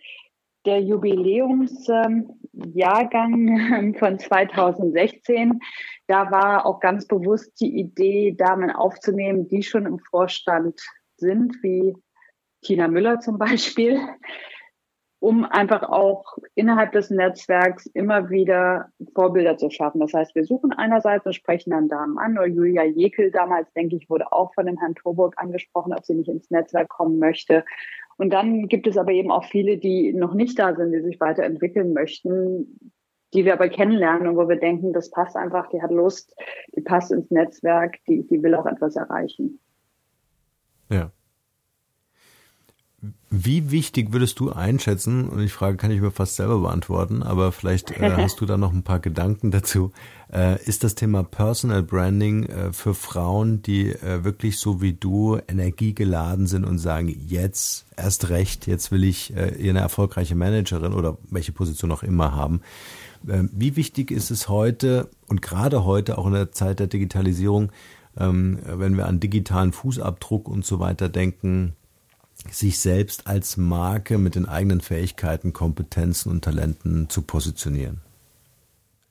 der 0.66 0.80
Jubiläumsjahrgang 0.80 3.72
ähm, 3.72 3.94
von 3.94 4.18
2016, 4.18 5.60
da 6.06 6.30
war 6.30 6.66
auch 6.66 6.80
ganz 6.80 7.06
bewusst 7.06 7.58
die 7.60 7.78
Idee, 7.78 8.32
Damen 8.32 8.70
aufzunehmen, 8.70 9.48
die 9.48 9.62
schon 9.62 9.86
im 9.86 9.98
Vorstand 9.98 10.78
sind, 11.16 11.56
wie 11.62 11.94
Tina 12.62 12.88
Müller 12.88 13.20
zum 13.20 13.38
Beispiel. 13.38 13.98
um 15.20 15.44
einfach 15.44 15.82
auch 15.82 16.38
innerhalb 16.54 16.92
des 16.92 17.10
Netzwerks 17.10 17.84
immer 17.86 18.30
wieder 18.30 18.88
Vorbilder 19.14 19.58
zu 19.58 19.70
schaffen. 19.70 20.00
Das 20.00 20.14
heißt, 20.14 20.34
wir 20.34 20.46
suchen 20.46 20.72
einerseits 20.72 21.26
und 21.26 21.34
sprechen 21.34 21.70
dann 21.70 21.88
Damen 21.88 22.18
an. 22.18 22.38
Oder 22.38 22.46
Julia 22.46 22.84
Jekel 22.84 23.30
damals, 23.30 23.70
denke 23.74 23.96
ich, 23.96 24.08
wurde 24.08 24.32
auch 24.32 24.54
von 24.54 24.64
dem 24.64 24.78
Herrn 24.78 24.94
Torburg 24.94 25.34
angesprochen, 25.36 25.92
ob 25.92 26.06
sie 26.06 26.14
nicht 26.14 26.30
ins 26.30 26.50
Netzwerk 26.50 26.88
kommen 26.88 27.18
möchte. 27.18 27.64
Und 28.20 28.34
dann 28.34 28.68
gibt 28.68 28.86
es 28.86 28.98
aber 28.98 29.12
eben 29.12 29.30
auch 29.30 29.44
viele, 29.44 29.78
die 29.78 30.12
noch 30.12 30.34
nicht 30.34 30.58
da 30.58 30.74
sind, 30.74 30.92
die 30.92 31.00
sich 31.00 31.18
weiterentwickeln 31.20 31.94
möchten, 31.94 32.92
die 33.32 33.46
wir 33.46 33.54
aber 33.54 33.70
kennenlernen 33.70 34.28
und 34.28 34.36
wo 34.36 34.46
wir 34.46 34.56
denken, 34.56 34.92
das 34.92 35.10
passt 35.10 35.36
einfach, 35.36 35.70
die 35.70 35.80
hat 35.80 35.90
Lust, 35.90 36.36
die 36.76 36.82
passt 36.82 37.12
ins 37.12 37.30
Netzwerk, 37.30 37.96
die, 38.06 38.26
die 38.26 38.42
will 38.42 38.54
auch 38.54 38.66
etwas 38.66 38.96
erreichen. 38.96 39.58
Ja. 40.90 41.10
Wie 43.32 43.70
wichtig 43.70 44.12
würdest 44.12 44.40
du 44.40 44.50
einschätzen, 44.50 45.28
und 45.28 45.40
ich 45.40 45.52
frage, 45.52 45.76
kann 45.76 45.92
ich 45.92 46.00
mir 46.00 46.10
fast 46.10 46.34
selber 46.34 46.58
beantworten, 46.58 47.22
aber 47.22 47.52
vielleicht 47.52 47.92
äh, 47.92 48.10
hast 48.16 48.40
du 48.40 48.46
da 48.46 48.56
noch 48.56 48.72
ein 48.72 48.82
paar 48.82 48.98
Gedanken 48.98 49.52
dazu, 49.52 49.92
äh, 50.32 50.60
ist 50.64 50.82
das 50.82 50.96
Thema 50.96 51.22
Personal 51.22 51.84
Branding 51.84 52.46
äh, 52.46 52.72
für 52.72 52.92
Frauen, 52.92 53.62
die 53.62 53.90
äh, 53.90 54.24
wirklich 54.24 54.58
so 54.58 54.82
wie 54.82 54.94
du 54.94 55.38
energiegeladen 55.46 56.48
sind 56.48 56.64
und 56.64 56.78
sagen, 56.78 57.06
jetzt 57.28 57.86
erst 57.96 58.30
recht, 58.30 58.66
jetzt 58.66 58.90
will 58.90 59.04
ich 59.04 59.32
äh, 59.36 59.68
eine 59.68 59.78
erfolgreiche 59.78 60.34
Managerin 60.34 60.92
oder 60.92 61.16
welche 61.30 61.52
Position 61.52 61.92
auch 61.92 62.02
immer 62.02 62.34
haben. 62.34 62.62
Ähm, 63.28 63.48
wie 63.52 63.76
wichtig 63.76 64.10
ist 64.10 64.32
es 64.32 64.48
heute 64.48 65.08
und 65.28 65.40
gerade 65.40 65.84
heute 65.84 66.18
auch 66.18 66.26
in 66.26 66.32
der 66.32 66.50
Zeit 66.50 66.80
der 66.80 66.88
Digitalisierung, 66.88 67.70
ähm, 68.18 68.58
wenn 68.64 68.96
wir 68.96 69.06
an 69.06 69.20
digitalen 69.20 69.70
Fußabdruck 69.70 70.48
und 70.48 70.64
so 70.64 70.80
weiter 70.80 71.08
denken, 71.08 71.76
sich 72.50 72.80
selbst 72.80 73.26
als 73.26 73.56
Marke 73.56 74.18
mit 74.18 74.34
den 74.34 74.46
eigenen 74.46 74.80
Fähigkeiten, 74.80 75.52
Kompetenzen 75.52 76.30
und 76.30 76.44
Talenten 76.44 77.08
zu 77.08 77.22
positionieren? 77.22 78.00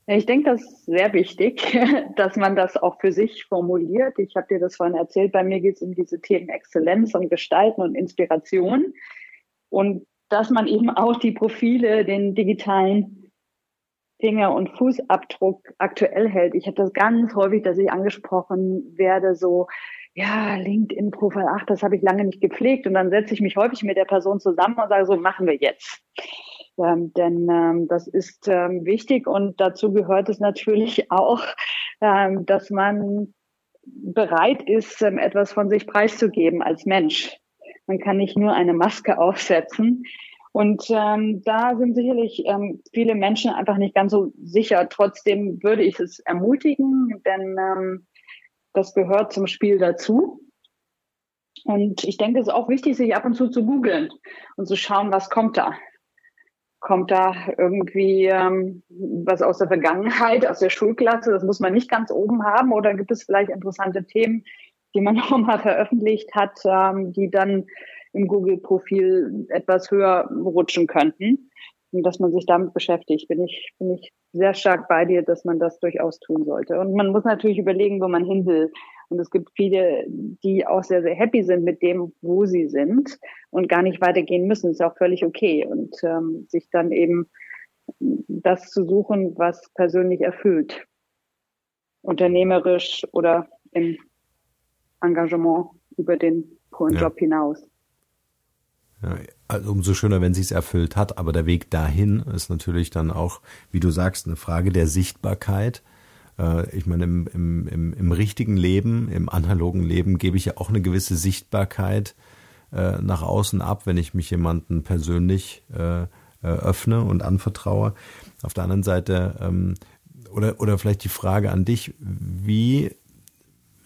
Ich 0.07 0.25
denke, 0.25 0.49
das 0.49 0.63
ist 0.63 0.85
sehr 0.85 1.13
wichtig, 1.13 1.77
dass 2.15 2.35
man 2.35 2.55
das 2.55 2.77
auch 2.77 2.99
für 2.99 3.11
sich 3.11 3.45
formuliert. 3.45 4.17
Ich 4.17 4.35
habe 4.35 4.47
dir 4.47 4.59
das 4.59 4.75
vorhin 4.75 4.95
erzählt, 4.95 5.31
bei 5.31 5.43
mir 5.43 5.59
geht 5.59 5.75
es 5.75 5.81
um 5.83 5.93
diese 5.93 6.19
Themen 6.19 6.49
Exzellenz 6.49 7.13
und 7.13 7.29
Gestalten 7.29 7.81
und 7.81 7.93
Inspiration. 7.93 8.93
Und 9.69 10.07
dass 10.29 10.49
man 10.49 10.67
eben 10.67 10.89
auch 10.89 11.17
die 11.19 11.31
Profile, 11.31 12.05
den 12.05 12.33
digitalen 12.33 13.31
Finger- 14.19 14.53
und 14.53 14.69
Fußabdruck 14.77 15.73
aktuell 15.77 16.27
hält. 16.27 16.55
Ich 16.55 16.65
habe 16.65 16.75
das 16.75 16.91
ganz 16.91 17.35
häufig, 17.35 17.63
dass 17.63 17.77
ich 17.77 17.91
angesprochen 17.91 18.97
werde, 18.97 19.35
so, 19.35 19.67
ja, 20.13 20.55
LinkedIn-Profil, 20.55 21.45
ach, 21.47 21.65
das 21.65 21.83
habe 21.83 21.95
ich 21.95 22.01
lange 22.01 22.25
nicht 22.25 22.41
gepflegt. 22.41 22.87
Und 22.87 22.93
dann 22.93 23.09
setze 23.09 23.33
ich 23.33 23.41
mich 23.41 23.55
häufig 23.55 23.83
mit 23.83 23.97
der 23.97 24.05
Person 24.05 24.39
zusammen 24.39 24.77
und 24.77 24.89
sage, 24.89 25.05
so 25.05 25.15
machen 25.15 25.47
wir 25.47 25.55
jetzt. 25.55 26.01
Ähm, 26.77 27.13
denn 27.13 27.47
ähm, 27.49 27.87
das 27.87 28.07
ist 28.07 28.47
ähm, 28.47 28.85
wichtig 28.85 29.27
und 29.27 29.59
dazu 29.59 29.91
gehört 29.91 30.29
es 30.29 30.39
natürlich 30.39 31.11
auch, 31.11 31.43
ähm, 32.01 32.45
dass 32.45 32.69
man 32.69 33.33
bereit 33.85 34.61
ist, 34.63 35.01
ähm, 35.01 35.17
etwas 35.17 35.51
von 35.51 35.69
sich 35.69 35.87
preiszugeben 35.87 36.61
als 36.61 36.85
Mensch. 36.85 37.35
Man 37.87 37.99
kann 37.99 38.17
nicht 38.17 38.37
nur 38.37 38.53
eine 38.53 38.73
Maske 38.73 39.17
aufsetzen. 39.17 40.03
Und 40.51 40.85
ähm, 40.89 41.41
da 41.43 41.75
sind 41.75 41.95
sicherlich 41.95 42.43
ähm, 42.45 42.81
viele 42.91 43.13
Menschen 43.13 43.51
einfach 43.51 43.77
nicht 43.77 43.93
ganz 43.93 44.11
so 44.11 44.33
sicher. 44.41 44.89
Trotzdem 44.89 45.61
würde 45.61 45.83
ich 45.83 45.99
es 45.99 46.19
ermutigen, 46.19 47.21
denn 47.25 47.55
ähm, 47.59 48.07
das 48.73 48.93
gehört 48.93 49.33
zum 49.33 49.47
Spiel 49.47 49.77
dazu. 49.77 50.41
Und 51.65 52.03
ich 52.03 52.17
denke, 52.17 52.39
es 52.39 52.47
ist 52.47 52.53
auch 52.53 52.69
wichtig, 52.69 52.95
sich 52.95 53.15
ab 53.15 53.25
und 53.25 53.33
zu 53.33 53.49
zu 53.49 53.65
googeln 53.65 54.09
und 54.55 54.67
zu 54.67 54.75
schauen, 54.75 55.11
was 55.11 55.29
kommt 55.29 55.57
da. 55.57 55.73
Kommt 56.79 57.11
da 57.11 57.33
irgendwie 57.57 58.25
ähm, 58.27 58.83
was 58.87 59.41
aus 59.41 59.57
der 59.57 59.67
Vergangenheit, 59.67 60.45
aus 60.47 60.59
der 60.59 60.69
Schulklasse? 60.69 61.31
Das 61.31 61.43
muss 61.43 61.59
man 61.59 61.73
nicht 61.73 61.89
ganz 61.89 62.11
oben 62.11 62.43
haben. 62.43 62.71
Oder 62.71 62.93
gibt 62.93 63.11
es 63.11 63.23
vielleicht 63.23 63.49
interessante 63.49 64.05
Themen, 64.05 64.45
die 64.95 65.01
man 65.01 65.15
noch 65.15 65.37
mal 65.37 65.59
veröffentlicht 65.59 66.33
hat, 66.33 66.57
ähm, 66.63 67.11
die 67.11 67.29
dann 67.29 67.65
im 68.13 68.27
Google-Profil 68.27 69.47
etwas 69.49 69.91
höher 69.91 70.29
rutschen 70.31 70.87
könnten? 70.87 71.51
Und 71.91 72.03
dass 72.03 72.19
man 72.19 72.31
sich 72.31 72.45
damit 72.45 72.73
beschäftigt, 72.73 73.27
bin 73.27 73.43
ich, 73.43 73.73
bin 73.79 73.95
ich 73.95 74.13
sehr 74.31 74.53
stark 74.53 74.87
bei 74.87 75.05
dir, 75.05 75.23
dass 75.23 75.43
man 75.43 75.59
das 75.59 75.79
durchaus 75.79 76.19
tun 76.19 76.45
sollte. 76.45 76.79
Und 76.79 76.93
man 76.93 77.11
muss 77.11 77.23
natürlich 77.23 77.57
überlegen, 77.57 77.99
wo 77.99 78.07
man 78.07 78.25
hin 78.25 78.45
will. 78.45 78.71
Und 79.09 79.19
es 79.19 79.31
gibt 79.31 79.49
viele, 79.55 80.05
die 80.07 80.67
auch 80.67 80.83
sehr, 80.83 81.01
sehr 81.01 81.15
happy 81.15 81.43
sind 81.43 81.63
mit 81.63 81.81
dem, 81.81 82.13
wo 82.21 82.45
sie 82.45 82.67
sind 82.67 83.19
und 83.49 83.67
gar 83.67 83.81
nicht 83.81 84.01
weitergehen 84.01 84.47
müssen. 84.47 84.69
Ist 84.69 84.83
auch 84.83 84.95
völlig 84.97 85.25
okay. 85.25 85.65
Und 85.65 85.95
ähm, 86.03 86.45
sich 86.47 86.69
dann 86.69 86.91
eben 86.91 87.27
das 87.97 88.69
zu 88.69 88.85
suchen, 88.85 89.33
was 89.37 89.71
persönlich 89.73 90.21
erfüllt. 90.21 90.85
Unternehmerisch 92.01 93.05
oder 93.11 93.47
im 93.71 93.97
Engagement 95.01 95.69
über 95.97 96.17
den 96.17 96.57
puren 96.71 96.93
ja. 96.93 97.01
Job 97.01 97.17
hinaus. 97.17 97.65
Ja, 99.01 99.17
also 99.49 99.71
umso 99.71 99.93
schöner, 99.93 100.21
wenn 100.21 100.33
sie 100.33 100.41
es 100.41 100.51
erfüllt 100.51 100.95
hat. 100.95 101.17
Aber 101.17 101.33
der 101.33 101.45
Weg 101.45 101.69
dahin 101.71 102.21
ist 102.21 102.49
natürlich 102.49 102.91
dann 102.91 103.11
auch, 103.11 103.41
wie 103.71 103.79
du 103.79 103.89
sagst, 103.89 104.27
eine 104.27 104.35
Frage 104.35 104.71
der 104.71 104.87
Sichtbarkeit. 104.87 105.81
Äh, 106.37 106.69
ich 106.75 106.85
meine, 106.85 107.03
im, 107.03 107.27
im, 107.33 107.67
im, 107.67 107.93
im 107.93 108.11
richtigen 108.11 108.55
Leben, 108.55 109.09
im 109.09 109.27
analogen 109.27 109.83
Leben 109.83 110.17
gebe 110.17 110.37
ich 110.37 110.45
ja 110.45 110.53
auch 110.57 110.69
eine 110.69 110.81
gewisse 110.81 111.17
Sichtbarkeit 111.17 112.15
äh, 112.71 113.01
nach 113.01 113.23
außen 113.23 113.61
ab, 113.61 113.85
wenn 113.85 113.97
ich 113.97 114.13
mich 114.13 114.29
jemanden 114.29 114.83
persönlich 114.83 115.63
äh, 115.75 116.05
öffne 116.41 117.01
und 117.01 117.23
anvertraue. 117.23 117.93
Auf 118.43 118.53
der 118.53 118.63
anderen 118.63 118.83
Seite, 118.83 119.35
ähm, 119.41 119.73
oder, 120.31 120.61
oder 120.61 120.77
vielleicht 120.77 121.03
die 121.03 121.09
Frage 121.09 121.51
an 121.51 121.65
dich, 121.65 121.93
wie 121.99 122.95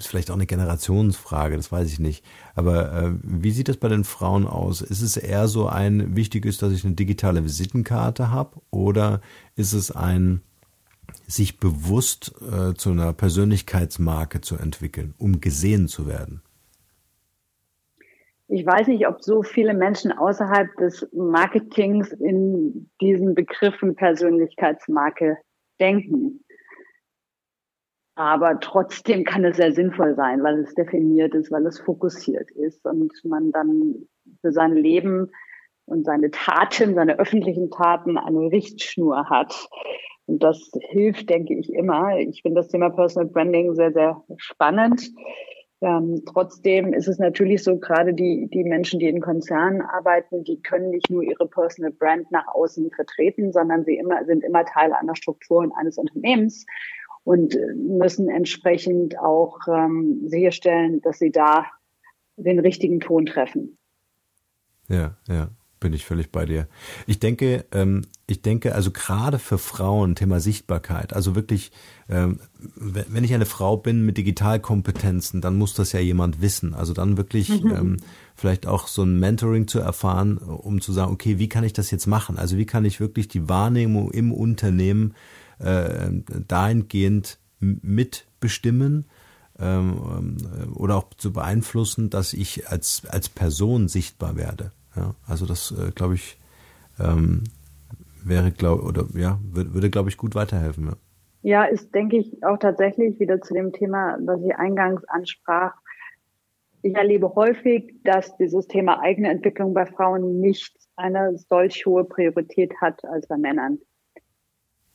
ist 0.03 0.09
vielleicht 0.09 0.31
auch 0.31 0.35
eine 0.35 0.45
Generationsfrage, 0.45 1.55
das 1.55 1.71
weiß 1.71 1.91
ich 1.91 1.99
nicht. 1.99 2.25
Aber 2.55 2.93
äh, 2.93 3.11
wie 3.23 3.51
sieht 3.51 3.69
das 3.69 3.77
bei 3.77 3.87
den 3.87 4.03
Frauen 4.03 4.45
aus? 4.45 4.81
Ist 4.81 5.01
es 5.01 5.17
eher 5.17 5.47
so 5.47 5.67
ein, 5.67 6.15
wichtig 6.15 6.45
ist, 6.45 6.61
dass 6.61 6.73
ich 6.73 6.83
eine 6.85 6.95
digitale 6.95 7.43
Visitenkarte 7.43 8.29
habe? 8.31 8.61
Oder 8.69 9.21
ist 9.55 9.73
es 9.73 9.91
ein, 9.91 10.41
sich 11.27 11.59
bewusst 11.59 12.33
äh, 12.41 12.73
zu 12.73 12.91
einer 12.91 13.13
Persönlichkeitsmarke 13.13 14.41
zu 14.41 14.57
entwickeln, 14.57 15.13
um 15.17 15.39
gesehen 15.39 15.87
zu 15.87 16.07
werden? 16.07 16.41
Ich 18.47 18.65
weiß 18.65 18.87
nicht, 18.87 19.07
ob 19.07 19.23
so 19.23 19.41
viele 19.41 19.73
Menschen 19.73 20.11
außerhalb 20.11 20.75
des 20.77 21.07
Marketings 21.13 22.11
in 22.11 22.89
diesen 23.01 23.33
Begriffen 23.35 23.95
Persönlichkeitsmarke 23.95 25.37
denken. 25.79 26.42
Aber 28.15 28.59
trotzdem 28.59 29.23
kann 29.23 29.43
es 29.43 29.57
sehr 29.57 29.71
sinnvoll 29.71 30.15
sein, 30.15 30.43
weil 30.43 30.59
es 30.59 30.75
definiert 30.75 31.33
ist, 31.33 31.51
weil 31.51 31.65
es 31.65 31.79
fokussiert 31.79 32.51
ist 32.51 32.85
und 32.85 33.11
man 33.23 33.51
dann 33.51 34.07
für 34.41 34.51
sein 34.51 34.75
Leben 34.75 35.31
und 35.85 36.05
seine 36.05 36.29
Taten, 36.29 36.93
seine 36.93 37.17
öffentlichen 37.17 37.71
Taten 37.71 38.17
eine 38.17 38.51
Richtschnur 38.51 39.29
hat. 39.29 39.67
Und 40.25 40.43
das 40.43 40.71
hilft, 40.89 41.29
denke 41.29 41.55
ich, 41.55 41.73
immer. 41.73 42.17
Ich 42.19 42.43
finde 42.43 42.61
das 42.61 42.69
Thema 42.69 42.89
Personal 42.89 43.29
Branding 43.29 43.73
sehr, 43.73 43.91
sehr 43.91 44.23
spannend. 44.37 45.11
Ähm, 45.81 46.23
trotzdem 46.31 46.93
ist 46.93 47.09
es 47.09 47.19
natürlich 47.19 47.61
so, 47.61 47.77
gerade 47.77 48.13
die, 48.13 48.47
die 48.53 48.63
Menschen, 48.63 48.99
die 49.01 49.09
in 49.09 49.19
Konzernen 49.19 49.81
arbeiten, 49.81 50.45
die 50.45 50.61
können 50.61 50.91
nicht 50.91 51.09
nur 51.09 51.23
ihre 51.23 51.45
Personal 51.45 51.91
Brand 51.91 52.31
nach 52.31 52.47
außen 52.47 52.89
vertreten, 52.91 53.51
sondern 53.51 53.83
sie 53.83 53.97
immer, 53.97 54.23
sind 54.23 54.45
immer 54.45 54.63
Teil 54.63 54.93
einer 54.93 55.15
Struktur 55.17 55.57
und 55.57 55.73
eines 55.73 55.97
Unternehmens 55.97 56.65
und 57.23 57.55
äh, 57.55 57.73
müssen 57.75 58.29
entsprechend 58.29 59.17
auch 59.19 59.59
ähm, 59.67 60.21
sicherstellen, 60.27 61.01
dass 61.01 61.19
sie 61.19 61.31
da 61.31 61.65
den 62.35 62.59
richtigen 62.59 62.99
Ton 62.99 63.25
treffen. 63.25 63.77
Ja, 64.89 65.15
ja, 65.27 65.49
bin 65.79 65.93
ich 65.93 66.05
völlig 66.05 66.31
bei 66.31 66.45
dir. 66.45 66.67
Ich 67.07 67.19
denke, 67.19 67.65
ähm, 67.71 68.03
ich 68.27 68.41
denke, 68.41 68.75
also 68.75 68.91
gerade 68.91 69.39
für 69.39 69.57
Frauen, 69.57 70.15
Thema 70.15 70.39
Sichtbarkeit, 70.39 71.13
also 71.13 71.35
wirklich, 71.35 71.71
ähm, 72.09 72.39
wenn 72.75 73.23
ich 73.23 73.33
eine 73.33 73.45
Frau 73.45 73.77
bin 73.77 74.05
mit 74.05 74.17
Digitalkompetenzen, 74.17 75.41
dann 75.41 75.57
muss 75.57 75.73
das 75.73 75.91
ja 75.91 75.99
jemand 75.99 76.41
wissen. 76.41 76.73
Also 76.73 76.93
dann 76.93 77.17
wirklich 77.17 77.63
mhm. 77.63 77.71
ähm, 77.71 77.97
vielleicht 78.35 78.67
auch 78.67 78.87
so 78.87 79.03
ein 79.03 79.19
Mentoring 79.19 79.67
zu 79.67 79.79
erfahren, 79.79 80.37
um 80.37 80.81
zu 80.81 80.91
sagen, 80.91 81.11
okay, 81.11 81.37
wie 81.39 81.49
kann 81.49 81.63
ich 81.63 81.73
das 81.73 81.91
jetzt 81.91 82.07
machen? 82.07 82.37
Also 82.37 82.57
wie 82.57 82.65
kann 82.65 82.85
ich 82.85 82.99
wirklich 82.99 83.27
die 83.27 83.47
Wahrnehmung 83.47 84.11
im 84.11 84.31
Unternehmen 84.31 85.13
äh, 85.63 86.11
dahingehend 86.47 87.39
mitbestimmen 87.59 89.05
ähm, 89.59 90.37
äh, 90.43 90.77
oder 90.77 90.97
auch 90.97 91.13
zu 91.15 91.33
beeinflussen, 91.33 92.09
dass 92.09 92.33
ich 92.33 92.69
als, 92.69 93.03
als 93.09 93.29
Person 93.29 93.87
sichtbar 93.87 94.35
werde. 94.35 94.71
Ja, 94.95 95.15
also 95.27 95.45
das, 95.45 95.71
äh, 95.71 95.91
glaube 95.91 96.15
ich, 96.15 96.37
ähm, 96.99 97.43
wäre, 98.23 98.51
glaube 98.51 98.83
oder 98.83 99.05
ja, 99.15 99.39
würde, 99.43 99.73
würde 99.73 99.89
glaube 99.89 100.09
ich, 100.09 100.17
gut 100.17 100.35
weiterhelfen. 100.35 100.85
Ja. 100.85 100.95
ja, 101.41 101.63
ist, 101.65 101.93
denke 101.93 102.17
ich, 102.17 102.43
auch 102.43 102.57
tatsächlich 102.57 103.19
wieder 103.19 103.41
zu 103.41 103.53
dem 103.53 103.71
Thema, 103.71 104.17
was 104.21 104.41
ich 104.43 104.55
eingangs 104.55 105.03
ansprach. 105.05 105.73
Ich 106.81 106.95
erlebe 106.95 107.33
häufig, 107.35 107.95
dass 108.03 108.35
dieses 108.37 108.67
Thema 108.67 108.99
eigene 109.01 109.29
Entwicklung 109.29 109.73
bei 109.73 109.85
Frauen 109.85 110.41
nicht 110.41 110.75
eine 110.95 111.37
solch 111.49 111.85
hohe 111.85 112.03
Priorität 112.03 112.73
hat 112.81 113.03
als 113.05 113.27
bei 113.27 113.37
Männern. 113.37 113.79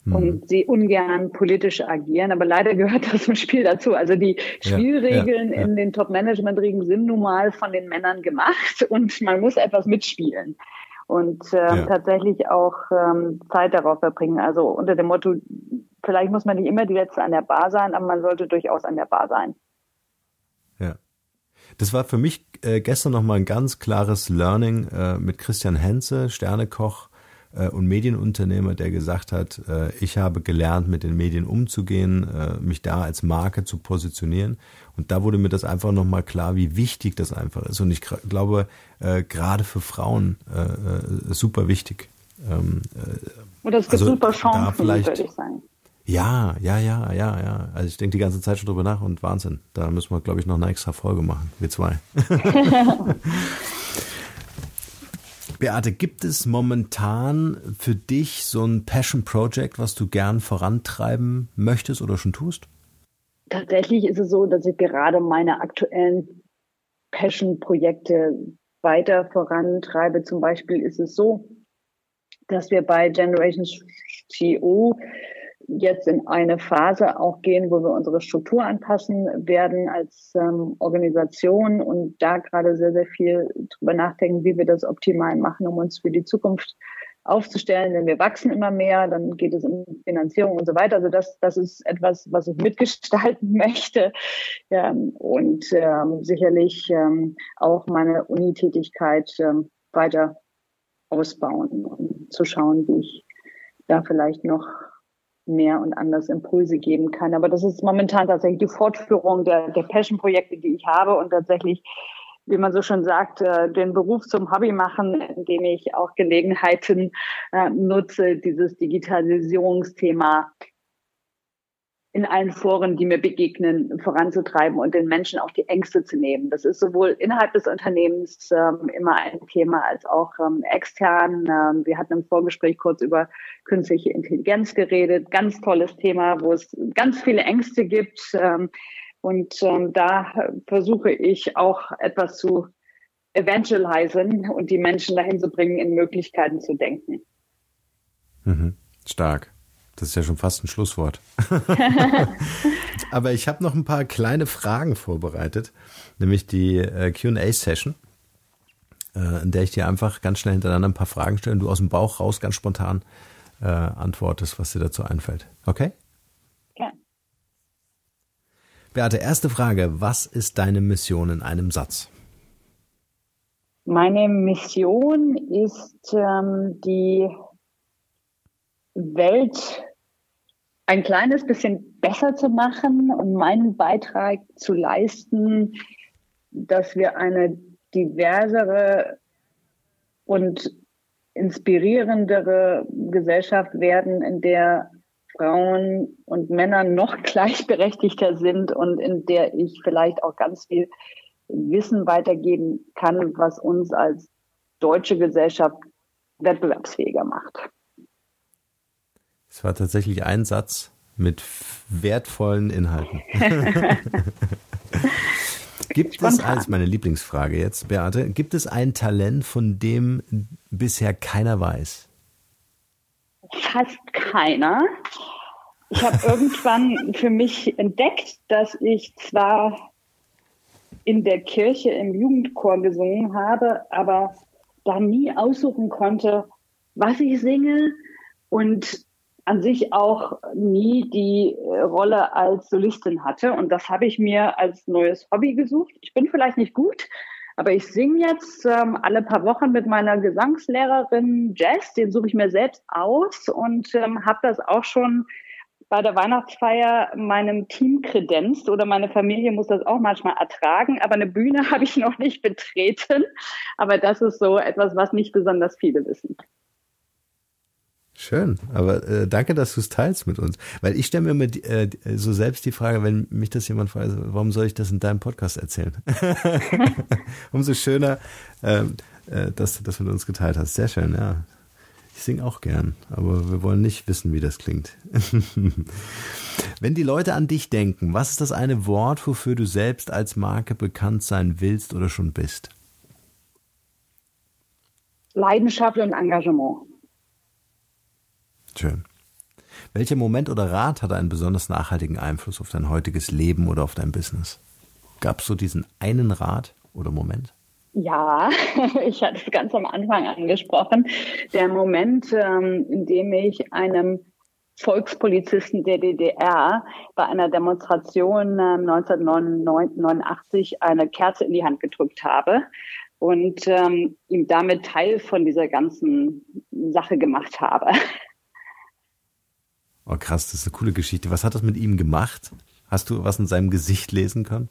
Hm. 0.09 0.15
Und 0.15 0.49
sie 0.49 0.65
ungern 0.65 1.33
politisch 1.33 1.81
agieren, 1.81 2.33
aber 2.33 2.45
leider 2.45 2.75
gehört 2.75 3.03
das 3.13 3.25
zum 3.25 3.35
Spiel 3.35 3.65
dazu. 3.65 3.95
Also 3.95 4.17
die 4.17 4.37
Spielregeln 4.61 5.53
ja, 5.53 5.57
ja. 5.57 5.63
in 5.63 5.77
den 5.77 5.93
Top-Management-Riegen 5.93 6.85
sind 6.85 7.07
nun 7.07 7.21
mal 7.21 7.53
von 7.53 7.73
den 7.73 7.89
Männern 7.89 8.23
gemacht 8.23 8.83
und 8.89 9.21
man 9.21 9.41
muss 9.41 9.57
etwas 9.57 9.87
mitspielen 9.87 10.57
und 11.07 11.43
ähm, 11.53 11.77
Ja. 11.77 11.87
tatsächlich 11.87 12.49
auch 12.49 12.75
ähm, 12.91 13.41
Zeit 13.51 13.75
darauf 13.75 14.01
verbringen. 14.01 14.39
Also 14.39 14.69
unter 14.69 14.95
dem 14.95 15.07
Motto, 15.07 15.35
vielleicht 16.05 16.31
muss 16.31 16.45
man 16.45 16.57
nicht 16.57 16.69
immer 16.69 16.87
die 16.87 16.95
Letzte 16.95 17.23
an 17.23 17.33
der 17.33 17.43
Bar 17.43 17.71
sein, 17.71 17.95
aber 17.95 18.07
man 18.07 18.21
sollte 18.21 18.47
durchaus 18.47 18.85
an 18.85 18.97
der 18.97 19.07
Bar 19.07 19.29
sein. 19.29 19.55
Ja. 20.79 20.97
Das 21.79 21.93
war 21.93 22.05
für 22.05 22.19
mich 22.19 22.47
äh, 22.63 22.81
gestern 22.81 23.13
nochmal 23.13 23.39
ein 23.39 23.45
ganz 23.45 23.79
klares 23.79 24.29
Learning 24.29 24.89
äh, 24.89 25.19
mit 25.19 25.39
Christian 25.39 25.77
Henze, 25.77 26.29
Sternekoch 26.29 27.09
äh, 27.09 27.18
und 27.71 27.87
Medienunternehmer, 27.87 28.75
der 28.75 28.91
gesagt 28.91 29.33
hat, 29.33 29.61
äh, 29.69 29.91
ich 30.01 30.19
habe 30.19 30.41
gelernt, 30.41 30.87
mit 30.89 31.03
den 31.03 31.17
Medien 31.17 31.45
umzugehen, 31.45 32.29
äh, 32.29 32.55
mich 32.61 32.83
da 32.83 33.01
als 33.03 33.23
Marke 33.23 33.65
zu 33.65 33.79
positionieren. 33.79 34.59
Und 34.97 35.11
da 35.11 35.23
wurde 35.23 35.39
mir 35.39 35.49
das 35.49 35.65
einfach 35.65 35.93
nochmal 35.93 36.23
klar, 36.23 36.57
wie 36.57 36.77
wichtig 36.77 37.17
das 37.17 37.33
einfach 37.33 37.63
ist. 37.63 37.81
Und 37.81 37.91
ich 37.91 38.01
glaube, 38.01 38.67
äh, 39.01 39.23
gerade 39.23 39.65
für 39.65 39.81
Frauen 39.81 40.37
äh, 40.55 40.61
äh, 40.61 41.35
super 41.35 41.69
wichtig. 41.69 42.09
Ähm, 42.51 42.83
äh, 42.95 43.17
Und 43.63 43.73
das 43.73 43.85
gibt 43.85 43.93
Also, 43.95 44.07
super 44.07 44.31
Chancen, 44.33 44.87
würde 44.87 45.23
ich 45.23 45.31
sagen. 45.31 45.63
ja, 46.05 46.57
ja, 46.61 46.79
ja, 46.79 47.13
ja, 47.13 47.41
ja. 47.41 47.69
Also 47.75 47.87
ich 47.89 47.97
denke 47.97 48.13
die 48.17 48.21
ganze 48.21 48.41
Zeit 48.41 48.59
schon 48.59 48.67
drüber 48.67 48.83
nach 48.83 49.01
und 49.01 49.23
Wahnsinn. 49.23 49.61
Da 49.73 49.91
müssen 49.91 50.11
wir, 50.11 50.21
glaube 50.21 50.41
ich, 50.41 50.47
noch 50.47 50.57
eine 50.57 50.67
extra 50.69 50.93
Folge 50.93 51.23
machen. 51.23 51.51
Wir 51.59 51.71
zwei. 51.71 51.99
Beate, 55.59 55.93
gibt 55.93 56.25
es 56.25 56.47
momentan 56.47 57.61
für 57.79 57.95
dich 57.95 58.45
so 58.45 58.65
ein 58.65 58.85
Passion 58.85 59.25
Project, 59.25 59.79
was 59.79 59.95
du 59.95 60.07
gern 60.07 60.41
vorantreiben 60.41 61.49
möchtest 61.57 62.01
oder 62.01 62.17
schon 62.17 62.33
tust? 62.33 62.69
Tatsächlich 63.51 64.05
ist 64.07 64.19
es 64.19 64.31
so, 64.31 64.47
dass 64.47 64.67
ich 64.67 64.77
gerade 64.77 65.21
meine 65.21 65.61
aktuellen 65.61 66.43
Passion-Projekte 67.11 68.39
weiter 68.83 69.29
vorantreibe. 69.33 70.23
Zum 70.23 70.41
Beispiel 70.41 70.83
ist 70.83 71.01
es 71.01 71.15
so, 71.15 71.49
dass 72.47 72.71
wir 72.71 72.83
bei 72.83 73.09
Generation 73.09 73.67
GO 74.39 74.97
jetzt 75.67 76.07
in 76.07 76.27
eine 76.27 76.59
Phase 76.59 77.19
auch 77.19 77.43
gehen, 77.43 77.71
wo 77.71 77.83
wir 77.83 77.91
unsere 77.91 78.21
Struktur 78.21 78.65
anpassen 78.65 79.27
werden 79.47 79.89
als 79.89 80.33
ähm, 80.35 80.77
Organisation 80.79 81.83
und 81.83 82.17
da 82.21 82.39
gerade 82.39 82.77
sehr, 82.77 82.93
sehr 82.93 83.07
viel 83.07 83.49
drüber 83.79 83.95
nachdenken, 83.95 84.45
wie 84.45 84.57
wir 84.57 84.65
das 84.65 84.85
optimal 84.85 85.37
machen, 85.37 85.67
um 85.67 85.77
uns 85.79 86.01
für 86.01 86.11
die 86.11 86.25
Zukunft 86.25 86.77
aufzustellen, 87.25 87.93
denn 87.93 88.07
wir 88.07 88.19
wachsen 88.19 88.51
immer 88.51 88.71
mehr, 88.71 89.07
dann 89.07 89.37
geht 89.37 89.53
es 89.53 89.65
um 89.65 89.85
Finanzierung 90.05 90.57
und 90.57 90.67
so 90.67 90.75
weiter. 90.75 90.97
Also 90.97 91.09
das, 91.09 91.39
das 91.41 91.57
ist 91.57 91.85
etwas, 91.87 92.27
was 92.33 92.49
ich 92.49 92.57
mitgestalten 92.57 93.53
möchte 93.57 94.13
ja, 94.71 94.91
und 94.91 95.67
ähm, 95.73 96.25
sicherlich 96.25 96.89
ähm, 96.91 97.37
auch 97.57 97.87
meine 97.87 98.25
Unitätigkeit 98.25 99.31
ähm, 99.41 99.71
weiter 99.93 100.41
ausbauen 101.11 101.85
und 101.85 102.33
zu 102.33 102.45
schauen, 102.45 102.87
wie 102.89 103.01
ich 103.01 103.27
da 103.87 104.03
vielleicht 104.03 104.45
noch 104.45 104.67
mehr 105.49 105.81
und 105.81 105.93
anders 105.95 106.29
Impulse 106.29 106.79
geben 106.79 107.11
kann. 107.11 107.35
Aber 107.35 107.49
das 107.49 107.65
ist 107.65 107.83
momentan 107.83 108.29
tatsächlich 108.29 108.61
die 108.61 108.75
Fortführung 108.75 109.45
der, 109.45 109.69
der 109.71 109.83
Passion-Projekte, 109.83 110.59
die 110.59 110.75
ich 110.75 110.87
habe 110.87 111.17
und 111.17 111.31
tatsächlich, 111.31 111.83
wie 112.47 112.59
man 112.59 112.73
so 112.73 112.83
schon 112.83 113.05
sagt, 113.05 113.41
äh, 113.41 113.71
den 113.71 113.93
Beruf 113.93 114.27
zum 114.27 114.51
Hobby 114.51 114.73
machen, 114.73 115.21
indem 115.37 115.65
ich 115.65 115.95
auch 115.95 116.15
Gelegenheiten 116.15 117.11
äh, 117.53 117.71
nutze, 117.71 118.37
dieses 118.37 118.77
Digitalisierungsthema 118.77 120.53
in 122.13 122.25
allen 122.25 122.51
Foren, 122.51 122.97
die 122.97 123.05
mir 123.05 123.21
begegnen, 123.21 124.01
voranzutreiben 124.01 124.79
und 124.79 124.95
den 124.95 125.07
Menschen 125.07 125.39
auch 125.39 125.51
die 125.51 125.69
Ängste 125.69 126.05
zu 126.05 126.17
nehmen. 126.17 126.49
Das 126.49 126.65
ist 126.65 126.81
sowohl 126.81 127.11
innerhalb 127.19 127.53
des 127.53 127.67
Unternehmens 127.67 128.51
ähm, 128.51 128.89
immer 128.97 129.17
ein 129.17 129.41
Thema 129.47 129.83
als 129.85 130.07
auch 130.07 130.33
ähm, 130.41 130.63
extern. 130.73 131.47
Ähm, 131.47 131.85
wir 131.85 131.99
hatten 131.99 132.15
im 132.15 132.25
Vorgespräch 132.25 132.79
kurz 132.79 133.03
über 133.03 133.29
künstliche 133.65 134.11
Intelligenz 134.11 134.75
geredet. 134.75 135.31
Ganz 135.31 135.61
tolles 135.61 135.95
Thema, 135.97 136.41
wo 136.41 136.53
es 136.53 136.75
ganz 136.95 137.23
viele 137.23 137.43
Ängste 137.43 137.85
gibt. 137.85 138.21
Ähm, 138.33 138.71
und 139.21 139.63
ähm, 139.63 139.93
da 139.93 140.33
versuche 140.67 141.11
ich 141.11 141.57
auch 141.57 141.91
etwas 141.99 142.39
zu 142.39 142.69
evangelisieren 143.35 144.49
und 144.49 144.71
die 144.71 144.79
Menschen 144.79 145.17
dahin 145.17 145.39
zu 145.39 145.51
bringen, 145.51 145.79
in 145.79 145.95
Möglichkeiten 145.95 146.61
zu 146.61 146.75
denken. 146.75 147.21
Mhm. 148.45 148.77
Stark. 149.07 149.53
Das 149.99 150.11
ist 150.11 150.15
ja 150.15 150.23
schon 150.23 150.37
fast 150.37 150.63
ein 150.63 150.69
Schlusswort. 150.69 151.21
Aber 153.11 153.33
ich 153.33 153.49
habe 153.49 153.65
noch 153.65 153.75
ein 153.75 153.85
paar 153.85 154.05
kleine 154.05 154.47
Fragen 154.47 154.95
vorbereitet, 154.95 155.73
nämlich 156.19 156.47
die 156.47 156.77
äh, 156.79 157.11
QA-Session, 157.11 157.97
äh, 159.17 159.43
in 159.43 159.51
der 159.51 159.65
ich 159.65 159.73
dir 159.73 159.89
einfach 159.89 160.21
ganz 160.21 160.39
schnell 160.39 160.53
hintereinander 160.53 160.89
ein 160.89 160.95
paar 160.95 161.09
Fragen 161.09 161.39
stelle 161.39 161.55
und 161.55 161.61
du 161.61 161.69
aus 161.69 161.79
dem 161.79 161.89
Bauch 161.89 162.21
raus 162.21 162.39
ganz 162.39 162.55
spontan 162.55 163.03
äh, 163.61 163.67
antwortest, 163.67 164.61
was 164.61 164.73
dir 164.73 164.79
dazu 164.79 165.03
einfällt. 165.03 165.49
Okay? 165.67 165.91
Ja. 166.77 166.93
Beate, 168.95 169.17
erste 169.17 169.51
Frage. 169.51 170.01
Was 170.01 170.27
ist 170.27 170.59
deine 170.59 170.81
Mission 170.81 171.31
in 171.31 171.43
einem 171.43 171.73
Satz? 171.73 172.09
Meine 173.85 174.29
Mission 174.29 175.37
ist, 175.51 176.15
ähm, 176.15 176.81
die 176.85 177.29
Welt 178.95 179.83
ein 180.89 181.03
kleines 181.03 181.45
bisschen 181.45 182.01
besser 182.01 182.35
zu 182.35 182.49
machen 182.49 183.11
und 183.11 183.35
meinen 183.35 183.77
Beitrag 183.77 184.41
zu 184.57 184.73
leisten, 184.73 185.75
dass 186.51 186.97
wir 186.97 187.19
eine 187.19 187.59
diversere 187.95 189.19
und 190.25 190.75
inspirierendere 191.35 192.87
Gesellschaft 192.89 193.79
werden, 193.79 194.23
in 194.23 194.41
der 194.41 194.91
Frauen 195.37 196.17
und 196.25 196.49
Männer 196.49 196.85
noch 196.85 197.19
gleichberechtigter 197.23 198.39
sind 198.39 198.73
und 198.73 198.99
in 198.99 199.27
der 199.27 199.53
ich 199.53 199.79
vielleicht 199.85 200.23
auch 200.23 200.37
ganz 200.37 200.65
viel 200.65 200.89
Wissen 201.49 202.07
weitergeben 202.07 202.87
kann, 202.95 203.37
was 203.37 203.59
uns 203.59 203.93
als 203.93 204.31
deutsche 204.81 205.19
Gesellschaft 205.19 205.77
wettbewerbsfähiger 206.39 207.25
macht. 207.25 207.69
Es 209.51 209.65
war 209.65 209.75
tatsächlich 209.75 210.25
ein 210.25 210.45
Satz 210.45 210.91
mit 211.17 211.43
wertvollen 211.89 212.71
Inhalten. 212.71 213.23
gibt 215.89 216.23
es, 216.23 216.35
Spontan. 216.35 216.59
als 216.59 216.69
meine 216.69 216.85
Lieblingsfrage 216.85 217.59
jetzt, 217.59 217.89
Beate, 217.89 218.31
gibt 218.31 218.55
es 218.55 218.67
ein 218.67 218.95
Talent, 218.95 219.45
von 219.45 219.79
dem 219.79 220.23
bisher 220.71 221.15
keiner 221.15 221.59
weiß? 221.61 222.09
Fast 223.53 223.99
keiner. 224.13 224.83
Ich 225.91 226.03
habe 226.03 226.19
irgendwann 226.27 227.15
für 227.15 227.31
mich 227.31 227.79
entdeckt, 227.79 228.39
dass 228.49 228.77
ich 228.81 229.15
zwar 229.17 229.91
in 231.05 231.25
der 231.25 231.41
Kirche 231.41 231.91
im 231.91 232.15
Jugendchor 232.15 232.83
gesungen 232.83 233.35
habe, 233.35 233.91
aber 233.91 234.35
da 234.85 235.01
nie 235.01 235.35
aussuchen 235.35 235.89
konnte, 235.89 236.47
was 236.95 237.19
ich 237.21 237.41
singe 237.41 237.93
und 238.51 239.08
an 239.49 239.63
sich 239.63 239.95
auch 239.95 240.39
nie 240.55 241.09
die 241.09 241.57
äh, 241.57 241.81
Rolle 241.81 242.35
als 242.35 242.69
Solistin 242.69 243.25
hatte. 243.25 243.55
Und 243.55 243.71
das 243.71 243.89
habe 243.89 244.05
ich 244.05 244.19
mir 244.19 244.59
als 244.59 244.87
neues 244.87 245.27
Hobby 245.33 245.55
gesucht. 245.55 245.95
Ich 246.03 246.13
bin 246.13 246.29
vielleicht 246.29 246.59
nicht 246.59 246.75
gut, 246.75 247.09
aber 247.57 247.73
ich 247.73 247.87
singe 247.87 248.27
jetzt 248.27 248.67
ähm, 248.67 248.99
alle 249.01 249.23
paar 249.23 249.45
Wochen 249.45 249.73
mit 249.73 249.87
meiner 249.87 250.19
Gesangslehrerin 250.19 251.55
Jazz. 251.57 251.95
Den 251.95 252.13
suche 252.13 252.27
ich 252.27 252.35
mir 252.35 252.51
selbst 252.51 252.85
aus 252.89 253.49
und 253.49 253.95
ähm, 253.95 254.25
habe 254.27 254.39
das 254.43 254.61
auch 254.61 254.85
schon 254.85 255.25
bei 255.89 256.03
der 256.03 256.15
Weihnachtsfeier 256.15 257.11
meinem 257.17 257.69
Team 257.69 258.03
kredenzt 258.03 258.69
oder 258.69 258.85
meine 258.85 259.09
Familie 259.09 259.53
muss 259.53 259.69
das 259.69 259.81
auch 259.87 259.99
manchmal 259.99 260.37
ertragen. 260.39 261.01
Aber 261.01 261.15
eine 261.15 261.27
Bühne 261.27 261.61
habe 261.71 261.85
ich 261.85 261.97
noch 261.97 262.19
nicht 262.19 262.43
betreten. 262.43 263.25
Aber 263.79 263.97
das 263.97 264.21
ist 264.21 264.39
so 264.41 264.59
etwas, 264.59 264.95
was 264.95 265.15
nicht 265.15 265.33
besonders 265.33 265.75
viele 265.81 266.05
wissen. 266.05 266.37
Schön, 268.21 268.59
aber 268.75 269.07
äh, 269.07 269.29
danke, 269.29 269.55
dass 269.55 269.75
du 269.75 269.81
es 269.81 269.91
teilst 269.91 270.27
mit 270.27 270.41
uns. 270.41 270.59
Weil 270.81 270.99
ich 270.99 271.07
stelle 271.07 271.23
mir 271.23 271.31
immer 271.31 271.47
die, 271.47 271.63
äh, 271.63 271.89
so 272.17 272.33
selbst 272.33 272.67
die 272.67 272.73
Frage, 272.73 273.05
wenn 273.05 273.29
mich 273.31 273.49
das 273.49 273.69
jemand 273.69 273.91
fragt, 273.91 274.11
warum 274.13 274.51
soll 274.51 274.67
ich 274.67 274.75
das 274.75 274.91
in 274.91 274.99
deinem 274.99 275.21
Podcast 275.21 275.57
erzählen? 275.57 275.97
Umso 277.53 277.75
schöner, 277.75 278.19
ähm, 278.65 278.97
äh, 279.31 279.53
dass 279.53 279.79
du 279.79 279.85
das 279.85 280.01
mit 280.01 280.09
uns 280.09 280.27
geteilt 280.27 280.57
hast. 280.57 280.75
Sehr 280.75 280.89
schön, 280.89 281.15
ja. 281.15 281.45
Ich 282.17 282.25
singe 282.25 282.45
auch 282.45 282.61
gern, 282.61 282.97
aber 283.09 283.53
wir 283.53 283.63
wollen 283.63 283.83
nicht 283.83 284.09
wissen, 284.09 284.33
wie 284.33 284.41
das 284.41 284.59
klingt. 284.59 284.97
wenn 286.81 286.95
die 286.97 287.05
Leute 287.05 287.35
an 287.35 287.47
dich 287.47 287.71
denken, 287.71 288.15
was 288.15 288.31
ist 288.31 288.41
das 288.41 288.51
eine 288.51 288.85
Wort, 288.87 289.25
wofür 289.29 289.55
du 289.55 289.65
selbst 289.65 290.11
als 290.11 290.35
Marke 290.35 290.75
bekannt 290.75 291.23
sein 291.23 291.61
willst 291.61 291.95
oder 291.95 292.09
schon 292.09 292.33
bist? 292.33 292.71
Leidenschaft 295.35 295.99
und 295.99 296.13
Engagement. 296.13 296.89
Schön. 298.79 299.03
Welcher 299.93 300.15
Moment 300.15 300.49
oder 300.49 300.71
Rat 300.71 301.03
hatte 301.03 301.17
einen 301.17 301.29
besonders 301.29 301.69
nachhaltigen 301.69 302.17
Einfluss 302.17 302.61
auf 302.61 302.71
dein 302.71 302.89
heutiges 302.89 303.33
Leben 303.33 303.67
oder 303.67 303.83
auf 303.83 303.97
dein 303.97 304.13
Business? 304.13 304.61
Gab 305.21 305.41
es 305.41 305.47
so 305.47 305.57
diesen 305.57 305.85
einen 305.99 306.31
Rat 306.31 306.77
oder 306.95 307.11
Moment? 307.11 307.53
Ja, 307.93 308.51
ich 309.05 309.21
hatte 309.25 309.43
es 309.45 309.51
ganz 309.51 309.75
am 309.75 309.85
Anfang 309.85 310.29
angesprochen. 310.29 311.09
Der 311.53 311.67
Moment, 311.67 312.33
ähm, 312.33 312.87
in 312.89 313.05
dem 313.05 313.33
ich 313.33 313.73
einem 313.73 314.21
Volkspolizisten 314.79 315.83
der 315.83 315.99
DDR 315.99 316.85
bei 317.17 317.27
einer 317.27 317.49
Demonstration 317.49 318.61
1989 318.61 320.75
ähm, 320.75 320.79
eine 320.79 321.09
Kerze 321.09 321.47
in 321.47 321.53
die 321.53 321.65
Hand 321.65 321.81
gedrückt 321.81 322.23
habe 322.23 322.63
und 323.19 323.67
ähm, 323.67 324.17
ihm 324.29 324.47
damit 324.47 324.85
Teil 324.85 325.19
von 325.19 325.45
dieser 325.45 325.67
ganzen 325.67 326.45
Sache 326.93 327.19
gemacht 327.19 327.61
habe. 327.61 327.87
Oh 330.09 330.17
krass, 330.19 330.47
das 330.47 330.61
ist 330.61 330.67
eine 330.67 330.73
coole 330.73 330.93
Geschichte. 330.93 331.31
Was 331.31 331.45
hat 331.45 331.55
das 331.55 331.63
mit 331.63 331.77
ihm 331.77 331.97
gemacht? 331.97 332.51
Hast 332.91 333.11
du 333.11 333.25
was 333.25 333.39
in 333.39 333.47
seinem 333.47 333.69
Gesicht 333.69 334.13
lesen 334.13 334.45
können? 334.45 334.71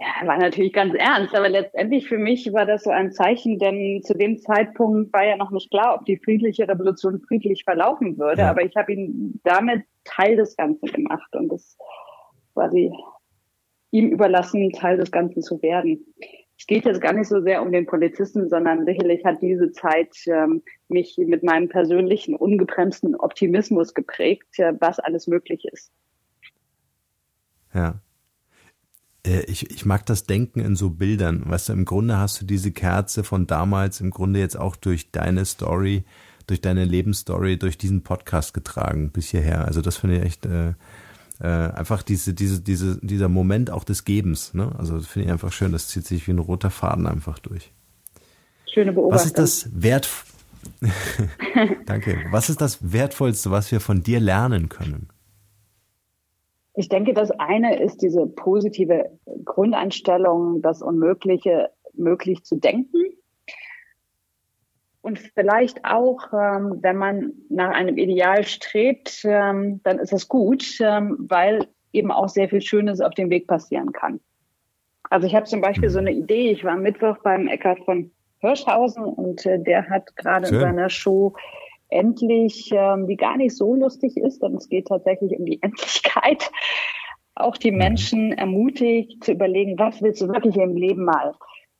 Ja, 0.00 0.26
war 0.26 0.38
natürlich 0.38 0.72
ganz 0.72 0.94
ernst, 0.94 1.34
aber 1.34 1.48
letztendlich 1.48 2.08
für 2.08 2.18
mich 2.18 2.52
war 2.52 2.66
das 2.66 2.84
so 2.84 2.90
ein 2.90 3.12
Zeichen, 3.12 3.58
denn 3.58 4.00
zu 4.02 4.14
dem 4.14 4.38
Zeitpunkt 4.38 5.12
war 5.12 5.24
ja 5.24 5.36
noch 5.36 5.50
nicht 5.50 5.70
klar, 5.70 5.96
ob 5.96 6.06
die 6.06 6.16
friedliche 6.16 6.68
Revolution 6.68 7.20
friedlich 7.20 7.64
verlaufen 7.64 8.16
würde, 8.18 8.42
ja. 8.42 8.50
aber 8.50 8.64
ich 8.64 8.76
habe 8.76 8.92
ihn 8.92 9.40
damit 9.44 9.84
Teil 10.04 10.36
des 10.36 10.56
Ganzen 10.56 10.86
gemacht 10.86 11.34
und 11.34 11.48
das 11.48 11.76
quasi 12.54 12.92
ihm 13.90 14.10
überlassen, 14.10 14.70
Teil 14.72 14.98
des 14.98 15.10
Ganzen 15.10 15.42
zu 15.42 15.60
werden. 15.62 16.04
Es 16.58 16.66
geht 16.66 16.84
jetzt 16.84 17.00
gar 17.00 17.12
nicht 17.12 17.28
so 17.28 17.40
sehr 17.40 17.62
um 17.62 17.70
den 17.70 17.86
Polizisten, 17.86 18.48
sondern 18.48 18.84
sicherlich 18.84 19.24
hat 19.24 19.40
diese 19.40 19.70
Zeit 19.70 20.16
ähm, 20.26 20.62
mich 20.88 21.16
mit 21.16 21.44
meinem 21.44 21.68
persönlichen 21.68 22.34
ungebremsten 22.34 23.14
Optimismus 23.14 23.94
geprägt, 23.94 24.58
äh, 24.58 24.72
was 24.80 24.98
alles 24.98 25.28
möglich 25.28 25.64
ist. 25.72 25.92
Ja. 27.72 28.00
Äh, 29.24 29.44
ich, 29.46 29.70
ich 29.70 29.86
mag 29.86 30.04
das 30.06 30.24
Denken 30.24 30.58
in 30.58 30.74
so 30.74 30.90
Bildern. 30.90 31.42
Weißt 31.46 31.68
du, 31.68 31.74
im 31.74 31.84
Grunde 31.84 32.18
hast 32.18 32.42
du 32.42 32.44
diese 32.44 32.72
Kerze 32.72 33.22
von 33.22 33.46
damals 33.46 34.00
im 34.00 34.10
Grunde 34.10 34.40
jetzt 34.40 34.58
auch 34.58 34.74
durch 34.74 35.12
deine 35.12 35.44
Story, 35.44 36.02
durch 36.48 36.60
deine 36.60 36.84
Lebensstory, 36.84 37.56
durch 37.56 37.78
diesen 37.78 38.02
Podcast 38.02 38.52
getragen 38.52 39.10
bis 39.12 39.28
hierher. 39.28 39.64
Also 39.64 39.80
das 39.80 39.96
finde 39.96 40.18
ich 40.18 40.24
echt 40.24 40.44
äh, 40.44 40.72
äh, 41.40 41.46
einfach 41.46 42.02
diese, 42.02 42.34
diese, 42.34 42.60
diese, 42.60 42.98
dieser 43.00 43.28
Moment 43.28 43.70
auch 43.70 43.84
des 43.84 44.04
Gebens. 44.04 44.54
Ne? 44.54 44.72
Also 44.76 44.96
das 44.96 45.06
finde 45.06 45.26
ich 45.26 45.32
einfach 45.32 45.52
schön. 45.52 45.72
Das 45.72 45.88
zieht 45.88 46.06
sich 46.06 46.26
wie 46.26 46.32
ein 46.32 46.38
roter 46.38 46.70
Faden 46.70 47.06
einfach 47.06 47.38
durch. 47.38 47.72
Schöne 48.66 48.92
Beobachtung. 48.92 49.14
Was 49.14 49.26
ist 49.26 49.38
das 49.38 49.70
Wert? 49.72 50.08
Danke. 51.86 52.18
Was 52.30 52.50
ist 52.50 52.60
das 52.60 52.92
Wertvollste, 52.92 53.50
was 53.50 53.70
wir 53.70 53.80
von 53.80 54.02
dir 54.02 54.20
lernen 54.20 54.68
können? 54.68 55.08
Ich 56.74 56.88
denke, 56.88 57.12
das 57.12 57.30
eine 57.32 57.82
ist 57.82 58.02
diese 58.02 58.26
positive 58.26 59.10
Grundeinstellung, 59.44 60.62
das 60.62 60.80
Unmögliche 60.82 61.70
möglich 61.94 62.44
zu 62.44 62.56
denken. 62.56 62.98
Und 65.00 65.18
vielleicht 65.18 65.84
auch, 65.84 66.32
ähm, 66.32 66.78
wenn 66.82 66.96
man 66.96 67.32
nach 67.48 67.70
einem 67.70 67.96
Ideal 67.96 68.44
strebt, 68.44 69.22
ähm, 69.24 69.80
dann 69.84 69.98
ist 69.98 70.12
es 70.12 70.28
gut, 70.28 70.64
ähm, 70.80 71.16
weil 71.20 71.68
eben 71.92 72.10
auch 72.10 72.28
sehr 72.28 72.48
viel 72.48 72.60
Schönes 72.60 73.00
auf 73.00 73.14
dem 73.14 73.30
Weg 73.30 73.46
passieren 73.46 73.92
kann. 73.92 74.20
Also 75.10 75.26
ich 75.26 75.34
habe 75.34 75.46
zum 75.46 75.60
Beispiel 75.60 75.88
so 75.88 75.98
eine 75.98 76.12
Idee, 76.12 76.50
ich 76.50 76.64
war 76.64 76.72
am 76.72 76.82
Mittwoch 76.82 77.16
beim 77.22 77.48
Eckart 77.48 77.78
von 77.84 78.10
Hirschhausen 78.40 79.04
und 79.04 79.46
äh, 79.46 79.58
der 79.58 79.88
hat 79.88 80.14
gerade 80.16 80.48
in 80.48 80.60
seiner 80.60 80.90
Show 80.90 81.34
endlich, 81.88 82.70
ähm, 82.72 83.06
die 83.06 83.16
gar 83.16 83.36
nicht 83.36 83.56
so 83.56 83.74
lustig 83.74 84.16
ist, 84.16 84.42
denn 84.42 84.56
es 84.56 84.68
geht 84.68 84.88
tatsächlich 84.88 85.38
um 85.38 85.46
die 85.46 85.62
Endlichkeit, 85.62 86.50
auch 87.34 87.56
die 87.56 87.70
mhm. 87.70 87.78
Menschen 87.78 88.32
ermutigt 88.32 89.24
zu 89.24 89.32
überlegen, 89.32 89.78
was 89.78 90.02
willst 90.02 90.20
du 90.20 90.28
wirklich 90.28 90.56
im 90.56 90.76
Leben 90.76 91.04
mal 91.04 91.34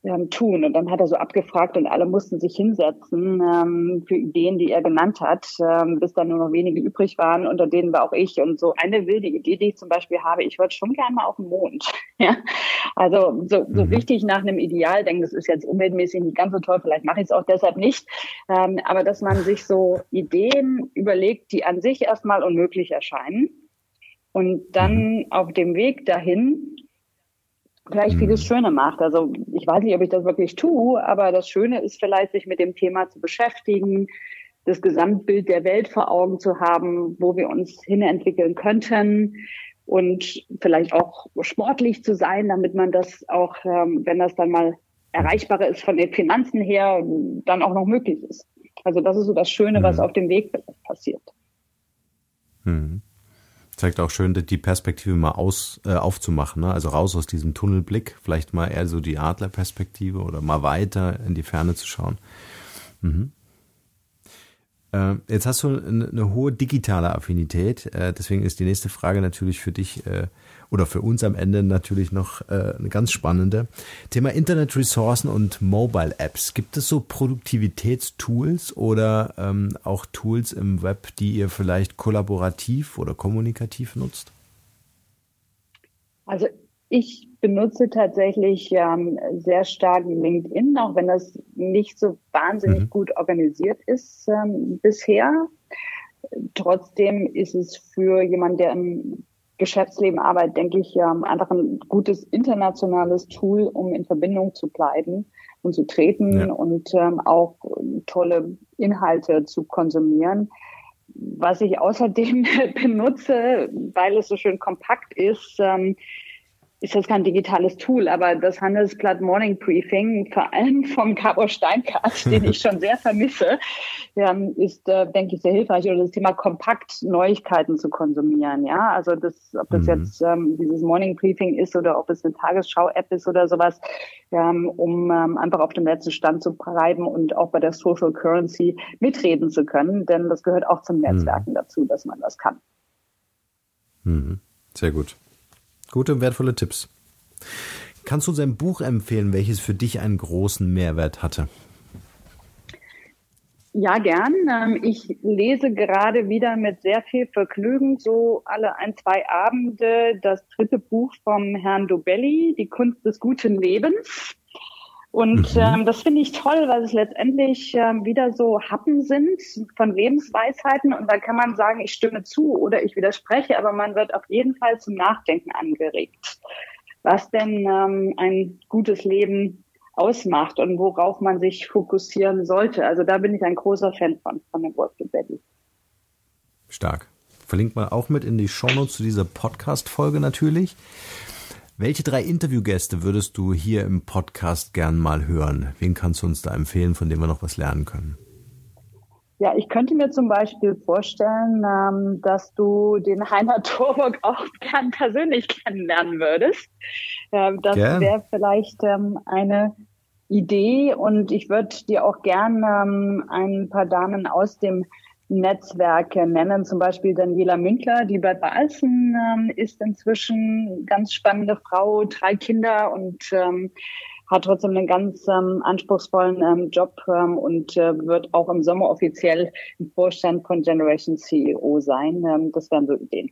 ähm, 0.04 0.30
tun. 0.30 0.64
Und 0.64 0.74
dann 0.74 0.90
hat 0.90 1.00
er 1.00 1.08
so 1.08 1.16
abgefragt 1.16 1.76
und 1.76 1.86
alle 1.86 2.06
mussten 2.06 2.38
sich 2.38 2.54
hinsetzen 2.54 3.40
ähm, 3.40 4.04
für 4.06 4.14
Ideen, 4.14 4.58
die 4.58 4.70
er 4.70 4.82
genannt 4.82 5.20
hat, 5.20 5.48
ähm, 5.60 5.98
bis 5.98 6.12
dann 6.12 6.28
nur 6.28 6.38
noch 6.38 6.52
wenige 6.52 6.80
übrig 6.80 7.18
waren, 7.18 7.46
unter 7.46 7.66
denen 7.66 7.92
war 7.92 8.04
auch 8.04 8.12
ich. 8.12 8.40
Und 8.40 8.60
so 8.60 8.74
eine 8.76 9.06
wilde 9.06 9.28
Idee, 9.28 9.56
die 9.56 9.70
ich 9.70 9.76
zum 9.76 9.88
Beispiel 9.88 10.18
habe, 10.18 10.44
ich 10.44 10.58
wollte 10.58 10.76
schon 10.76 10.92
gerne 10.92 11.14
mal 11.14 11.24
auf 11.24 11.36
den 11.36 11.48
Mond. 11.48 11.84
ja? 12.18 12.36
Also 12.94 13.44
so, 13.46 13.66
so 13.68 13.84
mhm. 13.84 13.92
richtig 13.92 14.22
nach 14.22 14.42
einem 14.42 14.58
Ideal 14.58 15.04
denken, 15.04 15.22
das 15.22 15.32
ist 15.32 15.48
jetzt 15.48 15.66
umweltmäßig 15.66 16.22
nicht 16.22 16.36
ganz 16.36 16.52
so 16.52 16.60
toll, 16.60 16.80
vielleicht 16.80 17.04
mache 17.04 17.20
ich 17.20 17.24
es 17.24 17.32
auch 17.32 17.44
deshalb 17.44 17.76
nicht. 17.76 18.08
Ähm, 18.48 18.78
aber 18.84 19.02
dass 19.02 19.20
man 19.20 19.36
sich 19.38 19.64
so 19.64 20.00
Ideen 20.10 20.90
überlegt, 20.94 21.52
die 21.52 21.64
an 21.64 21.80
sich 21.80 22.02
erstmal 22.02 22.42
unmöglich 22.42 22.92
erscheinen. 22.92 23.50
Und 24.30 24.76
dann 24.76 25.16
mhm. 25.16 25.26
auf 25.30 25.52
dem 25.52 25.74
Weg 25.74 26.06
dahin 26.06 26.76
gleich 27.90 28.14
mhm. 28.14 28.18
vieles 28.18 28.44
Schöne 28.44 28.70
macht. 28.70 29.00
Also 29.00 29.32
ich 29.52 29.66
weiß 29.66 29.82
nicht, 29.82 29.94
ob 29.94 30.02
ich 30.02 30.08
das 30.08 30.24
wirklich 30.24 30.56
tue, 30.56 31.02
aber 31.02 31.32
das 31.32 31.48
Schöne 31.48 31.82
ist 31.82 32.00
vielleicht, 32.00 32.32
sich 32.32 32.46
mit 32.46 32.58
dem 32.58 32.74
Thema 32.74 33.08
zu 33.10 33.20
beschäftigen, 33.20 34.06
das 34.64 34.82
Gesamtbild 34.82 35.48
der 35.48 35.64
Welt 35.64 35.88
vor 35.88 36.10
Augen 36.10 36.40
zu 36.40 36.60
haben, 36.60 37.16
wo 37.18 37.36
wir 37.36 37.48
uns 37.48 37.82
hinentwickeln 37.84 38.54
könnten 38.54 39.36
und 39.86 40.44
vielleicht 40.60 40.92
auch 40.92 41.26
sportlich 41.40 42.04
zu 42.04 42.14
sein, 42.14 42.48
damit 42.48 42.74
man 42.74 42.92
das 42.92 43.24
auch, 43.28 43.56
ähm, 43.64 44.02
wenn 44.04 44.18
das 44.18 44.34
dann 44.34 44.50
mal 44.50 44.74
erreichbarer 45.12 45.68
ist 45.68 45.82
von 45.82 45.96
den 45.96 46.12
Finanzen 46.12 46.60
her, 46.60 47.02
dann 47.46 47.62
auch 47.62 47.72
noch 47.72 47.86
möglich 47.86 48.22
ist. 48.24 48.46
Also 48.84 49.00
das 49.00 49.16
ist 49.16 49.26
so 49.26 49.32
das 49.32 49.50
Schöne, 49.50 49.82
was 49.82 49.96
mhm. 49.96 50.02
auf 50.02 50.12
dem 50.12 50.28
Weg 50.28 50.52
passiert. 50.84 51.22
Mhm 52.64 53.02
zeigt 53.78 54.00
auch 54.00 54.10
schön, 54.10 54.34
die 54.34 54.58
Perspektive 54.58 55.14
mal 55.16 55.32
aus, 55.32 55.80
äh, 55.84 55.94
aufzumachen. 55.94 56.62
Ne? 56.62 56.72
Also 56.72 56.88
raus 56.90 57.16
aus 57.16 57.26
diesem 57.26 57.54
Tunnelblick, 57.54 58.16
vielleicht 58.22 58.52
mal 58.52 58.66
eher 58.66 58.86
so 58.86 59.00
die 59.00 59.18
Adlerperspektive 59.18 60.18
oder 60.18 60.40
mal 60.40 60.62
weiter 60.62 61.20
in 61.20 61.34
die 61.34 61.42
Ferne 61.42 61.74
zu 61.74 61.86
schauen. 61.86 62.18
Mhm. 63.00 63.32
Äh, 64.92 65.14
jetzt 65.28 65.46
hast 65.46 65.62
du 65.62 65.68
eine, 65.68 66.08
eine 66.08 66.32
hohe 66.32 66.52
digitale 66.52 67.14
Affinität, 67.14 67.86
äh, 67.94 68.12
deswegen 68.12 68.42
ist 68.42 68.60
die 68.60 68.64
nächste 68.64 68.88
Frage 68.88 69.20
natürlich 69.20 69.60
für 69.60 69.72
dich 69.72 70.06
äh, 70.06 70.26
oder 70.70 70.86
für 70.86 71.00
uns 71.00 71.24
am 71.24 71.34
Ende 71.34 71.62
natürlich 71.62 72.12
noch 72.12 72.42
äh, 72.48 72.74
eine 72.78 72.88
ganz 72.88 73.10
spannende. 73.10 73.66
Thema 74.10 74.30
Internet 74.30 74.76
Ressourcen 74.76 75.28
und 75.28 75.62
Mobile 75.62 76.14
Apps. 76.18 76.54
Gibt 76.54 76.76
es 76.76 76.88
so 76.88 77.00
Produktivitätstools 77.00 78.76
oder 78.76 79.34
ähm, 79.38 79.76
auch 79.84 80.06
Tools 80.06 80.52
im 80.52 80.82
Web, 80.82 81.08
die 81.18 81.32
ihr 81.32 81.48
vielleicht 81.48 81.96
kollaborativ 81.96 82.98
oder 82.98 83.14
kommunikativ 83.14 83.96
nutzt? 83.96 84.32
Also 86.26 86.46
ich 86.90 87.28
benutze 87.40 87.88
tatsächlich 87.88 88.70
ähm, 88.72 89.18
sehr 89.36 89.64
stark 89.64 90.04
LinkedIn, 90.06 90.76
auch 90.78 90.94
wenn 90.94 91.06
das 91.06 91.38
nicht 91.54 91.98
so 91.98 92.18
wahnsinnig 92.32 92.80
mhm. 92.80 92.90
gut 92.90 93.16
organisiert 93.16 93.80
ist 93.86 94.28
ähm, 94.28 94.78
bisher. 94.82 95.48
Trotzdem 96.54 97.26
ist 97.34 97.54
es 97.54 97.76
für 97.76 98.22
jemanden, 98.22 98.58
der 98.58 98.72
im 98.72 99.24
Geschäftsleben 99.58 100.18
arbeitet, 100.18 100.56
denke 100.56 100.78
ich, 100.78 100.96
ähm, 100.96 101.24
einfach 101.24 101.50
ein 101.50 101.80
gutes 101.88 102.22
internationales 102.24 103.26
Tool, 103.28 103.62
um 103.62 103.92
in 103.92 104.04
Verbindung 104.04 104.54
zu 104.54 104.68
bleiben 104.68 105.26
und 105.62 105.74
zu 105.74 105.84
treten 105.84 106.38
ja. 106.38 106.52
und 106.52 106.94
ähm, 106.94 107.20
auch 107.20 107.56
tolle 108.06 108.56
Inhalte 108.76 109.44
zu 109.44 109.64
konsumieren. 109.64 110.50
Was 111.14 111.60
ich 111.60 111.80
außerdem 111.80 112.46
benutze, 112.82 113.68
weil 113.94 114.16
es 114.16 114.28
so 114.28 114.36
schön 114.36 114.58
kompakt 114.58 115.12
ist, 115.14 115.56
ähm, 115.58 115.96
ist 116.80 116.94
das 116.94 117.08
kein 117.08 117.24
digitales 117.24 117.76
Tool, 117.76 118.06
aber 118.06 118.36
das 118.36 118.60
Handelsblatt 118.60 119.20
Morning 119.20 119.58
Briefing, 119.58 120.30
vor 120.32 120.52
allem 120.54 120.84
vom 120.84 121.16
Cabo 121.16 121.48
Steinkart, 121.48 122.24
den 122.26 122.44
ich 122.44 122.60
schon 122.60 122.78
sehr 122.78 122.96
vermisse, 122.96 123.58
ähm, 124.16 124.54
ist, 124.56 124.88
äh, 124.88 125.10
denke 125.10 125.34
ich, 125.34 125.42
sehr 125.42 125.52
hilfreich, 125.52 125.86
oder 125.86 125.98
das 125.98 126.12
Thema 126.12 126.32
kompakt 126.32 127.02
Neuigkeiten 127.02 127.78
zu 127.78 127.88
konsumieren. 127.88 128.64
Ja, 128.64 128.90
also 128.90 129.16
das, 129.16 129.34
ob 129.60 129.68
das 129.70 129.86
mhm. 129.86 129.88
jetzt 129.88 130.22
ähm, 130.22 130.56
dieses 130.56 130.80
Morning 130.82 131.16
Briefing 131.16 131.58
ist 131.58 131.74
oder 131.74 131.98
ob 131.98 132.10
es 132.10 132.24
eine 132.24 132.34
Tagesschau-App 132.34 133.10
ist 133.10 133.26
oder 133.26 133.48
sowas, 133.48 133.80
ähm, 134.30 134.68
um 134.68 135.10
ähm, 135.10 135.36
einfach 135.36 135.58
auf 135.58 135.72
dem 135.72 135.84
letzten 135.84 136.12
Stand 136.12 136.44
zu 136.44 136.56
bleiben 136.56 137.08
und 137.08 137.36
auch 137.36 137.50
bei 137.50 137.58
der 137.58 137.72
Social 137.72 138.12
Currency 138.12 138.76
mitreden 139.00 139.50
zu 139.50 139.64
können, 139.64 140.06
denn 140.06 140.28
das 140.28 140.44
gehört 140.44 140.64
auch 140.68 140.82
zum 140.82 140.96
mhm. 140.96 141.02
Netzwerken 141.02 141.50
mhm. 141.50 141.54
dazu, 141.54 141.84
dass 141.86 142.04
man 142.04 142.20
das 142.20 142.38
kann. 142.38 142.60
Mhm. 144.04 144.38
Sehr 144.74 144.92
gut. 144.92 145.16
Gute 145.90 146.14
und 146.14 146.20
wertvolle 146.20 146.54
Tipps. 146.54 146.88
Kannst 148.04 148.26
du 148.26 148.30
uns 148.30 148.40
ein 148.40 148.56
Buch 148.56 148.80
empfehlen, 148.80 149.32
welches 149.32 149.60
für 149.60 149.74
dich 149.74 150.00
einen 150.00 150.18
großen 150.18 150.72
Mehrwert 150.72 151.22
hatte? 151.22 151.48
Ja, 153.72 153.98
gern. 153.98 154.34
Ähm, 154.50 154.80
ich 154.82 155.18
lese 155.22 155.72
gerade 155.72 156.28
wieder 156.28 156.56
mit 156.56 156.80
sehr 156.82 157.02
viel 157.02 157.26
Vergnügen, 157.26 157.98
so 157.98 158.42
alle 158.44 158.76
ein, 158.76 158.96
zwei 158.96 159.28
Abende, 159.28 160.18
das 160.22 160.42
dritte 160.56 160.78
Buch 160.78 161.14
vom 161.22 161.54
Herrn 161.54 161.86
Dobelli, 161.86 162.54
Die 162.58 162.68
Kunst 162.68 163.04
des 163.04 163.20
guten 163.20 163.60
Lebens. 163.60 164.34
Und 165.10 165.54
mhm. 165.54 165.60
ähm, 165.60 165.86
das 165.86 166.02
finde 166.02 166.20
ich 166.20 166.32
toll, 166.32 166.68
weil 166.68 166.82
es 166.82 166.92
letztendlich 166.92 167.74
ähm, 167.74 168.04
wieder 168.04 168.32
so 168.32 168.60
Happen 168.60 169.02
sind 169.02 169.40
von 169.76 169.94
Lebensweisheiten. 169.94 170.92
Und 170.92 171.10
da 171.10 171.18
kann 171.18 171.36
man 171.36 171.56
sagen, 171.56 171.80
ich 171.80 171.92
stimme 171.92 172.24
zu 172.24 172.56
oder 172.58 172.82
ich 172.82 172.94
widerspreche, 172.94 173.58
aber 173.58 173.72
man 173.72 173.94
wird 173.94 174.14
auf 174.14 174.24
jeden 174.28 174.54
Fall 174.56 174.78
zum 174.78 174.94
Nachdenken 174.94 175.50
angeregt, 175.52 176.38
was 177.02 177.30
denn 177.30 177.66
ähm, 177.66 178.14
ein 178.18 178.60
gutes 178.68 179.04
Leben 179.04 179.64
ausmacht 179.94 180.60
und 180.60 180.78
worauf 180.78 181.20
man 181.20 181.40
sich 181.40 181.66
fokussieren 181.66 182.44
sollte. 182.44 182.86
Also 182.86 183.02
da 183.02 183.18
bin 183.18 183.34
ich 183.34 183.42
ein 183.42 183.54
großer 183.54 183.92
Fan 183.94 184.18
von, 184.22 184.40
von 184.50 184.62
dem 184.62 184.76
Wort 184.76 184.92
Betty. 184.98 185.40
Stark. 186.68 187.08
Verlinkt 187.46 187.76
man 187.76 187.88
auch 187.88 188.10
mit 188.10 188.24
in 188.24 188.36
die 188.36 188.46
Shownotes 188.46 188.96
zu 188.96 189.02
dieser 189.02 189.24
Podcast-Folge 189.24 190.20
natürlich. 190.20 190.76
Welche 191.80 192.02
drei 192.02 192.22
Interviewgäste 192.24 193.04
würdest 193.04 193.38
du 193.38 193.52
hier 193.52 193.84
im 193.84 194.00
Podcast 194.04 194.74
gern 194.74 194.98
mal 194.98 195.28
hören? 195.28 195.76
Wen 195.78 195.94
kannst 195.94 196.22
du 196.22 196.26
uns 196.26 196.42
da 196.42 196.52
empfehlen, 196.52 196.96
von 196.96 197.08
dem 197.08 197.20
wir 197.20 197.28
noch 197.28 197.40
was 197.40 197.56
lernen 197.56 197.84
können? 197.84 198.18
Ja, 199.38 199.54
ich 199.56 199.68
könnte 199.68 199.94
mir 199.94 200.10
zum 200.10 200.28
Beispiel 200.28 200.74
vorstellen, 200.84 201.64
ähm, 201.64 202.20
dass 202.20 202.52
du 202.54 202.98
den 202.98 203.30
Heiner 203.30 203.62
Torburg 203.62 204.18
auch 204.22 204.44
gern 204.58 204.90
persönlich 204.90 205.46
kennenlernen 205.46 206.18
würdest. 206.18 206.68
Ähm, 207.30 207.62
das 207.62 207.76
wäre 207.76 208.24
vielleicht 208.28 208.82
ähm, 208.82 209.20
eine 209.24 209.76
Idee 210.26 210.94
und 210.94 211.30
ich 211.30 211.48
würde 211.48 211.76
dir 211.88 212.04
auch 212.04 212.22
gern 212.22 212.64
ähm, 212.64 213.24
ein 213.28 213.68
paar 213.68 213.86
Damen 213.86 214.26
aus 214.26 214.58
dem 214.58 214.84
Netzwerke 215.28 216.26
nennen, 216.26 216.64
zum 216.64 216.78
Beispiel 216.78 217.14
Daniela 217.14 217.56
Münkler, 217.56 218.04
die 218.04 218.18
bei 218.18 218.34
Balsen 218.34 219.14
ähm, 219.14 219.52
ist 219.54 219.80
inzwischen 219.80 220.86
ganz 220.86 221.12
spannende 221.12 221.56
Frau, 221.68 222.04
drei 222.04 222.34
Kinder 222.34 222.92
und 222.92 223.22
ähm, 223.32 223.70
hat 224.30 224.44
trotzdem 224.44 224.76
einen 224.76 224.86
ganz 224.86 225.26
ähm, 225.28 225.62
anspruchsvollen 225.64 226.42
ähm, 226.42 226.70
Job 226.70 227.00
ähm, 227.08 227.38
und 227.38 227.76
äh, 227.76 227.98
wird 228.06 228.32
auch 228.32 228.48
im 228.48 228.62
Sommer 228.62 228.88
offiziell 228.88 229.52
im 229.78 229.90
Vorstand 229.90 230.46
von 230.46 230.62
Generation 230.62 231.16
CEO 231.16 231.80
sein. 231.80 232.24
Ähm, 232.24 232.52
das 232.52 232.70
wären 232.70 232.86
so 232.86 232.94
Ideen. 232.94 233.30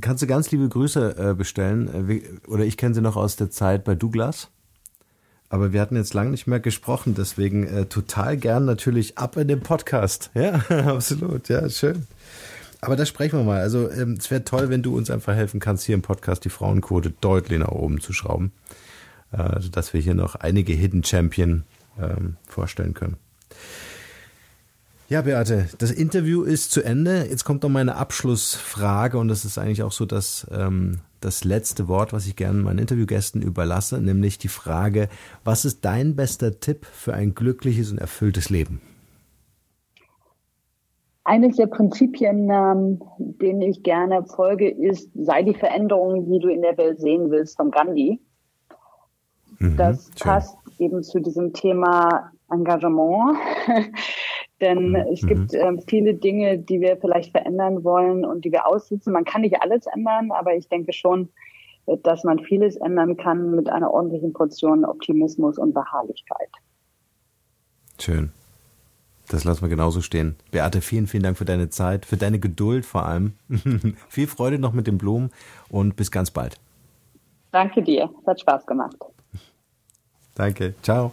Kannst 0.00 0.22
du 0.22 0.26
ganz 0.26 0.50
liebe 0.52 0.68
Grüße 0.68 1.30
äh, 1.30 1.34
bestellen? 1.34 2.08
Äh, 2.08 2.22
oder 2.48 2.64
ich 2.64 2.76
kenne 2.76 2.94
sie 2.94 3.00
noch 3.00 3.16
aus 3.16 3.36
der 3.36 3.50
Zeit 3.50 3.84
bei 3.84 3.94
Douglas. 3.94 4.52
Aber 5.50 5.72
wir 5.72 5.80
hatten 5.80 5.96
jetzt 5.96 6.14
lange 6.14 6.30
nicht 6.30 6.46
mehr 6.46 6.60
gesprochen, 6.60 7.14
deswegen 7.14 7.66
äh, 7.66 7.86
total 7.86 8.36
gern 8.36 8.64
natürlich 8.64 9.18
ab 9.18 9.36
in 9.36 9.48
den 9.48 9.60
Podcast. 9.60 10.30
Ja, 10.34 10.54
absolut. 10.86 11.48
Ja, 11.48 11.68
schön. 11.68 12.06
Aber 12.80 12.96
da 12.96 13.04
sprechen 13.04 13.38
wir 13.38 13.44
mal. 13.44 13.60
Also 13.60 13.90
ähm, 13.90 14.14
es 14.18 14.30
wäre 14.30 14.44
toll, 14.44 14.70
wenn 14.70 14.82
du 14.82 14.96
uns 14.96 15.10
einfach 15.10 15.34
helfen 15.34 15.60
kannst, 15.60 15.84
hier 15.84 15.96
im 15.96 16.02
Podcast 16.02 16.44
die 16.44 16.50
Frauenquote 16.50 17.10
deutlich 17.20 17.58
nach 17.58 17.72
oben 17.72 18.00
zu 18.00 18.12
schrauben. 18.12 18.52
Äh, 19.32 19.60
sodass 19.60 19.92
wir 19.92 20.00
hier 20.00 20.14
noch 20.14 20.36
einige 20.36 20.72
Hidden 20.72 21.04
Champion 21.04 21.64
ähm, 22.00 22.36
vorstellen 22.48 22.94
können. 22.94 23.16
Ja, 25.10 25.22
Beate, 25.22 25.66
das 25.78 25.90
Interview 25.90 26.44
ist 26.44 26.70
zu 26.70 26.84
Ende. 26.84 27.26
Jetzt 27.28 27.44
kommt 27.44 27.64
noch 27.64 27.68
meine 27.68 27.96
Abschlussfrage 27.96 29.18
und 29.18 29.26
das 29.26 29.44
ist 29.44 29.58
eigentlich 29.58 29.82
auch 29.82 29.90
so 29.90 30.06
das, 30.06 30.46
ähm, 30.56 31.00
das 31.20 31.42
letzte 31.42 31.88
Wort, 31.88 32.12
was 32.12 32.28
ich 32.28 32.36
gerne 32.36 32.62
meinen 32.62 32.78
Interviewgästen 32.78 33.42
überlasse, 33.42 34.00
nämlich 34.00 34.38
die 34.38 34.46
Frage, 34.46 35.08
was 35.42 35.64
ist 35.64 35.84
dein 35.84 36.14
bester 36.14 36.60
Tipp 36.60 36.86
für 36.86 37.12
ein 37.12 37.34
glückliches 37.34 37.90
und 37.90 37.98
erfülltes 37.98 38.50
Leben? 38.50 38.80
Eines 41.24 41.56
der 41.56 41.66
Prinzipien, 41.66 42.48
ähm, 42.48 43.02
denen 43.18 43.62
ich 43.62 43.82
gerne 43.82 44.22
folge, 44.22 44.70
ist, 44.70 45.10
sei 45.16 45.42
die 45.42 45.54
Veränderung, 45.54 46.30
die 46.30 46.38
du 46.38 46.48
in 46.48 46.62
der 46.62 46.78
Welt 46.78 47.00
sehen 47.00 47.32
willst, 47.32 47.56
von 47.56 47.72
Gandhi. 47.72 48.20
Mhm, 49.58 49.76
das 49.76 50.04
schön. 50.16 50.30
passt 50.30 50.56
eben 50.78 51.02
zu 51.02 51.18
diesem 51.18 51.52
Thema 51.52 52.30
Engagement. 52.48 53.36
Denn 54.60 54.90
mhm. 54.90 54.96
es 55.12 55.26
gibt 55.26 55.54
äh, 55.54 55.72
viele 55.86 56.14
Dinge, 56.14 56.58
die 56.58 56.80
wir 56.80 56.96
vielleicht 56.98 57.32
verändern 57.32 57.82
wollen 57.82 58.24
und 58.24 58.44
die 58.44 58.52
wir 58.52 58.66
aussitzen. 58.66 59.12
Man 59.12 59.24
kann 59.24 59.40
nicht 59.40 59.62
alles 59.62 59.86
ändern, 59.86 60.30
aber 60.32 60.54
ich 60.54 60.68
denke 60.68 60.92
schon, 60.92 61.30
äh, 61.86 61.96
dass 62.02 62.24
man 62.24 62.38
vieles 62.40 62.76
ändern 62.76 63.16
kann 63.16 63.54
mit 63.54 63.68
einer 63.68 63.90
ordentlichen 63.90 64.32
Portion 64.32 64.84
Optimismus 64.84 65.58
und 65.58 65.72
Beharrlichkeit. 65.72 66.50
Schön. 67.98 68.32
Das 69.28 69.44
lassen 69.44 69.62
wir 69.62 69.68
genauso 69.68 70.00
stehen. 70.00 70.34
Beate, 70.50 70.80
vielen, 70.80 71.06
vielen 71.06 71.22
Dank 71.22 71.38
für 71.38 71.44
deine 71.44 71.70
Zeit, 71.70 72.04
für 72.04 72.16
deine 72.16 72.40
Geduld 72.40 72.84
vor 72.84 73.06
allem. 73.06 73.34
Viel 74.08 74.26
Freude 74.26 74.58
noch 74.58 74.72
mit 74.72 74.88
den 74.88 74.98
Blumen 74.98 75.30
und 75.68 75.94
bis 75.94 76.10
ganz 76.10 76.32
bald. 76.32 76.56
Danke 77.52 77.82
dir. 77.82 78.10
Es 78.20 78.26
hat 78.26 78.40
Spaß 78.40 78.66
gemacht. 78.66 78.96
Danke. 80.34 80.74
Ciao. 80.82 81.12